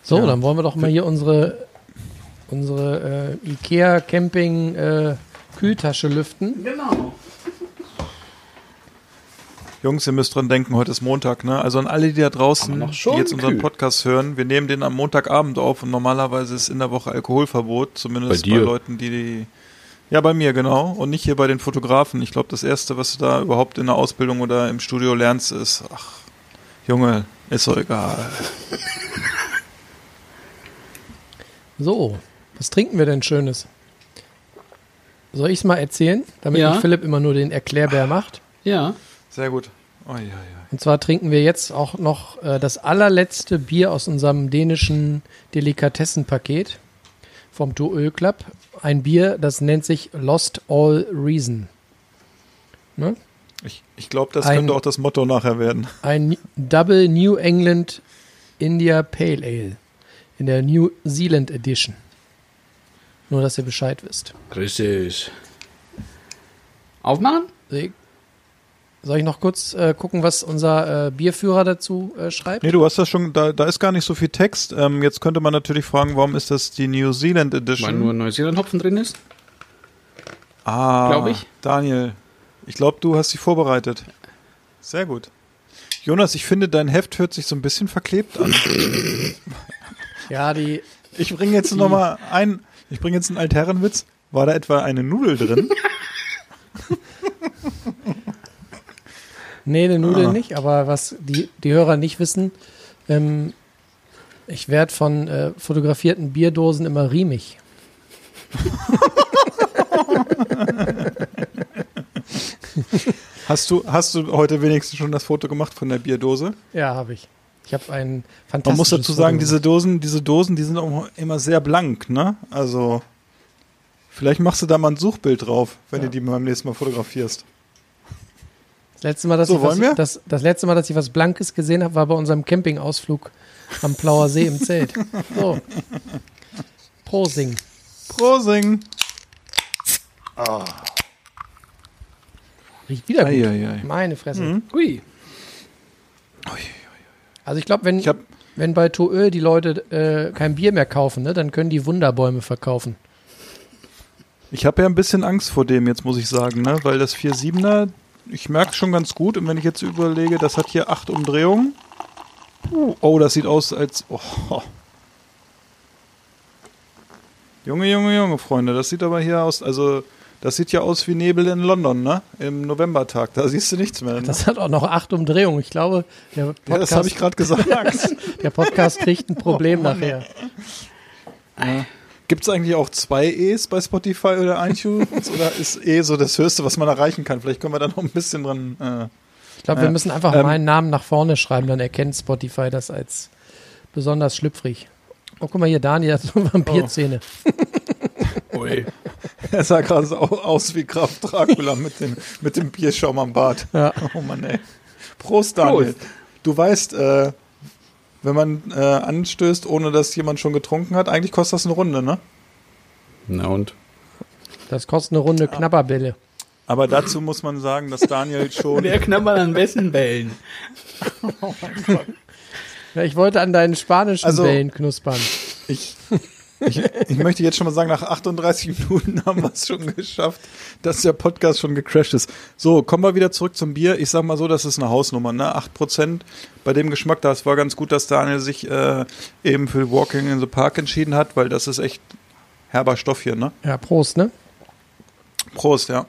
So, 0.02 0.18
Ja. 0.18 0.26
dann 0.26 0.42
wollen 0.42 0.58
wir 0.58 0.64
doch 0.64 0.76
mal 0.76 0.90
hier 0.90 1.06
unsere, 1.06 1.66
unsere 2.54 3.38
äh, 3.44 3.50
Ikea 3.50 4.00
Camping 4.00 4.76
äh, 4.76 5.16
Kühltasche 5.58 6.08
lüften. 6.08 6.64
Genau. 6.64 7.14
Jungs, 9.82 10.08
ihr 10.08 10.14
müsst 10.14 10.34
dran 10.34 10.48
denken, 10.48 10.76
heute 10.76 10.92
ist 10.92 11.02
Montag, 11.02 11.44
ne? 11.44 11.62
Also 11.62 11.78
an 11.78 11.88
alle, 11.88 12.14
die 12.14 12.22
da 12.22 12.30
draußen, 12.30 12.90
die 12.90 13.10
jetzt 13.18 13.34
unseren 13.34 13.56
kühl. 13.56 13.60
Podcast 13.60 14.06
hören, 14.06 14.38
wir 14.38 14.46
nehmen 14.46 14.70
den 14.70 14.82
am 14.82 14.96
Montagabend 14.96 15.60
auf 15.60 15.84
und 15.84 15.92
normalerweise 15.92 16.56
ist 16.56 16.70
in 16.70 16.80
der 16.80 16.90
Woche 16.90 17.12
Alkoholverbot, 17.12 17.98
zumindest 17.98 18.44
Bei 18.44 18.50
bei? 18.50 18.64
Leuten, 18.64 18.98
die 18.98 19.10
die. 19.10 19.46
Ja, 20.10 20.22
bei 20.22 20.34
mir, 20.34 20.54
genau. 20.54 20.92
Und 20.92 21.10
nicht 21.10 21.24
hier 21.24 21.36
bei 21.36 21.48
den 21.48 21.60
Fotografen. 21.60 22.22
Ich 22.22 22.32
glaube, 22.32 22.48
das 22.50 22.64
Erste, 22.64 22.96
was 22.96 23.18
du 23.18 23.26
da 23.26 23.42
überhaupt 23.42 23.78
in 23.78 23.88
der 23.88 23.96
Ausbildung 23.96 24.40
oder 24.40 24.70
im 24.70 24.80
Studio 24.80 25.16
lernst, 25.16 25.52
ist, 25.52 25.84
ach, 25.94 26.12
Junge, 26.88 27.26
ist 27.50 27.68
doch 27.68 27.76
egal. 27.76 28.18
So, 31.80 32.20
was 32.58 32.70
trinken 32.70 32.98
wir 32.98 33.06
denn 33.06 33.22
Schönes? 33.22 33.68
Soll 35.34 35.50
ich 35.50 35.60
es 35.60 35.64
mal 35.64 35.78
erzählen, 35.78 36.24
damit 36.42 36.62
Ja. 36.62 36.72
nicht 36.72 36.82
Philipp 36.82 37.04
immer 37.04 37.20
nur 37.20 37.34
den 37.34 37.52
Erklärbär 37.52 38.06
macht? 38.08 38.42
Ja. 38.64 38.94
Sehr 39.30 39.50
gut. 39.50 39.70
Oh, 40.08 40.14
ja, 40.14 40.20
ja. 40.22 40.28
Und 40.72 40.80
zwar 40.82 41.00
trinken 41.00 41.32
wir 41.32 41.42
jetzt 41.44 41.72
auch 41.72 41.98
noch 41.98 42.42
äh, 42.44 42.60
das 42.60 42.78
allerletzte 42.78 43.58
Bier 43.58 43.92
aus 43.92 44.08
unserem 44.08 44.50
dänischen 44.50 45.22
Delikatessenpaket 45.56 46.78
vom 47.52 47.74
Duöl 47.74 48.12
Club. 48.12 48.38
Ein 48.82 49.02
Bier, 49.04 49.38
das 49.40 49.62
nennt 49.62 49.86
sich 49.86 50.10
Lost 50.14 50.62
All 50.68 51.08
Reason. 51.12 51.68
Ne? 52.96 53.16
Ich, 53.64 53.82
ich 53.96 54.10
glaube, 54.10 54.34
das 54.34 54.46
Ein- 54.46 54.58
könnte 54.58 54.74
auch 54.74 54.82
das 54.82 54.98
Motto 54.98 55.26
nachher 55.26 55.58
werden. 55.58 55.88
Ein 56.02 56.38
Double 56.58 57.08
New 57.08 57.36
England 57.38 58.02
India 58.60 59.02
Pale 59.04 59.44
Ale 59.44 59.78
in 60.38 60.46
der 60.46 60.62
New 60.62 60.90
Zealand 61.08 61.50
Edition. 61.50 61.96
Nur, 63.34 63.42
dass 63.42 63.58
ihr 63.58 63.64
Bescheid 63.64 64.04
wisst. 64.08 64.36
Richtig. 64.56 65.32
Aufmachen? 67.02 67.46
Soll 69.02 69.18
ich 69.18 69.24
noch 69.24 69.40
kurz 69.40 69.74
äh, 69.74 69.96
gucken, 69.98 70.22
was 70.22 70.44
unser 70.44 71.08
äh, 71.08 71.10
Bierführer 71.10 71.64
dazu 71.64 72.14
äh, 72.16 72.30
schreibt? 72.30 72.62
Nee, 72.62 72.70
du 72.72 72.86
hast 72.86 73.00
das 73.00 73.10
schon, 73.10 73.34
da, 73.34 73.52
da 73.52 73.66
ist 73.66 73.80
gar 73.80 73.92
nicht 73.92 74.06
so 74.06 74.14
viel 74.14 74.30
Text. 74.30 74.72
Ähm, 74.78 75.02
jetzt 75.02 75.20
könnte 75.20 75.40
man 75.40 75.52
natürlich 75.52 75.84
fragen, 75.84 76.16
warum 76.16 76.36
ist 76.36 76.52
das 76.52 76.70
die 76.70 76.88
New 76.88 77.12
Zealand 77.12 77.56
Edition? 77.56 77.88
Weil 77.90 77.96
nur 77.96 78.14
Neuseeland-Hopfen 78.14 78.78
drin 78.78 78.98
ist. 78.98 79.16
Ah, 80.64 81.10
Glaub 81.10 81.26
ich. 81.28 81.48
Daniel, 81.62 82.14
ich 82.68 82.76
glaube, 82.76 83.00
du 83.02 83.16
hast 83.16 83.34
dich 83.34 83.40
vorbereitet. 83.40 84.04
Sehr 84.80 85.08
gut. 85.08 85.32
Jonas, 86.04 86.36
ich 86.36 86.46
finde, 86.46 86.70
dein 86.70 86.88
Heft 86.88 87.18
hört 87.18 87.34
sich 87.34 87.48
so 87.48 87.56
ein 87.56 87.64
bisschen 87.64 87.88
verklebt 87.88 88.40
an. 88.40 88.54
Ja, 90.30 90.54
die, 90.54 90.84
Ich 91.18 91.36
bringe 91.36 91.54
jetzt 91.54 91.76
noch 91.76 91.90
mal 91.90 92.20
ein, 92.32 92.60
ich 92.94 93.00
bringe 93.00 93.18
jetzt 93.18 93.30
einen 93.30 93.40
Altherrenwitz. 93.40 94.06
War 94.32 94.46
da 94.46 94.54
etwa 94.54 94.84
eine 94.84 95.04
Nudel 95.04 95.38
drin? 95.38 95.70
Nee, 99.66 99.86
eine 99.86 99.98
Nudel 99.98 100.26
Ah. 100.28 100.34
nicht, 100.34 100.58
aber 100.58 100.88
was 100.88 101.16
die, 101.20 101.48
die 101.64 101.72
Hörer 101.72 101.96
nicht 101.96 102.20
wissen, 102.20 102.52
ähm, 103.08 103.54
ich 104.46 104.68
werde 104.68 104.94
von 104.94 105.30
äh, 105.30 105.52
fotografierten 105.58 106.34
Bierdosen 106.34 106.86
immer 106.86 107.14
riemig. 107.14 107.58
Hast 113.48 113.70
du, 113.70 113.84
hast 113.86 114.16
du 114.16 114.32
heute 114.32 114.62
wenigstens 114.62 114.98
schon 114.98 115.12
das 115.12 115.26
Foto 115.26 115.48
gemacht 115.48 115.74
von 115.74 115.90
der 115.90 116.00
Bierdose? 116.00 116.54
Ja, 116.72 116.96
habe 116.96 117.14
ich. 117.14 117.28
Ich 117.66 117.74
habe 117.74 117.92
ein 117.94 118.24
fantastisches 118.48 118.66
Man 118.68 118.78
muss 118.78 118.90
dazu 118.90 119.14
sagen, 119.14 119.40
diese 119.40 119.62
Dosen, 119.62 120.00
diese 120.00 120.22
Dosen, 120.22 120.56
die 120.56 120.64
sind 120.64 120.78
auch 120.78 121.08
immer 121.16 121.40
sehr 121.40 121.62
blank, 121.62 122.10
ne? 122.10 122.36
Also, 122.50 123.02
vielleicht 124.10 124.40
machst 124.42 124.62
du 124.62 124.66
da 124.66 124.78
mal 124.78 124.92
ein 124.92 124.98
Suchbild 124.98 125.46
drauf, 125.48 125.78
wenn 125.90 126.02
Ja. 126.02 126.08
du 126.08 126.12
die 126.12 126.20
beim 126.20 126.44
nächsten 126.44 126.68
Mal 126.68 126.74
fotografierst. 126.74 127.46
Das 128.96 129.04
letzte 129.04 129.28
Mal, 129.28 129.38
dass 129.38 129.48
So, 129.50 129.56
ich 129.58 129.62
was? 129.64 129.96
Das, 129.96 130.22
das 130.26 130.42
letzte 130.42 130.68
Mal, 130.68 130.76
dass 130.76 130.90
ich 130.90 130.96
was 130.96 131.10
Blankes 131.10 131.54
gesehen 131.54 131.84
habe, 131.84 131.96
war 131.96 132.06
bei 132.06 132.16
unserem 132.16 132.44
Campingausflug 132.46 133.32
am 133.82 133.96
Plauer 133.96 134.30
See 134.30 134.46
im 134.46 134.60
Zelt. 134.62 134.94
So. 135.36 135.60
Prosing. 137.06 137.56
Prosing. 138.10 138.80
Riecht 142.90 143.08
wieder 143.08 143.24
gut. 143.24 143.30
Eieiei. 143.34 143.82
Meine 143.86 144.16
Fresse. 144.16 144.42
Mhm. 144.42 144.64
Ui. 144.74 145.02
Also 147.46 147.60
ich 147.60 147.66
glaube, 147.66 147.86
wenn, 147.86 148.00
Ich 148.00 148.10
wenn 148.56 148.74
bei 148.74 148.90
Toöl 148.90 149.32
die 149.32 149.40
Leute 149.40 149.84
äh, 149.92 150.32
kein 150.32 150.56
Bier 150.56 150.72
mehr 150.72 150.86
kaufen, 150.86 151.24
ne, 151.24 151.34
dann 151.34 151.52
können 151.52 151.70
die 151.70 151.86
Wunderbäume 151.86 152.42
verkaufen. 152.42 152.96
Ich 154.52 154.68
habe 154.68 154.84
ja 154.84 154.88
ein 154.88 154.94
bisschen 154.94 155.24
Angst 155.24 155.50
vor 155.50 155.66
dem, 155.66 155.88
jetzt 155.88 156.06
muss 156.06 156.18
ich 156.18 156.30
sagen, 156.30 156.62
ne? 156.62 156.78
weil 156.84 157.00
das 157.00 157.16
4.7er, 157.16 157.90
ich 158.30 158.50
merke 158.50 158.70
es 158.70 158.76
schon 158.76 158.92
ganz 158.92 159.16
gut. 159.16 159.36
Und 159.38 159.48
wenn 159.48 159.58
ich 159.58 159.64
jetzt 159.64 159.82
überlege, 159.82 160.38
das 160.38 160.58
hat 160.58 160.68
hier 160.68 160.90
acht 160.90 161.10
Umdrehungen. 161.10 161.74
Uh, 162.72 162.96
Oh, 163.02 163.20
das 163.20 163.34
sieht 163.34 163.46
aus 163.46 163.74
als. 163.74 164.06
Oh. 164.10 164.62
Junge, 167.66 167.90
Junge, 167.90 168.16
Junge, 168.16 168.38
Freunde, 168.38 168.74
das 168.74 168.90
sieht 168.90 169.02
aber 169.04 169.22
hier 169.22 169.42
aus. 169.42 169.64
Also, 169.64 170.04
das 170.44 170.58
sieht 170.58 170.74
ja 170.74 170.82
aus 170.82 171.08
wie 171.08 171.16
Nebel 171.16 171.48
in 171.48 171.60
London, 171.60 172.04
ne? 172.04 172.22
Im 172.38 172.64
Novembertag. 172.68 173.34
Da 173.34 173.48
siehst 173.48 173.72
du 173.72 173.78
nichts 173.78 174.02
mehr. 174.02 174.16
Ne? 174.16 174.24
Das 174.24 174.46
hat 174.46 174.58
auch 174.58 174.68
noch 174.68 174.84
acht 174.84 175.14
Umdrehungen. 175.14 175.62
Ich 175.62 175.70
glaube, 175.70 176.04
der 176.36 176.48
ja, 176.48 176.52
Podcast, 176.54 176.82
das 176.82 176.92
habe 176.98 177.08
ich 177.08 177.16
gerade 177.16 177.36
gesagt. 177.38 177.66
der 178.44 178.50
Podcast 178.50 179.00
kriegt 179.00 179.30
ein 179.30 179.36
Problem 179.36 179.80
Oh 179.80 179.84
nachher. 179.84 180.24
Gibt 182.28 182.44
es 182.44 182.50
eigentlich 182.50 182.76
auch 182.76 182.90
zwei 182.90 183.28
E's 183.28 183.68
bei 183.68 183.80
Spotify 183.80 184.36
oder 184.40 184.68
iTunes? 184.68 185.08
oder 185.34 185.50
ist 185.56 185.86
E 185.86 186.02
so 186.02 186.18
das 186.18 186.38
Höchste, 186.38 186.66
was 186.66 186.76
man 186.76 186.90
erreichen 186.90 187.24
kann? 187.24 187.40
Vielleicht 187.40 187.62
können 187.62 187.74
wir 187.74 187.80
da 187.80 187.88
noch 187.88 187.98
ein 187.98 188.10
bisschen 188.10 188.44
dran. 188.44 188.76
Äh, 188.82 189.08
Ich 189.60 189.64
glaube, 189.64 189.80
wir 189.82 189.86
Ja. 189.86 189.92
müssen 189.92 190.12
einfach 190.12 190.36
Ähm, 190.36 190.42
meinen 190.44 190.66
Namen 190.66 190.90
nach 190.90 191.04
vorne 191.04 191.38
schreiben, 191.38 191.68
dann 191.68 191.80
erkennt 191.80 192.16
Spotify 192.18 192.70
das 192.70 192.92
als 192.92 193.30
besonders 193.94 194.36
schlüpfrig. 194.36 194.90
Oh, 195.40 195.48
guck 195.48 195.60
mal 195.62 195.70
hier, 195.70 195.80
Daniel 195.80 196.14
hat 196.16 196.22
so 196.22 196.32
Vampirzähne. 196.52 197.22
Ui. 198.54 198.86
Er 199.52 199.64
sah 199.64 199.82
gerade 199.82 200.06
so 200.08 200.18
au- 200.18 200.42
aus 200.42 200.76
wie 200.76 200.84
Graf 200.86 201.20
Dracula 201.20 201.76
mit 201.76 202.00
dem, 202.00 202.16
mit 202.42 202.56
dem 202.58 202.72
Bierschaum 202.72 203.20
am 203.20 203.34
Bart. 203.34 203.68
Ja. 203.74 203.94
Oh 204.14 204.22
Mann, 204.22 204.44
ey. 204.44 204.60
Prost, 205.20 205.58
Daniel. 205.58 205.96
Du 206.44 206.56
weißt, 206.58 206.94
äh, 206.94 207.32
wenn 208.22 208.36
man 208.36 208.62
äh, 208.76 208.80
anstößt, 208.80 209.66
ohne 209.66 209.92
dass 209.92 210.16
jemand 210.16 210.40
schon 210.40 210.54
getrunken 210.54 210.96
hat, 210.96 211.08
eigentlich 211.10 211.32
kostet 211.32 211.54
das 211.60 211.66
eine 211.66 211.76
Runde, 211.76 212.02
ne? 212.02 212.18
Na 213.28 213.48
und? 213.48 213.74
Das 214.70 214.88
kostet 214.88 215.14
eine 215.14 215.20
Runde 215.20 215.48
Knabberbälle. 215.48 216.16
Aber 216.68 216.88
dazu 216.88 217.20
muss 217.22 217.44
man 217.44 217.60
sagen, 217.62 217.90
dass 217.92 218.02
Daniel 218.02 218.52
schon. 218.52 218.84
Wer 218.84 219.00
knabbert 219.00 219.38
an 219.40 219.54
wessen 219.56 219.92
Bällen? 219.92 220.32
Ja, 222.96 223.02
ich 223.02 223.16
wollte 223.16 223.42
an 223.42 223.54
deinen 223.54 223.76
spanischen 223.76 224.26
Also- 224.26 224.44
Bällen 224.44 224.70
knuspern. 224.72 225.20
Ich, 225.68 225.96
ich, 226.66 226.82
ich 227.10 227.18
möchte 227.18 227.44
jetzt 227.44 227.58
schon 227.58 227.66
mal 227.66 227.72
sagen, 227.72 227.90
nach 227.90 228.04
38 228.04 228.80
Minuten 228.80 229.24
haben 229.26 229.42
wir 229.42 229.52
es 229.54 229.68
schon 229.68 229.96
geschafft, 229.96 230.42
dass 230.82 231.02
der 231.02 231.14
Podcast 231.14 231.60
schon 231.60 231.76
gecrashed 231.76 232.14
ist. 232.14 232.32
So, 232.58 232.84
kommen 232.84 233.04
wir 233.04 233.16
wieder 233.16 233.32
zurück 233.32 233.56
zum 233.56 233.74
Bier. 233.74 234.00
Ich 234.00 234.10
sag 234.10 234.24
mal 234.24 234.38
so, 234.38 234.48
das 234.48 234.66
ist 234.66 234.80
eine 234.80 234.90
Hausnummer, 234.90 235.34
ne? 235.34 235.56
8% 235.56 236.20
bei 236.64 236.74
dem 236.74 236.90
Geschmack, 236.90 237.22
das 237.22 237.46
war 237.46 237.56
ganz 237.56 237.76
gut, 237.76 237.92
dass 237.92 238.08
Daniel 238.08 238.40
sich 238.40 238.70
äh, 238.70 239.06
eben 239.44 239.68
für 239.68 239.92
Walking 239.92 240.32
in 240.32 240.40
the 240.40 240.46
Park 240.46 240.78
entschieden 240.78 241.16
hat, 241.16 241.36
weil 241.36 241.50
das 241.50 241.68
ist 241.68 241.80
echt 241.80 242.02
herber 242.70 242.98
Stoff 242.98 243.22
hier, 243.22 243.36
ne? 243.36 243.52
Ja, 243.64 243.78
Prost, 243.78 244.18
ne? 244.18 244.32
Prost, 245.54 245.90
ja. 245.90 246.06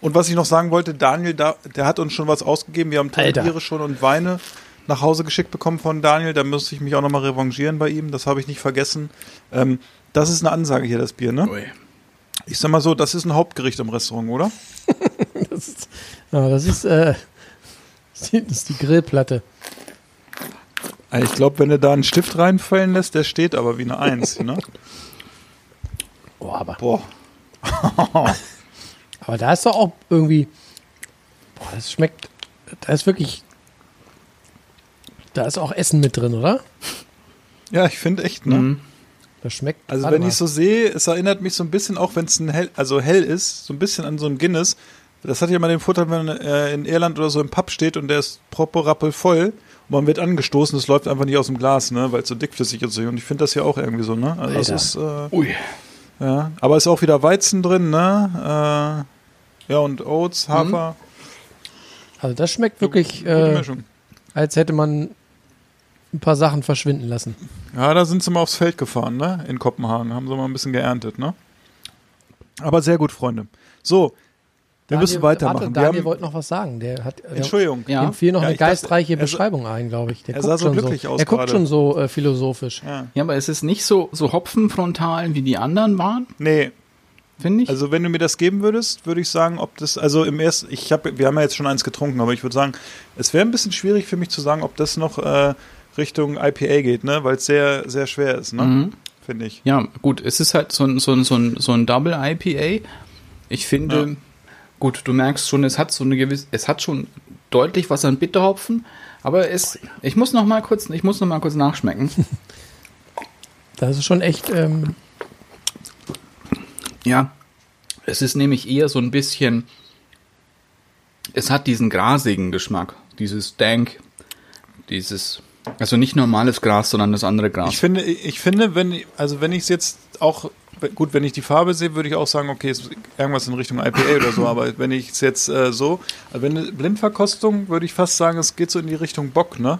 Und 0.00 0.14
was 0.14 0.28
ich 0.28 0.34
noch 0.34 0.44
sagen 0.44 0.70
wollte, 0.70 0.94
Daniel, 0.94 1.34
da, 1.34 1.56
der 1.74 1.86
hat 1.86 1.98
uns 1.98 2.12
schon 2.12 2.28
was 2.28 2.42
ausgegeben. 2.42 2.90
Wir 2.90 3.00
haben 3.00 3.10
tolle. 3.10 3.32
Biere 3.32 3.60
schon 3.60 3.80
und 3.80 4.00
Weine 4.00 4.38
nach 4.86 5.02
Hause 5.02 5.24
geschickt 5.24 5.50
bekommen 5.50 5.78
von 5.78 6.02
Daniel. 6.02 6.32
Da 6.32 6.44
müsste 6.44 6.74
ich 6.74 6.80
mich 6.80 6.94
auch 6.94 7.02
nochmal 7.02 7.22
revanchieren 7.22 7.78
bei 7.78 7.88
ihm. 7.88 8.10
Das 8.10 8.26
habe 8.26 8.40
ich 8.40 8.46
nicht 8.46 8.60
vergessen. 8.60 9.10
Ähm, 9.52 9.80
das 10.12 10.30
ist 10.30 10.42
eine 10.42 10.52
Ansage 10.52 10.86
hier, 10.86 10.98
das 10.98 11.12
Bier, 11.12 11.32
ne? 11.32 11.48
Ui. 11.48 11.64
Ich 12.46 12.58
sag 12.58 12.70
mal 12.70 12.80
so, 12.80 12.94
das 12.94 13.14
ist 13.14 13.24
ein 13.24 13.34
Hauptgericht 13.34 13.78
im 13.80 13.88
Restaurant, 13.88 14.30
oder? 14.30 14.50
Das 15.50 15.66
ist, 15.68 15.88
ja, 16.30 16.48
das 16.48 16.64
ist, 16.66 16.84
äh, 16.84 17.14
das 18.14 18.32
ist 18.32 18.68
die 18.68 18.76
Grillplatte. 18.76 19.42
Also 21.10 21.26
Ich 21.26 21.34
glaube, 21.34 21.58
wenn 21.58 21.70
du 21.70 21.78
da 21.78 21.92
einen 21.92 22.04
Stift 22.04 22.36
reinfallen 22.36 22.92
lässt, 22.92 23.14
der 23.14 23.24
steht 23.24 23.54
aber 23.54 23.78
wie 23.78 23.82
eine 23.82 23.98
Eins, 23.98 24.38
ne? 24.38 24.58
Oh, 26.40 26.52
aber, 26.52 26.74
Boah. 26.74 27.02
aber 29.20 29.38
da 29.38 29.52
ist 29.52 29.66
doch 29.66 29.74
auch 29.74 29.92
irgendwie, 30.08 30.46
boah, 31.56 31.68
das 31.74 31.90
schmeckt, 31.90 32.28
da 32.82 32.92
ist 32.92 33.06
wirklich, 33.06 33.42
da 35.32 35.44
ist 35.44 35.58
auch 35.58 35.72
Essen 35.72 35.98
mit 35.98 36.16
drin, 36.16 36.34
oder? 36.34 36.60
Ja, 37.72 37.86
ich 37.86 37.98
finde 37.98 38.22
echt, 38.22 38.46
ne? 38.46 38.54
Mhm. 38.54 38.80
Das 39.42 39.52
schmeckt. 39.52 39.80
Also 39.90 40.10
wenn 40.10 40.22
mal. 40.22 40.28
ich 40.28 40.34
so 40.34 40.46
sehe, 40.46 40.88
es 40.88 41.06
erinnert 41.06 41.40
mich 41.40 41.54
so 41.54 41.62
ein 41.62 41.70
bisschen, 41.70 41.96
auch 41.96 42.16
wenn 42.16 42.24
es 42.24 42.40
ein 42.40 42.48
hell, 42.48 42.70
also 42.74 43.00
hell 43.00 43.22
ist, 43.22 43.66
so 43.66 43.72
ein 43.72 43.78
bisschen 43.78 44.04
an 44.04 44.18
so 44.18 44.26
ein 44.26 44.38
Guinness. 44.38 44.76
Das 45.22 45.42
hat 45.42 45.50
ja 45.50 45.58
mal 45.58 45.68
den 45.68 45.80
Vorteil, 45.80 46.10
wenn 46.10 46.26
man 46.26 46.36
äh, 46.38 46.72
in 46.72 46.84
Irland 46.84 47.18
oder 47.18 47.30
so 47.30 47.40
im 47.40 47.48
Pub 47.48 47.70
steht 47.70 47.96
und 47.96 48.08
der 48.08 48.20
ist 48.20 48.40
proppel 48.50 49.12
voll 49.12 49.52
und 49.88 49.90
man 49.90 50.06
wird 50.06 50.18
angestoßen, 50.18 50.78
es 50.78 50.86
läuft 50.86 51.08
einfach 51.08 51.24
nicht 51.24 51.36
aus 51.36 51.46
dem 51.46 51.58
Glas, 51.58 51.90
ne, 51.90 52.12
weil 52.12 52.22
es 52.22 52.28
so 52.28 52.34
dickflüssig 52.34 52.82
ist. 52.82 52.98
Und 52.98 53.16
ich 53.16 53.24
finde 53.24 53.44
das 53.44 53.52
hier 53.52 53.64
auch 53.64 53.78
irgendwie 53.78 54.04
so, 54.04 54.14
ne? 54.14 54.36
Also 54.38 54.54
das 54.54 54.68
ist, 54.68 54.94
äh, 54.96 55.34
Ui. 55.34 55.48
ja. 56.20 56.52
Aber 56.60 56.76
ist 56.76 56.86
auch 56.86 57.02
wieder 57.02 57.22
Weizen 57.22 57.62
drin, 57.62 57.90
ne? 57.90 59.06
Äh, 59.68 59.72
ja, 59.72 59.78
und 59.78 60.04
Oats, 60.06 60.48
Hafer. 60.48 60.96
Also 62.20 62.34
das 62.34 62.50
schmeckt 62.52 62.80
wirklich, 62.80 63.20
Gute 63.20 63.30
äh, 63.30 63.76
als 64.34 64.56
hätte 64.56 64.72
man 64.72 65.10
ein 66.12 66.20
paar 66.20 66.36
Sachen 66.36 66.62
verschwinden 66.62 67.08
lassen. 67.08 67.34
Ja, 67.76 67.94
da 67.94 68.04
sind 68.04 68.22
sie 68.22 68.30
mal 68.30 68.40
aufs 68.40 68.54
Feld 68.56 68.78
gefahren, 68.78 69.16
ne? 69.16 69.44
In 69.48 69.58
Kopenhagen. 69.58 70.12
Haben 70.14 70.26
sie 70.28 70.34
mal 70.36 70.44
ein 70.46 70.52
bisschen 70.52 70.72
geerntet, 70.72 71.18
ne? 71.18 71.34
Aber 72.60 72.82
sehr 72.82 72.98
gut, 72.98 73.12
Freunde. 73.12 73.46
So, 73.82 74.08
wir 74.88 74.96
Daniel- 74.96 75.00
müssen 75.02 75.22
weitermachen. 75.22 75.54
Warte, 75.60 75.66
wir 75.68 75.82
Daniel 75.82 75.98
haben, 76.00 76.04
wollte 76.06 76.22
noch 76.22 76.34
was 76.34 76.48
sagen. 76.48 76.80
Der 76.80 77.04
hat, 77.04 77.22
der, 77.22 77.36
Entschuldigung. 77.36 77.84
Ja. 77.86 78.02
dem 78.04 78.14
fiel 78.14 78.32
noch 78.32 78.40
Ja, 78.40 78.46
eine 78.48 78.54
ich 78.54 78.58
dachte, 78.58 78.70
geistreiche 78.72 79.12
er 79.12 79.16
sa- 79.18 79.20
Beschreibung 79.22 79.66
ein, 79.66 79.88
glaube 79.90 80.12
ich. 80.12 80.22
Der 80.24 80.34
er 80.36 80.40
guckt 80.40 80.50
sah 80.50 80.58
so 80.58 80.64
schon 80.66 80.72
glücklich 80.76 81.02
so, 81.02 81.08
aus 81.10 81.20
Er 81.20 81.26
guckt 81.26 81.38
gerade. 81.40 81.52
schon 81.52 81.66
so 81.66 81.98
äh, 81.98 82.08
philosophisch. 82.08 82.82
Ja. 82.84 83.06
Ja, 83.14 83.22
aber 83.22 83.36
es 83.36 83.48
ist 83.48 83.62
nicht 83.62 83.84
so, 83.84 84.08
so 84.12 84.32
hopfenfrontal, 84.32 85.34
wie 85.34 85.42
die 85.42 85.58
anderen 85.58 85.98
waren, 85.98 86.26
Nee, 86.38 86.72
finde 87.38 87.64
ich. 87.64 87.68
also 87.70 87.90
wenn 87.92 88.02
du 88.02 88.08
mir 88.08 88.18
das 88.18 88.38
geben 88.38 88.62
würdest, 88.62 89.06
würde 89.06 89.20
ich 89.20 89.28
sagen, 89.28 89.58
ob 89.58 89.76
das, 89.76 89.98
also 89.98 90.24
im 90.24 90.40
ersten, 90.40 90.68
ich 90.72 90.90
habe, 90.90 91.16
wir 91.18 91.26
haben 91.26 91.36
ja 91.36 91.42
jetzt 91.42 91.54
schon 91.54 91.66
eins 91.66 91.84
getrunken, 91.84 92.20
aber 92.20 92.32
ich 92.32 92.42
würde 92.42 92.54
sagen, 92.54 92.72
es 93.16 93.32
wäre 93.34 93.44
ein 93.44 93.50
bisschen 93.50 93.72
schwierig 93.72 94.06
für 94.06 94.16
mich 94.16 94.30
zu 94.30 94.40
sagen, 94.40 94.62
ob 94.62 94.74
das 94.76 94.96
noch 94.96 95.18
äh, 95.18 95.54
Richtung 95.98 96.36
IPA 96.36 96.80
geht, 96.82 97.04
ne? 97.04 97.22
Weil 97.24 97.36
es 97.36 97.46
sehr, 97.46 97.88
sehr 97.90 98.06
schwer 98.06 98.36
ist, 98.38 98.52
ne? 98.54 98.62
Mhm. 98.62 98.92
Finde 99.26 99.44
ich. 99.46 99.60
Ja, 99.64 99.86
gut, 100.00 100.22
es 100.22 100.40
ist 100.40 100.54
halt 100.54 100.72
so 100.72 100.84
ein, 100.84 100.98
so 101.00 101.12
ein, 101.12 101.22
so 101.24 101.34
ein, 101.36 101.56
so 101.58 101.72
ein 101.72 101.84
Double 101.84 102.14
IPA. 102.18 102.84
Ich 103.50 103.66
finde, 103.66 103.96
Ja. 104.08 104.16
gut, 104.80 105.02
du 105.04 105.12
merkst 105.12 105.48
schon, 105.48 105.64
es 105.64 105.78
hat 105.78 105.92
so 105.92 106.04
eine 106.04 106.16
gewisse, 106.16 106.46
es 106.50 106.66
hat 106.68 106.80
schon 106.80 107.08
deutlich 107.50 107.90
was 107.90 108.04
an 108.06 108.16
Bitterhopfen, 108.16 108.86
aber 109.22 109.50
es, 109.50 109.78
ich 110.00 110.16
muss 110.16 110.32
noch 110.32 110.44
mal 110.46 110.62
kurz, 110.62 110.88
ich 110.88 111.02
muss 111.04 111.20
noch 111.20 111.26
mal 111.28 111.40
kurz 111.40 111.54
nachschmecken. 111.54 112.10
Das 113.76 113.96
ist 113.98 114.04
schon 114.04 114.22
echt, 114.22 114.50
ähm, 114.50 114.94
ja, 117.04 117.30
es 118.06 118.22
ist 118.22 118.34
nämlich 118.36 118.68
eher 118.68 118.88
so 118.88 118.98
ein 118.98 119.10
bisschen, 119.10 119.64
es 121.34 121.50
hat 121.50 121.66
diesen 121.66 121.90
grasigen 121.90 122.50
Geschmack, 122.52 122.94
dieses 123.18 123.56
Dank, 123.56 124.00
dieses, 124.88 125.42
also 125.78 125.96
nicht 125.96 126.16
normales 126.16 126.60
Gras, 126.60 126.90
sondern 126.90 127.12
das 127.12 127.24
andere 127.24 127.50
Gras. 127.50 127.70
Ich 127.70 127.78
finde, 127.78 128.02
ich 128.02 128.40
finde, 128.40 128.74
wenn, 128.74 129.00
also 129.16 129.40
wenn 129.40 129.52
ich 129.52 129.62
es 129.62 129.68
jetzt 129.68 129.98
auch, 130.20 130.50
gut, 130.94 131.12
wenn 131.12 131.24
ich 131.24 131.32
die 131.32 131.42
Farbe 131.42 131.74
sehe, 131.74 131.94
würde 131.94 132.08
ich 132.08 132.14
auch 132.14 132.26
sagen, 132.26 132.48
okay, 132.50 132.70
es 132.70 132.80
ist 132.80 132.90
irgendwas 133.16 133.48
in 133.48 133.54
Richtung 133.54 133.78
IPA 133.78 134.16
oder 134.16 134.32
so, 134.32 134.46
aber 134.48 134.78
wenn 134.78 134.90
ich 134.92 135.10
es 135.10 135.20
jetzt 135.20 135.48
äh, 135.48 135.72
so, 135.72 136.00
also 136.32 136.42
wenn 136.42 136.56
eine 136.56 136.72
Blindverkostung, 136.72 137.68
würde 137.68 137.86
ich 137.86 137.92
fast 137.92 138.16
sagen, 138.16 138.38
es 138.38 138.56
geht 138.56 138.70
so 138.70 138.78
in 138.78 138.86
die 138.86 138.94
Richtung 138.94 139.30
Bock, 139.30 139.58
ne? 139.58 139.78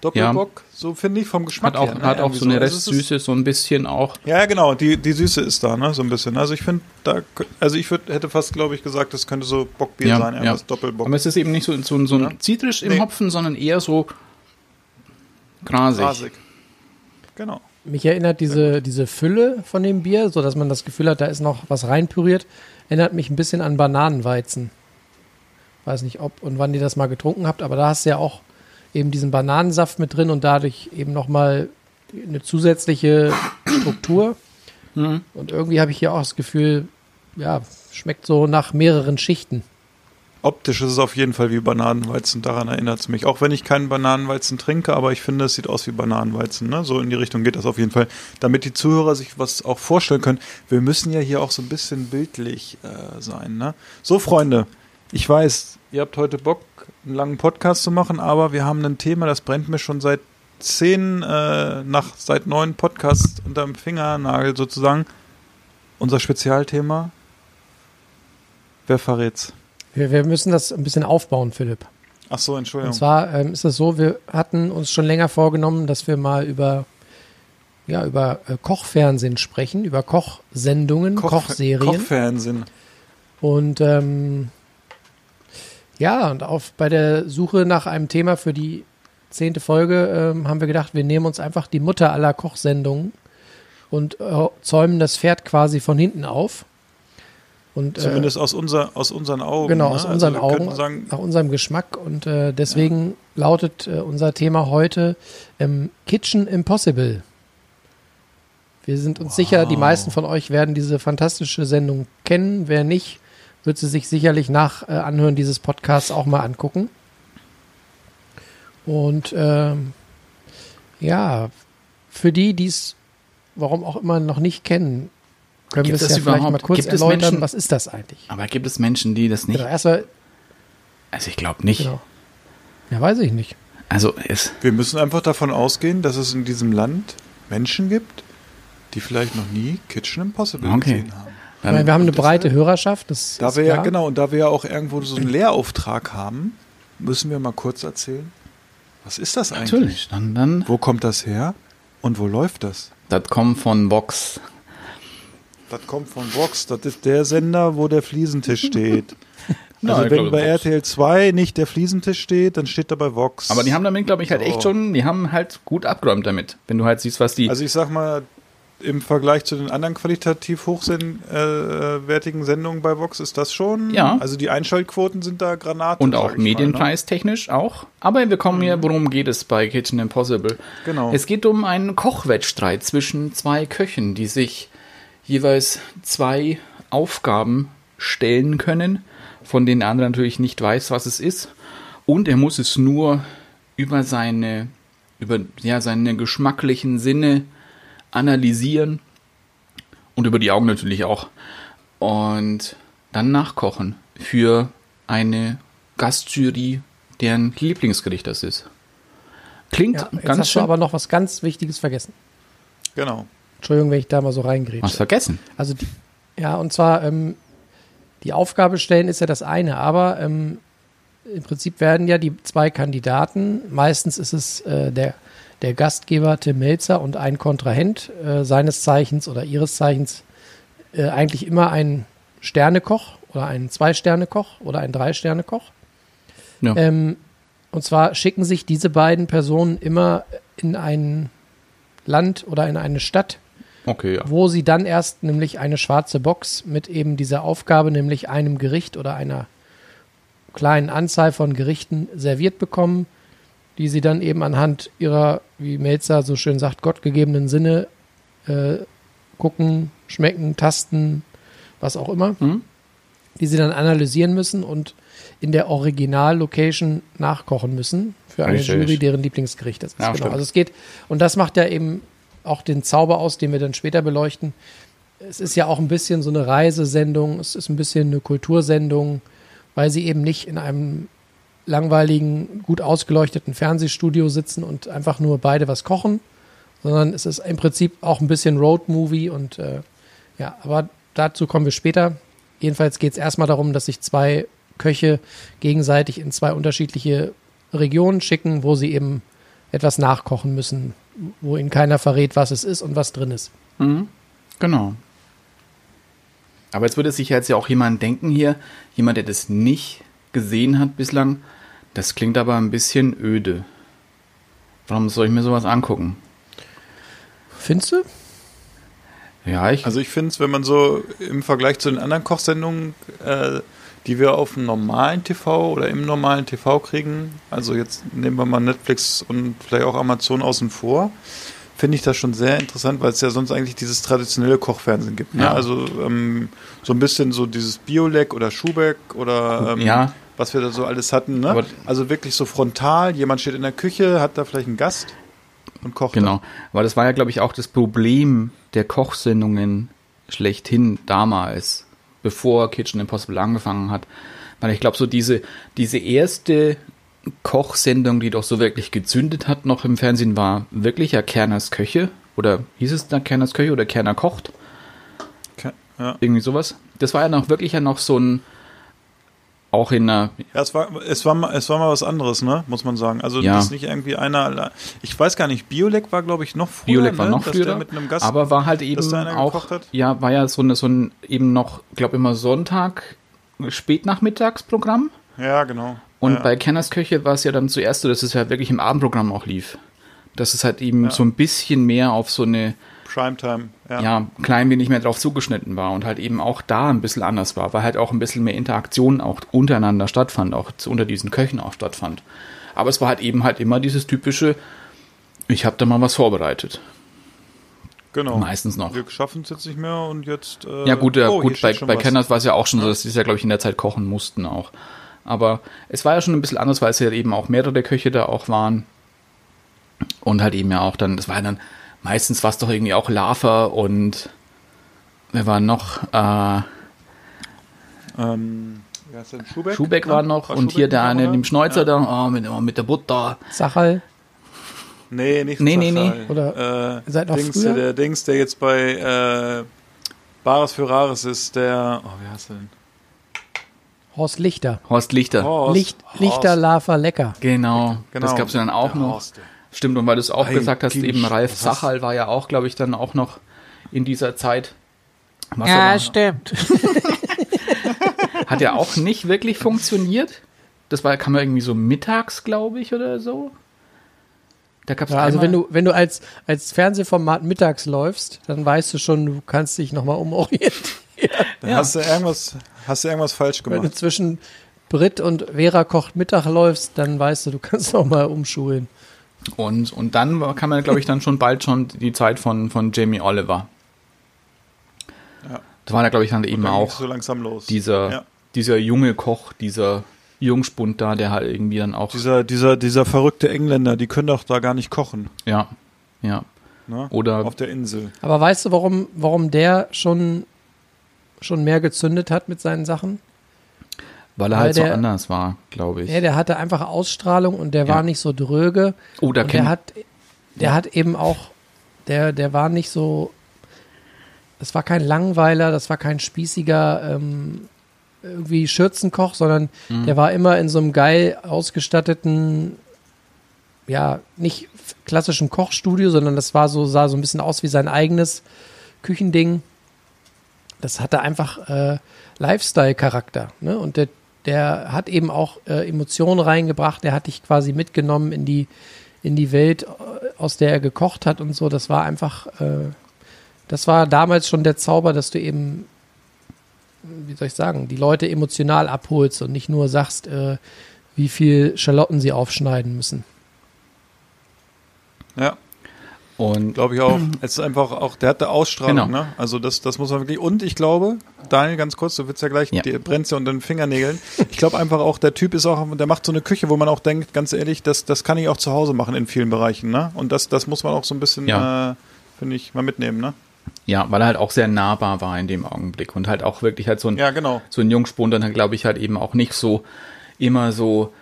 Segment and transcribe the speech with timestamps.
[0.00, 1.94] Doppelbock, so finde ich vom Geschmack hat auch, her.
[1.96, 2.02] ne?
[2.06, 4.16] hat auch so eine Also es ist- Restsüße, so ein bisschen auch.
[4.24, 6.38] Ja, ja, genau, die, die Süße ist da, ne, so ein bisschen.
[6.38, 7.20] Also ich finde, da,
[7.60, 10.40] also ich würd, hätte fast, glaube ich, gesagt, das könnte so Bockbier Ja, sein, ja.
[10.40, 11.06] irgendwas Doppelbock.
[11.06, 12.30] Aber es ist eben nicht so, so, so ein Ja.
[12.38, 12.98] zitrisch im Nee.
[13.00, 14.06] Hopfen, sondern eher so
[15.64, 16.04] grasig.
[16.04, 16.32] Grasig.
[17.36, 17.60] Genau.
[17.84, 21.26] mich erinnert diese, diese Fülle von dem Bier, so dass man das Gefühl hat, da
[21.26, 22.46] ist noch was reinpüriert,
[22.88, 24.70] erinnert mich ein bisschen an Bananenweizen.
[25.86, 28.16] Weiß nicht, ob und wann ihr das mal getrunken habt, aber da hast du ja
[28.18, 28.42] auch
[28.92, 31.68] eben diesen Bananensaft mit drin und dadurch eben nochmal
[32.12, 33.32] eine zusätzliche
[33.66, 34.36] Struktur.
[34.94, 35.22] Mhm.
[35.34, 36.88] Und irgendwie habe ich hier auch das Gefühl,
[37.36, 39.62] ja, schmeckt so nach mehreren Schichten.
[40.42, 43.26] Optisch ist es auf jeden Fall wie Bananenweizen, daran erinnert es mich.
[43.26, 46.68] Auch wenn ich keinen Bananenweizen trinke, aber ich finde, es sieht aus wie Bananenweizen.
[46.68, 46.84] Ne?
[46.84, 48.08] So in die Richtung geht das auf jeden Fall.
[48.40, 50.40] Damit die Zuhörer sich was auch vorstellen können.
[50.68, 53.58] Wir müssen ja hier auch so ein bisschen bildlich äh, sein.
[53.58, 53.74] Ne?
[54.02, 54.66] So, Freunde,
[55.12, 56.62] ich weiß, ihr habt heute Bock,
[57.04, 60.20] einen langen Podcast zu machen, aber wir haben ein Thema, das brennt mir schon seit
[60.58, 65.06] zehn, äh, nach seit neun Podcasts unterm Fingernagel sozusagen.
[65.98, 67.10] Unser Spezialthema.
[68.86, 69.52] Wer verrät's?
[69.94, 71.84] Wir, wir müssen das ein bisschen aufbauen, Philipp.
[72.28, 72.92] Ach so, Entschuldigung.
[72.92, 76.44] Und zwar ähm, ist es so, wir hatten uns schon länger vorgenommen, dass wir mal
[76.44, 76.84] über
[77.86, 81.96] ja, über äh, Kochfernsehen sprechen, über Kochsendungen, Koch- Kochserien.
[81.98, 82.64] Kochfernsehen.
[83.40, 84.48] Und ähm,
[85.98, 88.84] ja, und auf bei der Suche nach einem Thema für die
[89.30, 93.12] zehnte Folge ähm, haben wir gedacht, wir nehmen uns einfach die Mutter aller Kochsendungen
[93.90, 96.64] und äh, zäumen das Pferd quasi von hinten auf.
[97.80, 99.68] Und, äh, Zumindest aus, unser, aus unseren Augen.
[99.68, 99.94] Genau, ne?
[99.94, 101.96] aus unseren also wir könnten Augen, Sagen, nach unserem Geschmack.
[101.96, 105.16] Und äh, deswegen lautet äh, unser Thema heute
[105.58, 107.22] ähm, Kitchen Impossible.
[108.84, 112.68] Wir sind uns sicher, die meisten von euch werden diese fantastische Sendung kennen.
[112.68, 113.18] Wer nicht,
[113.64, 116.90] wird sie sich sicherlich nach äh, Anhören dieses Podcasts auch mal angucken.
[118.84, 119.92] Und ähm,
[120.98, 121.50] ja,
[122.10, 122.94] für die, die es,
[123.54, 125.08] warum auch immer, noch nicht kennen,
[125.72, 127.70] können Gibt wir es es ja vielleicht mal überhaupt- kurz gibt es Menschen- was ist
[127.72, 128.24] das eigentlich?
[128.28, 129.58] Aber gibt es Menschen, die das nicht?
[129.58, 130.04] Genau, erstmal,
[131.10, 131.78] Also ich glaube nicht.
[131.84, 132.00] genau.
[132.90, 133.56] Ja, weiß ich nicht.
[133.88, 137.14] Also es, wir müssen einfach davon ausgehen, dass es in diesem Land
[137.48, 138.22] Menschen gibt,
[138.94, 140.78] die vielleicht noch nie Kitchen Impossible Okay.
[141.02, 141.28] gesehen haben.
[141.58, 143.84] Ich meine, wir haben eine deshalb- breite Hörerschaft, das Da ist wir ja, klar.
[143.84, 146.56] genau, und da wir ja auch irgendwo so einen Lehrauftrag haben,
[146.98, 148.30] müssen wir mal kurz erzählen,
[149.04, 149.72] was ist das eigentlich?
[149.72, 150.08] natürlich.
[150.08, 151.54] Dann, dann, Wo kommt das her
[152.00, 152.90] und wo läuft das?
[153.08, 154.40] das kommt von Vox.
[155.70, 159.16] Das kommt von Vox, das ist der Sender, wo der Fliesentisch steht.
[159.82, 160.64] Ja, Also wenn glaube, bei Vox.
[160.66, 163.50] RTL 2 nicht der Fliesentisch steht, dann steht da bei Vox.
[163.50, 164.46] Aber die haben damit, glaube ich, halt So.
[164.46, 166.58] echt schon, die haben halt gut abgeräumt damit.
[166.66, 167.48] Wenn du halt siehst, was die.
[167.48, 168.22] Also ich sag mal,
[168.82, 173.90] im Vergleich zu den anderen qualitativ hochwertigen Sendungen bei Vox ist das schon.
[173.92, 174.16] Ja.
[174.20, 176.02] Also die Einschaltquoten sind da Granate.
[176.02, 176.42] und auch ne?
[176.42, 177.86] medienpreistechnisch auch.
[178.00, 180.58] Aber wir kommen hier, worum geht es bei Kitchen Impossible?
[180.84, 181.12] Genau.
[181.12, 184.68] Es geht um einen Kochwettstreit zwischen zwei Köchen, die sich
[185.30, 186.58] jeweils zwei
[186.90, 187.68] Aufgaben
[187.98, 189.04] stellen können,
[189.42, 191.48] von denen der andere natürlich nicht weiß, was es ist.
[192.04, 193.24] Und er muss es nur
[193.76, 194.68] über seine,
[195.20, 197.44] über ja, seine geschmacklichen Sinne
[198.10, 199.00] analysieren
[200.16, 201.28] und über die Augen natürlich auch.
[202.00, 202.74] Und
[203.12, 204.70] dann nachkochen für
[205.06, 205.58] eine
[205.96, 206.80] Gastjury,
[207.20, 208.68] deren Lieblingsgericht das ist.
[209.70, 210.62] Klingt Ja, jetzt ganz hast du schön.
[210.62, 212.12] aber noch was ganz Wichtiges vergessen.
[212.96, 213.26] Genau.
[213.60, 214.96] Entschuldigung, wenn ich da mal so reingrätsche.
[214.96, 215.38] vergessen?
[215.58, 215.86] Also die,
[216.38, 217.36] ja, und zwar ähm,
[218.24, 220.58] die Aufgabe stellen ist ja das eine, aber ähm,
[221.34, 225.14] im Prinzip werden ja die zwei Kandidaten, meistens ist es äh, der,
[225.60, 230.22] der Gastgeber Tim Melzer und ein Kontrahent äh, seines Zeichens oder ihres Zeichens
[230.92, 232.06] äh, eigentlich immer ein
[232.40, 235.64] Sternekoch oder ein Zwei-Sterne-Koch oder ein Drei-Sterne-Koch.
[236.62, 236.74] Ja.
[236.76, 237.16] Ähm,
[237.70, 240.24] und zwar schicken sich diese beiden Personen immer
[240.56, 241.30] in ein
[242.06, 243.38] Land oder in eine Stadt,
[243.86, 244.22] Okay, ja.
[244.26, 248.96] wo sie dann erst nämlich eine schwarze Box mit eben dieser Aufgabe, nämlich einem Gericht
[248.96, 249.46] oder einer
[250.52, 253.06] kleinen Anzahl von Gerichten serviert bekommen,
[253.78, 257.86] die sie dann eben anhand ihrer, wie Melzer so schön sagt, gottgegebenen Sinne
[258.46, 258.78] äh,
[259.38, 261.22] gucken, schmecken, tasten,
[261.80, 262.62] was auch immer, Mhm.
[263.40, 264.94] die sie dann analysieren müssen und
[265.40, 268.74] in der Original-Location nachkochen müssen für eine Richtig.
[268.74, 269.98] Jury, deren Lieblingsgericht das ist.
[270.00, 270.16] Ja, genau.
[270.16, 270.32] stimmt.
[270.32, 270.72] Also es geht,
[271.08, 272.02] und das macht ja eben
[272.44, 274.52] auch den Zauber aus, den wir dann später beleuchten.
[275.18, 279.20] Es ist ja auch ein bisschen so eine Reisesendung, es ist ein bisschen eine Kultursendung,
[279.74, 281.08] weil sie eben nicht in einem
[281.66, 286.20] langweiligen, gut ausgeleuchteten Fernsehstudio sitzen und einfach nur beide was kochen,
[286.82, 289.80] sondern es ist im Prinzip auch ein bisschen Roadmovie und äh,
[290.38, 292.16] ja, aber dazu kommen wir später.
[292.60, 294.46] Jedenfalls geht es erstmal darum, dass sich zwei
[294.78, 295.20] Köche
[295.60, 297.32] gegenseitig in zwei unterschiedliche
[297.72, 299.22] Regionen schicken, wo sie eben
[299.72, 300.94] etwas nachkochen müssen,
[301.40, 303.50] wo ihnen keiner verrät, was es ist und was drin ist.
[303.78, 304.08] Mhm.
[304.58, 304.94] Genau.
[306.72, 308.56] Aber jetzt würde sich jetzt ja auch jemand denken hier,
[308.94, 310.02] jemand, der das nicht
[310.32, 311.42] gesehen hat bislang,
[311.94, 313.64] das klingt aber ein bisschen öde.
[314.86, 316.16] Warum soll ich mir sowas angucken?
[317.58, 318.02] Findest du?
[319.44, 319.86] Ja, ich.
[319.86, 322.94] Also ich finde es, wenn man so im Vergleich zu den anderen Kochsendungen,
[323.24, 323.60] äh,
[324.06, 328.46] die wir auf dem normalen TV oder im normalen TV kriegen, also jetzt nehmen wir
[328.46, 331.10] mal Netflix und vielleicht auch Amazon außen vor,
[331.76, 335.34] finde ich das schon sehr interessant, weil es ja sonst eigentlich dieses traditionelle Kochfernsehen gibt.
[335.34, 335.44] Ne?
[335.44, 335.52] Ja.
[335.52, 336.48] Also ähm,
[336.82, 340.12] so ein bisschen so dieses Biolek oder Schubeck oder ähm, Ja.
[340.36, 341.40] was wir da so alles hatten.
[341.40, 341.64] Ne?
[341.86, 345.08] Also wirklich so frontal, jemand steht in der Küche, hat da vielleicht einen Gast
[345.82, 346.12] und kocht.
[346.14, 346.42] Genau.
[346.72, 349.88] Aber das war ja, glaube ich, auch das Problem der Kochsendungen
[350.28, 351.86] schlechthin damals,
[352.22, 354.06] bevor Kitchen Impossible angefangen hat.
[354.60, 355.42] Weil ich glaube, so diese,
[355.76, 356.76] diese erste
[357.42, 362.08] Kochsendung, die doch so wirklich gezündet hat noch im Fernsehen, war wirklich ja Kerners Köche.
[362.36, 364.52] Oder hieß es da Kerners Köche oder Kerner kocht?
[365.56, 366.16] Ke- Ja.
[366.20, 366.76] Irgendwie sowas.
[366.98, 368.40] Das war ja noch wirklich ja noch so ein,
[369.70, 372.64] auch in einer, Ja, es war, es war mal, es war mal was anderes, ne,
[372.66, 373.20] muss man sagen.
[373.20, 373.54] Also Ja.
[373.54, 376.94] das ist nicht irgendwie einer, ich weiß gar nicht, Biolek war, glaube ich, noch früher,
[377.02, 377.30] Biolek war ne?
[377.32, 380.74] noch früher, mit einem Gast, aber war halt eben auch, ja, war ja so, eine,
[380.74, 383.16] so ein eben noch, glaube immer Sonntag,
[383.68, 385.10] Spätnachmittagsprogramm.
[385.36, 385.96] ja, genau.
[386.18, 386.40] Und ja.
[386.40, 389.32] bei Kenners Köche war es ja dann zuerst so, dass es ja wirklich im Abendprogramm
[389.32, 389.78] auch lief.
[390.36, 394.00] Dass es halt eben so ein bisschen mehr auf so eine, Primetime, ja.
[394.00, 397.56] ja, klein wenig mehr drauf zugeschnitten war und halt eben auch da ein bisschen anders
[397.56, 401.58] war, weil halt auch ein bisschen mehr Interaktion auch untereinander stattfand, auch unter diesen Köchen
[401.58, 402.22] auch stattfand.
[402.76, 404.54] Aber es war halt eben halt immer dieses typische,
[405.48, 406.80] ich habe da mal was vorbereitet.
[408.12, 408.38] genau.
[408.38, 408.94] Meistens noch.
[408.94, 410.64] Wir schaffen es jetzt nicht mehr und jetzt.
[410.66, 411.96] Äh, Ja gut, äh, oh, gut bei, bei.
[411.96, 413.58] Kenners war es ja auch schon so, dass sie es ja, glaube ich, in der
[413.58, 414.70] Zeit kochen mussten auch.
[415.24, 418.12] Aber es war ja schon ein bisschen anders, weil es ja eben auch mehrere Köche
[418.12, 418.86] da auch waren.
[420.20, 421.60] Und halt eben ja auch dann, das war ja dann,
[422.02, 424.28] meistens war es doch irgendwie auch Lava und
[425.32, 426.02] wer war noch?
[426.12, 426.62] Äh,
[428.18, 429.44] Ähm, wie heißt der?
[429.46, 429.74] Schubeck?
[429.74, 431.32] Schubeck war noch War und Schubeck hier der eine, da?
[431.32, 431.84] dem Schneuzer Ja.
[431.84, 433.38] da, oh, mit, oh, mit der Butter.
[433.50, 434.02] Sachal.
[435.10, 436.08] Nee, nicht Nee, nee, nee.
[436.10, 436.26] Zachal.
[436.28, 437.74] Oder äh, seid noch Dings, früher?
[437.74, 439.64] Der Dings, der jetzt bei äh,
[440.44, 442.02] Bares für Rares ist, der.
[442.04, 442.68] Oh, wie heißt der denn?
[444.16, 444.80] Horst Lichter.
[444.88, 445.44] Horst Lichter.
[445.44, 445.74] Horst.
[445.74, 447.32] Licht, Lichter, Lava, lecker.
[447.40, 448.26] Genau, Genau.
[448.26, 449.12] das gab es ja dann auch Der noch.
[449.14, 449.40] Horst.
[449.72, 452.48] Stimmt, und weil du es auch gesagt hast, eben Ralf was Sachal war ja auch,
[452.48, 453.38] glaube ich, dann auch noch
[453.92, 454.74] in dieser Zeit.
[455.56, 456.52] Was aber- stimmt.
[458.46, 460.42] Hat ja auch nicht wirklich funktioniert.
[460.88, 463.52] Das war, kam ja irgendwie so mittags, glaube ich, oder so.
[464.86, 468.92] Da gab's Ja, also wenn du, wenn du als, als Fernsehformat mittags läufst, dann weißt
[468.92, 470.72] du schon, du kannst dich nochmal umorientieren.
[471.60, 472.56] Dann hast du irgendwas,
[472.86, 473.98] hast du irgendwas falsch Wenn du gemacht.
[473.98, 474.38] zwischen
[474.88, 478.88] Brit und Vera kocht Mittag läufst, dann weißt du, du kannst nochmal umschulen.
[479.56, 482.92] Und, und dann kam ja, glaube ich, dann schon bald schon die Zeit von, von
[482.92, 483.66] Jamie Oliver.
[485.48, 485.60] Ja.
[485.86, 487.66] Da war ja, glaube ich, dann eben Dann auch so langsam los.
[487.66, 488.24] dieser, Ja.
[488.54, 490.04] dieser junge Koch, dieser
[490.40, 492.10] Jungspund da, der halt irgendwie dann auch.
[492.12, 495.30] Dieser, dieser, dieser verrückte Engländer, die können doch da gar nicht kochen.
[495.46, 495.68] ja,
[496.22, 496.44] ja.
[496.86, 497.06] Ne?
[497.10, 498.10] Oder Auf der Insel.
[498.20, 500.44] Aber weißt du, warum, warum der schon,
[501.40, 503.20] schon mehr gezündet hat mit seinen Sachen?
[504.36, 506.10] Weil er weil halt so der- anders war, glaube ich.
[506.10, 507.94] Ja, der hatte einfach Ausstrahlung und der Ja.
[507.94, 508.94] war nicht so dröge.
[509.20, 509.92] oh, da kennt der hat,
[510.54, 511.50] der hat eben auch,
[512.06, 513.32] der, der war nicht so,
[514.58, 517.68] das war kein Langweiler, das war kein spießiger ähm,
[518.22, 520.06] irgendwie Schürzenkoch, sondern Mhm.
[520.06, 522.76] der war immer in so einem geil ausgestatteten,
[523.86, 524.68] ja, nicht
[525.06, 528.42] klassischen Kochstudio, sondern das war so, sah so ein bisschen aus wie sein eigenes
[529.02, 529.62] Küchending.
[530.80, 531.98] Das hatte einfach äh,
[532.38, 533.48] Lifestyle-Charakter.
[533.60, 533.78] Ne?
[533.78, 534.08] Und der,
[534.46, 538.68] der hat eben auch äh, Emotionen reingebracht, der hat dich quasi mitgenommen in die,
[539.22, 539.86] in die Welt, äh,
[540.38, 541.68] aus der er gekocht hat und so.
[541.68, 542.90] Das war einfach, äh,
[543.68, 545.86] das war damals schon der Zauber, dass du eben,
[547.02, 550.56] wie soll ich sagen, die Leute emotional abholst und nicht nur sagst, äh,
[551.16, 553.24] wie viel Schalotten sie aufschneiden müssen.
[555.36, 555.56] Ja,
[556.40, 557.18] und glaube ich auch.
[557.40, 559.06] Es ist einfach auch, der hatte Ausstrahlung, Genau.
[559.22, 559.28] ne?
[559.36, 560.38] Also das, das muss man wirklich.
[560.38, 561.16] Und ich glaube,
[561.48, 562.82] Daniel, ganz kurz, du willst ja gleich, Ja.
[562.82, 564.18] dir brennt's ja unter den Fingernägeln.
[564.50, 566.88] Ich glaube einfach auch, der Typ ist auch, der macht so eine Küche, wo man
[566.88, 569.90] auch denkt, ganz ehrlich, das, das kann ich auch zu Hause machen in vielen Bereichen,
[569.90, 570.10] ne?
[570.14, 571.92] Und das, das muss man auch so ein bisschen, Ja.
[571.92, 571.94] äh,
[572.38, 573.34] finde ich, mal mitnehmen, ne?
[573.86, 576.88] ja, weil er halt auch sehr nahbar war in dem Augenblick und halt auch wirklich
[576.88, 577.60] halt so ein, Ja, genau.
[577.70, 579.84] so ein Jungspund dann glaube ich halt eben auch nicht so
[580.38, 581.12] immer so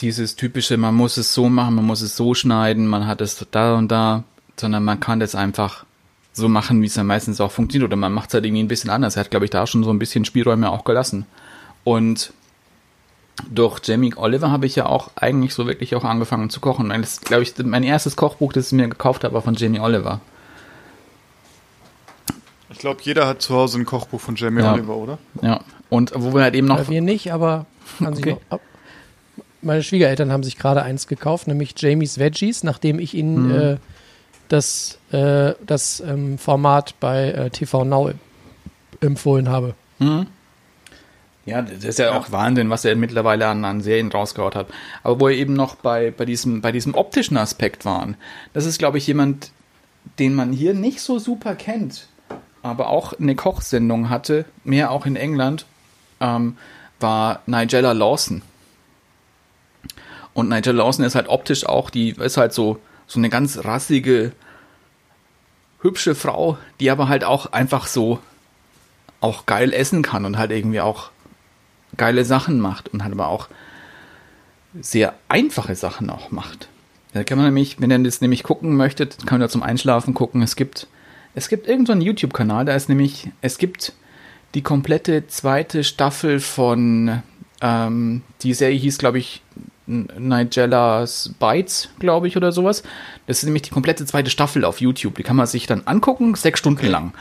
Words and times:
dieses 0.00 0.36
typische, 0.36 0.76
man 0.76 0.94
muss 0.94 1.16
es 1.16 1.34
so 1.34 1.48
machen, 1.48 1.74
man 1.74 1.86
muss 1.86 2.02
es 2.02 2.16
so 2.16 2.34
schneiden, 2.34 2.86
man 2.86 3.06
hat 3.06 3.20
es 3.20 3.44
da 3.50 3.74
und 3.76 3.88
da, 3.88 4.24
sondern 4.56 4.84
man 4.84 5.00
kann 5.00 5.20
das 5.20 5.34
einfach 5.34 5.84
so 6.32 6.48
machen, 6.48 6.82
wie 6.82 6.86
es 6.86 6.94
dann 6.94 7.06
meistens 7.06 7.40
auch 7.40 7.50
funktioniert 7.50 7.88
oder 7.88 7.96
man 7.96 8.12
macht 8.12 8.28
es 8.28 8.34
halt 8.34 8.44
irgendwie 8.44 8.62
ein 8.62 8.68
bisschen 8.68 8.90
anders. 8.90 9.16
Er 9.16 9.20
hat 9.24 9.30
glaube 9.30 9.44
ich 9.44 9.50
da 9.50 9.66
schon 9.66 9.82
so 9.82 9.90
ein 9.90 9.98
bisschen 9.98 10.24
Spielräume 10.24 10.70
auch 10.70 10.84
gelassen. 10.84 11.26
Und 11.84 12.32
durch 13.50 13.80
Jamie 13.84 14.14
Oliver 14.16 14.50
habe 14.50 14.66
ich 14.66 14.76
ja 14.76 14.86
auch 14.86 15.10
eigentlich 15.16 15.54
so 15.54 15.66
wirklich 15.66 15.94
auch 15.94 16.04
angefangen 16.04 16.50
zu 16.50 16.60
kochen. 16.60 16.88
Das 16.90 17.12
ist, 17.14 17.24
glaube 17.24 17.42
ich, 17.44 17.54
mein 17.58 17.82
erstes 17.82 18.16
Kochbuch, 18.16 18.52
das 18.52 18.66
ich 18.66 18.72
mir 18.72 18.88
gekauft 18.88 19.24
habe, 19.24 19.34
war 19.34 19.42
von 19.42 19.54
Jamie 19.54 19.80
Oliver. 19.80 20.20
Ich 22.70 22.78
glaube, 22.78 23.00
jeder 23.02 23.26
hat 23.26 23.40
zu 23.42 23.54
Hause 23.54 23.78
ein 23.78 23.86
Kochbuch 23.86 24.20
von 24.20 24.36
Jamie 24.36 24.60
Ja. 24.62 24.74
Oliver, 24.74 24.96
oder? 24.96 25.18
Ja. 25.40 25.60
Und 25.88 26.12
wo 26.14 26.34
wir 26.34 26.42
halt 26.42 26.54
eben 26.54 26.66
noch 26.66 26.76
Bei 26.76 26.88
wir 26.88 27.00
nicht, 27.00 27.32
aber 27.32 27.66
kann 27.98 28.14
sich 28.14 28.24
Okay. 28.26 28.34
noch 28.50 28.56
ab. 28.56 28.60
Meine 29.68 29.82
Schwiegereltern 29.82 30.32
haben 30.32 30.42
sich 30.42 30.56
gerade 30.56 30.82
eins 30.82 31.08
gekauft, 31.08 31.46
nämlich 31.46 31.74
Jamie's 31.76 32.18
Veggies, 32.18 32.64
nachdem 32.64 32.98
ich 32.98 33.12
ihnen 33.12 33.48
Mhm. 33.48 33.54
äh, 33.54 33.76
das, 34.48 34.98
äh, 35.12 35.52
das 35.66 36.00
ähm, 36.00 36.38
Format 36.38 36.94
bei 37.00 37.32
äh, 37.32 37.50
TV 37.50 37.84
Now 37.84 38.12
empfohlen 39.02 39.50
habe. 39.50 39.74
Ja, 41.44 41.60
das 41.60 41.84
ist 41.84 41.98
ja 41.98 42.16
auch 42.18 42.32
Wahnsinn, 42.32 42.70
was 42.70 42.86
er 42.86 42.96
mittlerweile 42.96 43.46
an, 43.46 43.62
an 43.66 43.82
Serien 43.82 44.10
rausgehaut 44.10 44.54
hat. 44.54 44.68
Aber 45.02 45.20
wo 45.20 45.28
wir 45.28 45.36
eben 45.36 45.52
noch 45.52 45.74
bei, 45.74 46.12
bei, 46.12 46.24
diesem, 46.24 46.62
bei 46.62 46.72
diesem 46.72 46.94
optischen 46.94 47.36
Aspekt 47.36 47.84
waren, 47.84 48.16
das 48.54 48.64
ist, 48.64 48.78
glaube 48.78 48.96
ich, 48.96 49.06
jemand, 49.06 49.50
den 50.18 50.34
man 50.34 50.50
hier 50.50 50.72
nicht 50.72 51.02
so 51.02 51.18
super 51.18 51.54
kennt, 51.54 52.06
aber 52.62 52.88
auch 52.88 53.12
eine 53.12 53.34
Kochsendung 53.34 54.08
hatte, 54.08 54.46
mehr 54.64 54.90
auch 54.90 55.04
in 55.04 55.16
England, 55.16 55.66
ähm, 56.20 56.56
war 57.00 57.42
Nigella 57.44 57.92
Lawson. 57.92 58.40
Und 60.38 60.50
Nigella 60.50 60.84
Lawson 60.84 61.04
ist 61.04 61.16
halt 61.16 61.26
optisch 61.26 61.66
auch, 61.66 61.90
die 61.90 62.10
ist 62.10 62.36
halt 62.36 62.52
so, 62.52 62.78
so 63.08 63.18
eine 63.18 63.28
ganz 63.28 63.64
rassige, 63.64 64.30
hübsche 65.80 66.14
Frau, 66.14 66.58
die 66.78 66.92
aber 66.92 67.08
halt 67.08 67.24
auch 67.24 67.50
einfach 67.50 67.88
so 67.88 68.20
auch 69.20 69.46
geil 69.46 69.72
essen 69.72 70.02
kann 70.02 70.24
und 70.24 70.38
halt 70.38 70.52
irgendwie 70.52 70.80
auch 70.80 71.10
geile 71.96 72.24
Sachen 72.24 72.60
macht 72.60 72.88
und 72.90 73.02
halt 73.02 73.14
aber 73.14 73.26
auch 73.26 73.48
sehr 74.80 75.14
einfache 75.28 75.74
Sachen 75.74 76.08
auch 76.08 76.30
macht. 76.30 76.68
Da 77.14 77.24
kann 77.24 77.38
man 77.38 77.48
nämlich, 77.48 77.80
wenn 77.80 77.90
ihr 77.90 77.98
das 77.98 78.20
nämlich 78.20 78.44
gucken 78.44 78.76
möchtet, 78.76 79.18
kann 79.26 79.40
man 79.40 79.40
da 79.40 79.48
zum 79.48 79.64
Einschlafen 79.64 80.14
gucken. 80.14 80.40
Es 80.42 80.54
gibt, 80.54 80.86
es 81.34 81.48
gibt 81.48 81.66
irgendeinen 81.66 82.00
YouTube-Kanal, 82.00 82.64
da 82.64 82.76
ist 82.76 82.88
nämlich, 82.88 83.28
es 83.40 83.58
gibt 83.58 83.92
die 84.54 84.62
komplette 84.62 85.26
zweite 85.26 85.82
Staffel 85.82 86.38
von, 86.38 87.24
ähm, 87.60 88.22
die 88.42 88.54
Serie 88.54 88.78
hieß, 88.78 88.98
glaube 88.98 89.18
ich, 89.18 89.42
Nigella's 89.88 91.34
Bites, 91.40 91.88
glaube 91.98 92.28
ich, 92.28 92.36
oder 92.36 92.52
sowas. 92.52 92.82
Das 93.26 93.38
ist 93.38 93.44
nämlich 93.44 93.62
die 93.62 93.70
komplette 93.70 94.04
zweite 94.04 94.30
Staffel 94.30 94.64
auf 94.64 94.80
YouTube. 94.80 95.16
Die 95.16 95.22
kann 95.22 95.36
man 95.36 95.46
sich 95.46 95.66
dann 95.66 95.82
angucken, 95.86 96.34
sechs 96.34 96.60
Stunden 96.60 96.86
lang. 96.86 97.14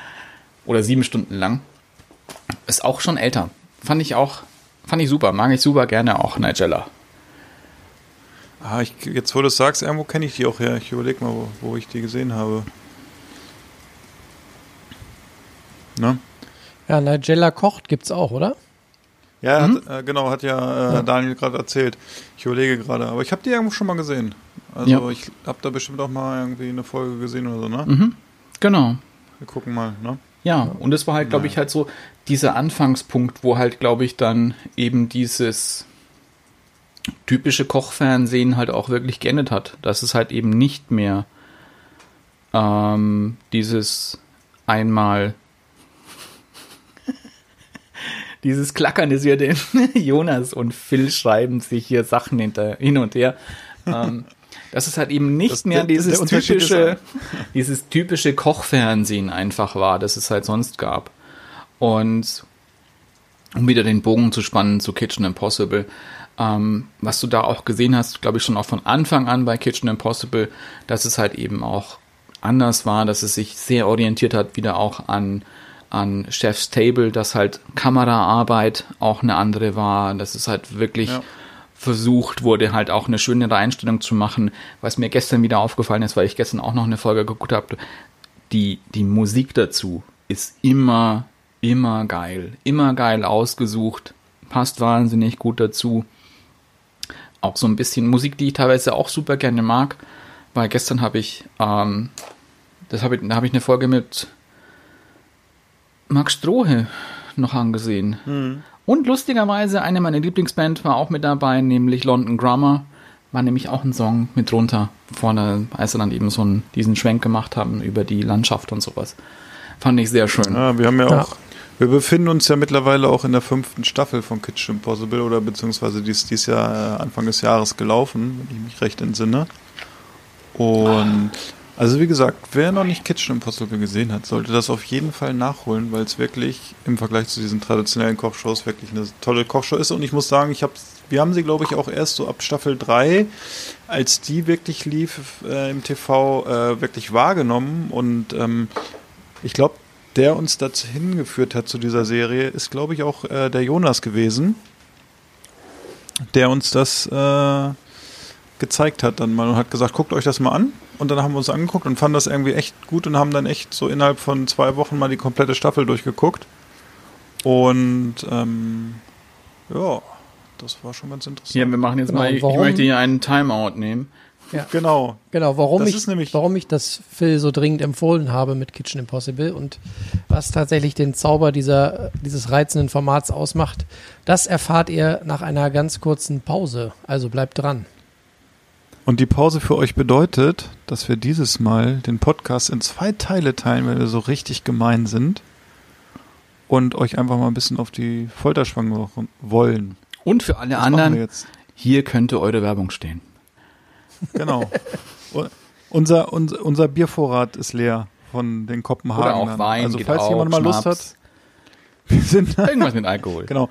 Oder 0.65 0.83
sieben 0.83 1.03
Stunden 1.03 1.33
lang. 1.33 1.61
Ist 2.67 2.83
auch 2.83 2.99
schon 2.99 3.17
älter. 3.17 3.49
Fand 3.81 4.01
ich 4.01 4.15
auch, 4.15 4.43
fand 4.85 5.01
ich 5.01 5.09
super. 5.09 5.31
Mag 5.31 5.51
ich 5.51 5.61
super 5.61 5.87
gerne 5.87 6.23
auch 6.23 6.37
Nigella. 6.37 6.87
Ah, 8.61 8.81
ich, 8.81 8.93
jetzt 9.05 9.33
wo 9.33 9.41
du 9.41 9.47
es 9.47 9.55
sagst, 9.55 9.81
irgendwo 9.81 10.03
kenne 10.03 10.25
ich 10.25 10.35
die 10.35 10.45
auch 10.45 10.59
her. 10.59 10.75
Ich 10.77 10.91
überlege 10.91 11.23
mal, 11.23 11.31
wo, 11.31 11.47
wo 11.61 11.77
ich 11.77 11.87
die 11.87 12.01
gesehen 12.01 12.33
habe. 12.33 12.63
Ne? 15.99 16.17
Ja, 16.89 16.99
Nigella 16.99 17.51
kocht 17.51 17.87
gibt's 17.87 18.11
auch, 18.11 18.31
oder? 18.31 18.57
Ja, 19.41 19.67
Mhm. 19.67 19.75
hat, 19.87 19.99
äh, 19.99 20.03
genau, 20.03 20.29
hat 20.29 20.43
ja, 20.43 20.91
äh, 20.91 20.93
Ja. 20.95 21.01
Daniel 21.03 21.35
gerade 21.35 21.57
erzählt. 21.57 21.97
Ich 22.37 22.45
überlege 22.45 22.77
gerade, 22.79 23.07
aber 23.07 23.21
ich 23.21 23.31
habe 23.31 23.41
die 23.43 23.49
irgendwo 23.51 23.71
schon 23.71 23.87
mal 23.87 23.95
gesehen. 23.95 24.33
Also 24.73 24.89
Ja. 24.89 25.09
ich 25.09 25.29
habe 25.45 25.59
da 25.61 25.69
bestimmt 25.69 25.99
auch 25.99 26.09
mal 26.09 26.41
irgendwie 26.41 26.69
eine 26.69 26.83
Folge 26.83 27.19
gesehen 27.19 27.47
oder 27.47 27.59
so, 27.61 27.69
ne? 27.69 27.85
Mhm. 27.87 28.15
Genau. 28.59 28.95
Wir 29.39 29.47
gucken 29.47 29.73
mal, 29.73 29.93
ne? 30.01 30.17
Ja, 30.43 30.61
und 30.79 30.91
das 30.91 31.05
war 31.07 31.15
halt, 31.15 31.29
glaube 31.29 31.45
ich, 31.47 31.57
halt 31.57 31.69
so 31.69 31.87
dieser 32.27 32.55
Anfangspunkt, 32.55 33.43
wo 33.43 33.57
halt, 33.57 33.79
glaube 33.79 34.05
ich, 34.05 34.15
dann 34.15 34.53
eben 34.75 35.09
dieses 35.09 35.85
typische 37.25 37.65
Kochfernsehen 37.65 38.57
halt 38.57 38.69
auch 38.69 38.89
wirklich 38.89 39.19
geendet 39.19 39.51
hat. 39.51 39.77
Dass 39.81 40.03
es 40.03 40.13
halt 40.15 40.31
eben 40.31 40.49
nicht 40.49 40.89
mehr 40.91 41.25
ähm, 42.53 43.37
dieses 43.53 44.19
einmal 44.65 45.33
dieses 48.47 48.73
Klackern 48.73 49.11
ist 49.11 49.25
ja 49.25 49.35
den 49.35 49.57
Jonas 49.93 50.53
und 50.53 50.73
Phil 50.73 51.11
schreiben 51.11 51.59
sich 51.59 51.85
hier 51.85 52.03
Sachen 52.05 52.39
hinter, 52.39 52.77
hin 52.77 52.97
und 52.97 53.13
her. 53.13 53.35
Ähm, 53.85 54.23
dass 54.71 54.87
es 54.87 54.97
halt 54.97 55.11
eben 55.11 55.35
nicht 55.37 55.51
Das- 55.51 55.65
mehr 55.65 55.83
dieses 55.83 56.19
ist 56.19 56.29
typische, 56.29 56.97
dieses 57.53 57.89
typische 57.89 58.33
Kochfernsehen 58.33 59.29
einfach 59.29 59.75
war, 59.75 59.99
das 59.99 60.15
es 60.17 60.31
halt 60.31 60.45
sonst 60.45 60.77
gab. 60.77 61.11
Und 61.79 62.43
um 63.53 63.67
wieder 63.67 63.83
den 63.83 64.01
Bogen 64.01 64.31
zu 64.31 64.41
spannen 64.41 64.79
zu 64.79 64.93
Kitchen 64.93 65.25
Impossible, 65.25 65.85
ähm, 66.39 66.87
was 67.01 67.19
du 67.19 67.27
da 67.27 67.41
auch 67.41 67.65
gesehen 67.65 67.95
hast, 67.95 68.21
glaube 68.21 68.37
ich 68.37 68.43
schon 68.43 68.57
auch 68.57 68.65
von 68.65 68.85
Anfang 68.85 69.27
an 69.27 69.43
bei 69.45 69.57
Kitchen 69.57 69.89
Impossible, 69.89 70.49
dass 70.87 71.03
es 71.05 71.17
halt 71.17 71.35
eben 71.35 71.63
auch 71.63 71.97
anders 72.41 72.85
war, 72.85 73.05
dass 73.05 73.23
es 73.23 73.35
sich 73.35 73.57
sehr 73.57 73.87
orientiert 73.87 74.33
hat, 74.33 74.55
wieder 74.55 74.77
auch 74.77 75.07
an, 75.09 75.43
an 75.89 76.25
Chef's 76.29 76.69
Table, 76.69 77.11
dass 77.11 77.35
halt 77.35 77.59
Kameraarbeit 77.75 78.85
auch 78.99 79.23
eine 79.23 79.35
andere 79.35 79.75
war, 79.75 80.13
dass 80.15 80.35
es 80.35 80.47
halt 80.47 80.77
wirklich 80.79 81.09
Ja. 81.09 81.21
versucht 81.73 82.43
wurde, 82.43 82.73
halt 82.73 82.89
auch 82.89 83.07
eine 83.07 83.19
schönere 83.19 83.55
Einstellung 83.55 84.01
zu 84.01 84.15
machen, 84.15 84.51
was 84.81 84.97
mir 84.97 85.09
gestern 85.09 85.43
wieder 85.43 85.59
aufgefallen 85.59 86.01
ist, 86.01 86.17
weil 86.17 86.25
ich 86.25 86.35
gestern 86.35 86.59
auch 86.59 86.73
noch 86.73 86.83
eine 86.85 86.97
Folge 86.97 87.25
geguckt 87.25 87.51
habe, 87.51 87.77
die, 88.51 88.79
die 88.95 89.03
Musik 89.03 89.53
dazu 89.53 90.03
ist 90.27 90.57
immer, 90.61 91.25
immer 91.61 92.05
geil. 92.05 92.53
Immer 92.63 92.93
geil 92.93 93.23
ausgesucht. 93.23 94.13
Passt 94.49 94.79
wahnsinnig 94.81 95.37
gut 95.39 95.59
dazu. 95.59 96.05
Auch 97.41 97.55
so 97.57 97.67
ein 97.67 97.75
bisschen 97.75 98.07
Musik, 98.07 98.37
die 98.37 98.47
ich 98.47 98.53
teilweise 98.53 98.93
auch 98.93 99.09
super 99.09 99.37
gerne 99.37 99.61
mag. 99.61 99.95
Weil 100.53 100.69
gestern 100.69 101.01
habe 101.01 101.19
ich, 101.19 101.43
ähm, 101.59 102.09
das 102.89 103.03
habe 103.03 103.15
ich, 103.15 103.21
da 103.23 103.35
habe 103.35 103.45
ich 103.45 103.53
eine 103.53 103.61
Folge 103.61 103.87
mit 103.87 104.27
Max 106.09 106.33
Strohe 106.33 106.87
noch 107.35 107.53
angesehen. 107.53 108.63
Und 108.85 109.07
lustigerweise, 109.07 109.81
eine 109.81 110.01
meiner 110.01 110.19
Lieblingsband 110.19 110.83
war 110.85 110.95
auch 110.95 111.09
mit 111.09 111.23
dabei, 111.23 111.61
nämlich 111.61 112.03
London 112.03 112.37
Grammar. 112.37 112.85
War 113.33 113.41
nämlich 113.41 113.67
auch 113.67 113.83
ein 113.83 113.91
Song 113.93 114.29
mit 114.35 114.51
drunter, 114.51 114.89
vorne, 115.13 115.67
als 115.75 115.91
sie 115.91 115.97
dann 115.97 116.11
eben 116.11 116.29
so 116.29 116.41
einen, 116.41 116.63
diesen 116.75 116.95
Schwenk 116.95 117.21
gemacht 117.21 117.57
haben 117.57 117.81
über 117.81 118.05
die 118.05 118.21
Landschaft 118.21 118.71
und 118.71 118.81
sowas. 118.81 119.15
Fand 119.79 119.99
ich 119.99 120.09
sehr 120.09 120.27
schön. 120.29 120.53
Ja, 120.53 120.77
wir 120.77 120.87
haben 120.87 120.97
ja, 120.99 121.09
Ja. 121.09 121.21
auch, 121.23 121.35
wir 121.77 121.87
befinden 121.87 122.29
uns 122.29 122.47
ja 122.47 122.55
mittlerweile 122.55 123.09
auch 123.09 123.25
in 123.25 123.33
der 123.33 123.41
fünften 123.41 123.83
Staffel 123.83 124.21
von 124.21 124.41
Kitchen 124.41 124.75
Impossible 124.75 125.21
oder 125.21 125.41
beziehungsweise 125.41 126.01
die 126.01 126.11
ist 126.11 126.31
dies 126.31 126.45
Jahr 126.45 126.99
äh, 126.99 127.01
Anfang 127.03 127.25
des 127.25 127.41
Jahres 127.41 127.75
gelaufen, 127.75 128.47
wenn 128.49 128.57
ich 128.57 128.63
mich 128.63 128.81
recht 128.81 129.01
entsinne. 129.01 129.45
Und 130.53 131.31
also 131.77 131.99
wie 131.99 132.07
gesagt, 132.07 132.49
wer 132.53 132.71
noch 132.71 132.83
nicht 132.83 133.05
Kitchen 133.05 133.35
Impossible 133.35 133.77
gesehen 133.77 134.11
hat, 134.11 134.25
sollte 134.25 134.51
das 134.51 134.71
auf 134.71 134.83
jeden 134.85 135.11
Fall 135.11 135.35
nachholen, 135.35 135.91
weil 135.91 136.01
es 136.01 136.17
wirklich 136.17 136.73
im 136.85 136.97
Vergleich 136.97 137.27
zu 137.27 137.39
diesen 137.39 137.61
traditionellen 137.61 138.17
Kochshows 138.17 138.65
wirklich 138.65 138.89
eine 138.91 139.07
tolle 139.21 139.45
Kochshow 139.45 139.75
ist. 139.75 139.91
Und 139.91 140.01
ich 140.01 140.11
muss 140.11 140.27
sagen, 140.27 140.51
ich 140.51 140.63
habe, 140.63 140.73
wir 141.09 141.21
haben 141.21 141.35
sie 141.35 141.43
glaube 141.43 141.65
ich 141.65 141.75
auch 141.75 141.87
erst 141.87 142.15
so 142.15 142.27
ab 142.27 142.41
Staffel 142.41 142.77
3, 142.77 143.27
als 143.87 144.21
die 144.21 144.47
wirklich 144.47 144.85
lief 144.85 145.43
äh, 145.47 145.69
im 145.69 145.83
TV, 145.83 146.45
äh, 146.47 146.81
wirklich 146.81 147.13
wahrgenommen. 147.13 147.91
Und 147.91 148.33
ähm, 148.33 148.69
ich 149.43 149.53
glaube, 149.53 149.75
der 150.15 150.35
uns 150.35 150.57
dazu 150.57 150.87
hingeführt 150.87 151.53
hat 151.53 151.69
zu 151.69 151.77
dieser 151.77 152.05
Serie, 152.05 152.47
ist 152.47 152.71
glaube 152.71 152.95
ich 152.95 153.03
auch 153.03 153.23
äh, 153.25 153.49
der 153.51 153.61
Jonas 153.61 154.01
gewesen, 154.01 154.55
der 156.33 156.49
uns 156.49 156.71
das 156.71 157.05
äh, 157.05 157.69
gezeigt 158.59 159.03
hat 159.03 159.19
dann 159.19 159.33
mal 159.35 159.47
und 159.49 159.55
hat 159.55 159.69
gesagt, 159.71 159.93
guckt 159.93 160.13
euch 160.13 160.23
das 160.23 160.39
mal 160.39 160.51
an. 160.51 160.73
Und 160.97 161.11
dann 161.11 161.21
haben 161.21 161.33
wir 161.33 161.37
uns 161.37 161.49
angeguckt 161.49 161.85
und 161.85 161.97
fanden 161.99 162.13
das 162.15 162.27
irgendwie 162.27 162.53
echt 162.53 162.73
gut 162.87 163.05
und 163.07 163.17
haben 163.17 163.31
dann 163.31 163.45
echt 163.45 163.73
so 163.73 163.87
innerhalb 163.87 164.19
von 164.19 164.47
zwei 164.47 164.75
Wochen 164.75 164.97
mal 164.97 165.09
die 165.09 165.17
komplette 165.17 165.53
Staffel 165.55 165.85
durchgeguckt. 165.85 166.45
Und 167.43 168.15
ähm, 168.31 168.95
ja, 169.73 170.01
das 170.57 170.77
war 170.83 170.93
schon 170.93 171.09
ganz 171.11 171.27
interessant. 171.27 171.53
Hier, 171.53 171.69
wir 171.69 171.77
machen 171.77 171.99
jetzt 171.99 172.07
Genau, 172.09 172.19
mal, 172.21 172.33
ich 172.33 172.41
warum- 172.41 172.59
möchte 172.59 172.81
hier 172.81 172.97
einen 172.97 173.21
Timeout 173.21 173.71
nehmen. 173.77 174.11
Genau. 174.71 175.17
Genau, 175.31 175.57
warum 175.57 175.83
Das 175.83 175.89
ich, 176.07 176.33
warum 176.33 176.55
ich 176.55 176.67
das 176.67 177.01
Phil 177.11 177.37
so 177.37 177.51
dringend 177.51 177.81
empfohlen 177.81 178.31
habe 178.31 178.55
mit 178.55 178.71
Kitchen 178.71 178.97
Impossible 178.97 179.51
und 179.53 179.77
was 180.29 180.51
tatsächlich 180.51 180.95
den 180.95 181.13
Zauber 181.13 181.51
dieser, 181.51 182.11
dieses 182.21 182.49
reizenden 182.49 182.87
Formats 182.87 183.29
ausmacht, 183.29 183.85
das 184.23 184.47
erfahrt 184.47 184.89
ihr 184.89 185.19
nach 185.25 185.41
einer 185.41 185.69
ganz 185.69 185.99
kurzen 185.99 186.39
Pause. 186.39 186.93
Also 187.07 187.27
bleibt 187.27 187.57
dran. 187.59 187.85
Und 189.07 189.21
die 189.21 189.25
Pause 189.25 189.61
für 189.61 189.77
euch 189.77 189.95
bedeutet, 189.95 190.69
dass 190.85 191.07
wir 191.07 191.15
dieses 191.15 191.61
Mal 191.61 191.99
den 191.99 192.19
Podcast 192.19 192.69
in 192.69 192.81
zwei 192.81 193.13
Teile 193.13 193.55
teilen, 193.55 193.87
weil 193.87 193.99
wir 193.99 194.07
so 194.07 194.19
richtig 194.19 194.65
gemein 194.65 195.05
sind 195.05 195.41
und 196.67 196.93
euch 196.93 197.17
einfach 197.17 197.37
mal 197.37 197.47
ein 197.47 197.53
bisschen 197.53 197.79
auf 197.79 197.89
die 197.89 198.27
Folter 198.27 198.65
spannen 198.65 199.07
wollen. 199.39 199.95
Und 200.25 200.43
für 200.43 200.57
alle 200.57 200.71
Das 200.71 200.83
anderen, 200.83 201.29
hier 201.73 202.03
könnte 202.03 202.41
eure 202.41 202.61
Werbung 202.61 202.89
stehen. 202.89 203.21
Genau. 204.33 204.69
Unser, 205.89 206.33
unser, 206.33 206.65
unser 206.65 206.89
Biervorrat 206.89 207.55
ist 207.55 207.71
leer 207.71 208.07
von 208.33 208.67
den 208.67 208.83
Kopenhagen. 208.83 209.23
Oder 209.23 209.35
auch 209.35 209.57
Wein 209.57 209.85
Also 209.85 209.99
falls 209.99 210.23
auch, 210.23 210.31
jemand 210.31 210.51
mal 210.51 210.61
Lust 210.61 210.85
hat, 210.85 210.97
Schnaps. 210.97 211.15
wir 212.09 212.21
sind 212.23 212.57
Irgendwas 212.57 212.93
mit 212.93 213.05
Alkohol. 213.05 213.45
Genau. 213.45 213.69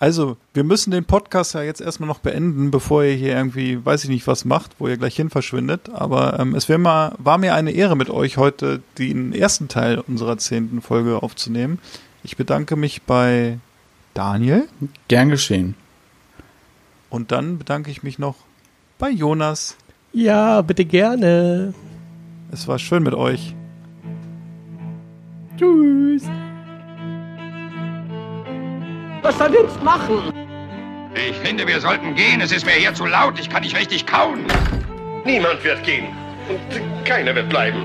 Also, 0.00 0.38
wir 0.54 0.64
müssen 0.64 0.90
den 0.92 1.04
Podcast 1.04 1.52
ja 1.52 1.62
jetzt 1.62 1.82
erstmal 1.82 2.08
noch 2.08 2.20
beenden, 2.20 2.70
bevor 2.70 3.04
ihr 3.04 3.12
hier 3.12 3.36
irgendwie, 3.36 3.84
weiß 3.84 4.02
ich 4.04 4.08
nicht, 4.08 4.26
was 4.26 4.46
macht, 4.46 4.72
wo 4.78 4.88
ihr 4.88 4.96
gleich 4.96 5.14
hin 5.14 5.28
verschwindet. 5.28 5.90
Aber 5.92 6.40
ähm, 6.40 6.54
es 6.54 6.70
wär 6.70 6.78
mal, 6.78 7.14
war 7.18 7.36
mir 7.36 7.54
eine 7.54 7.70
Ehre 7.72 7.96
mit 7.96 8.08
euch 8.08 8.38
heute 8.38 8.80
den 8.96 9.34
ersten 9.34 9.68
Teil 9.68 9.98
unserer 9.98 10.38
zehnten 10.38 10.80
Folge 10.80 11.22
aufzunehmen. 11.22 11.78
Ich 12.24 12.38
bedanke 12.38 12.76
mich 12.76 13.02
bei 13.02 13.58
Daniel 14.14 14.66
Gern 15.08 15.28
geschehen. 15.28 15.74
und 17.10 17.30
dann 17.30 17.58
bedanke 17.58 17.90
ich 17.90 18.02
mich 18.02 18.18
noch 18.18 18.36
bei 18.98 19.10
Jonas. 19.10 19.76
Ja, 20.12 20.62
bitte 20.62 20.86
gerne. 20.86 21.74
Es 22.50 22.66
war 22.66 22.78
schön 22.78 23.02
mit 23.02 23.14
euch. 23.14 23.54
Tschüss. 25.58 26.24
Was 29.22 29.38
soll 29.38 29.52
jetzt 29.52 29.82
machen? 29.82 30.32
Ich 31.14 31.36
finde, 31.36 31.66
wir 31.66 31.80
sollten 31.80 32.14
gehen. 32.14 32.40
Es 32.40 32.52
ist 32.52 32.64
mir 32.64 32.72
hier 32.72 32.94
zu 32.94 33.04
laut. 33.04 33.38
Ich 33.38 33.50
kann 33.50 33.62
nicht 33.62 33.76
richtig 33.76 34.06
kauen. 34.06 34.44
Niemand 35.24 35.62
wird 35.64 35.82
gehen. 35.84 36.08
Und 36.48 37.04
keiner 37.04 37.34
wird 37.34 37.48
bleiben. 37.48 37.84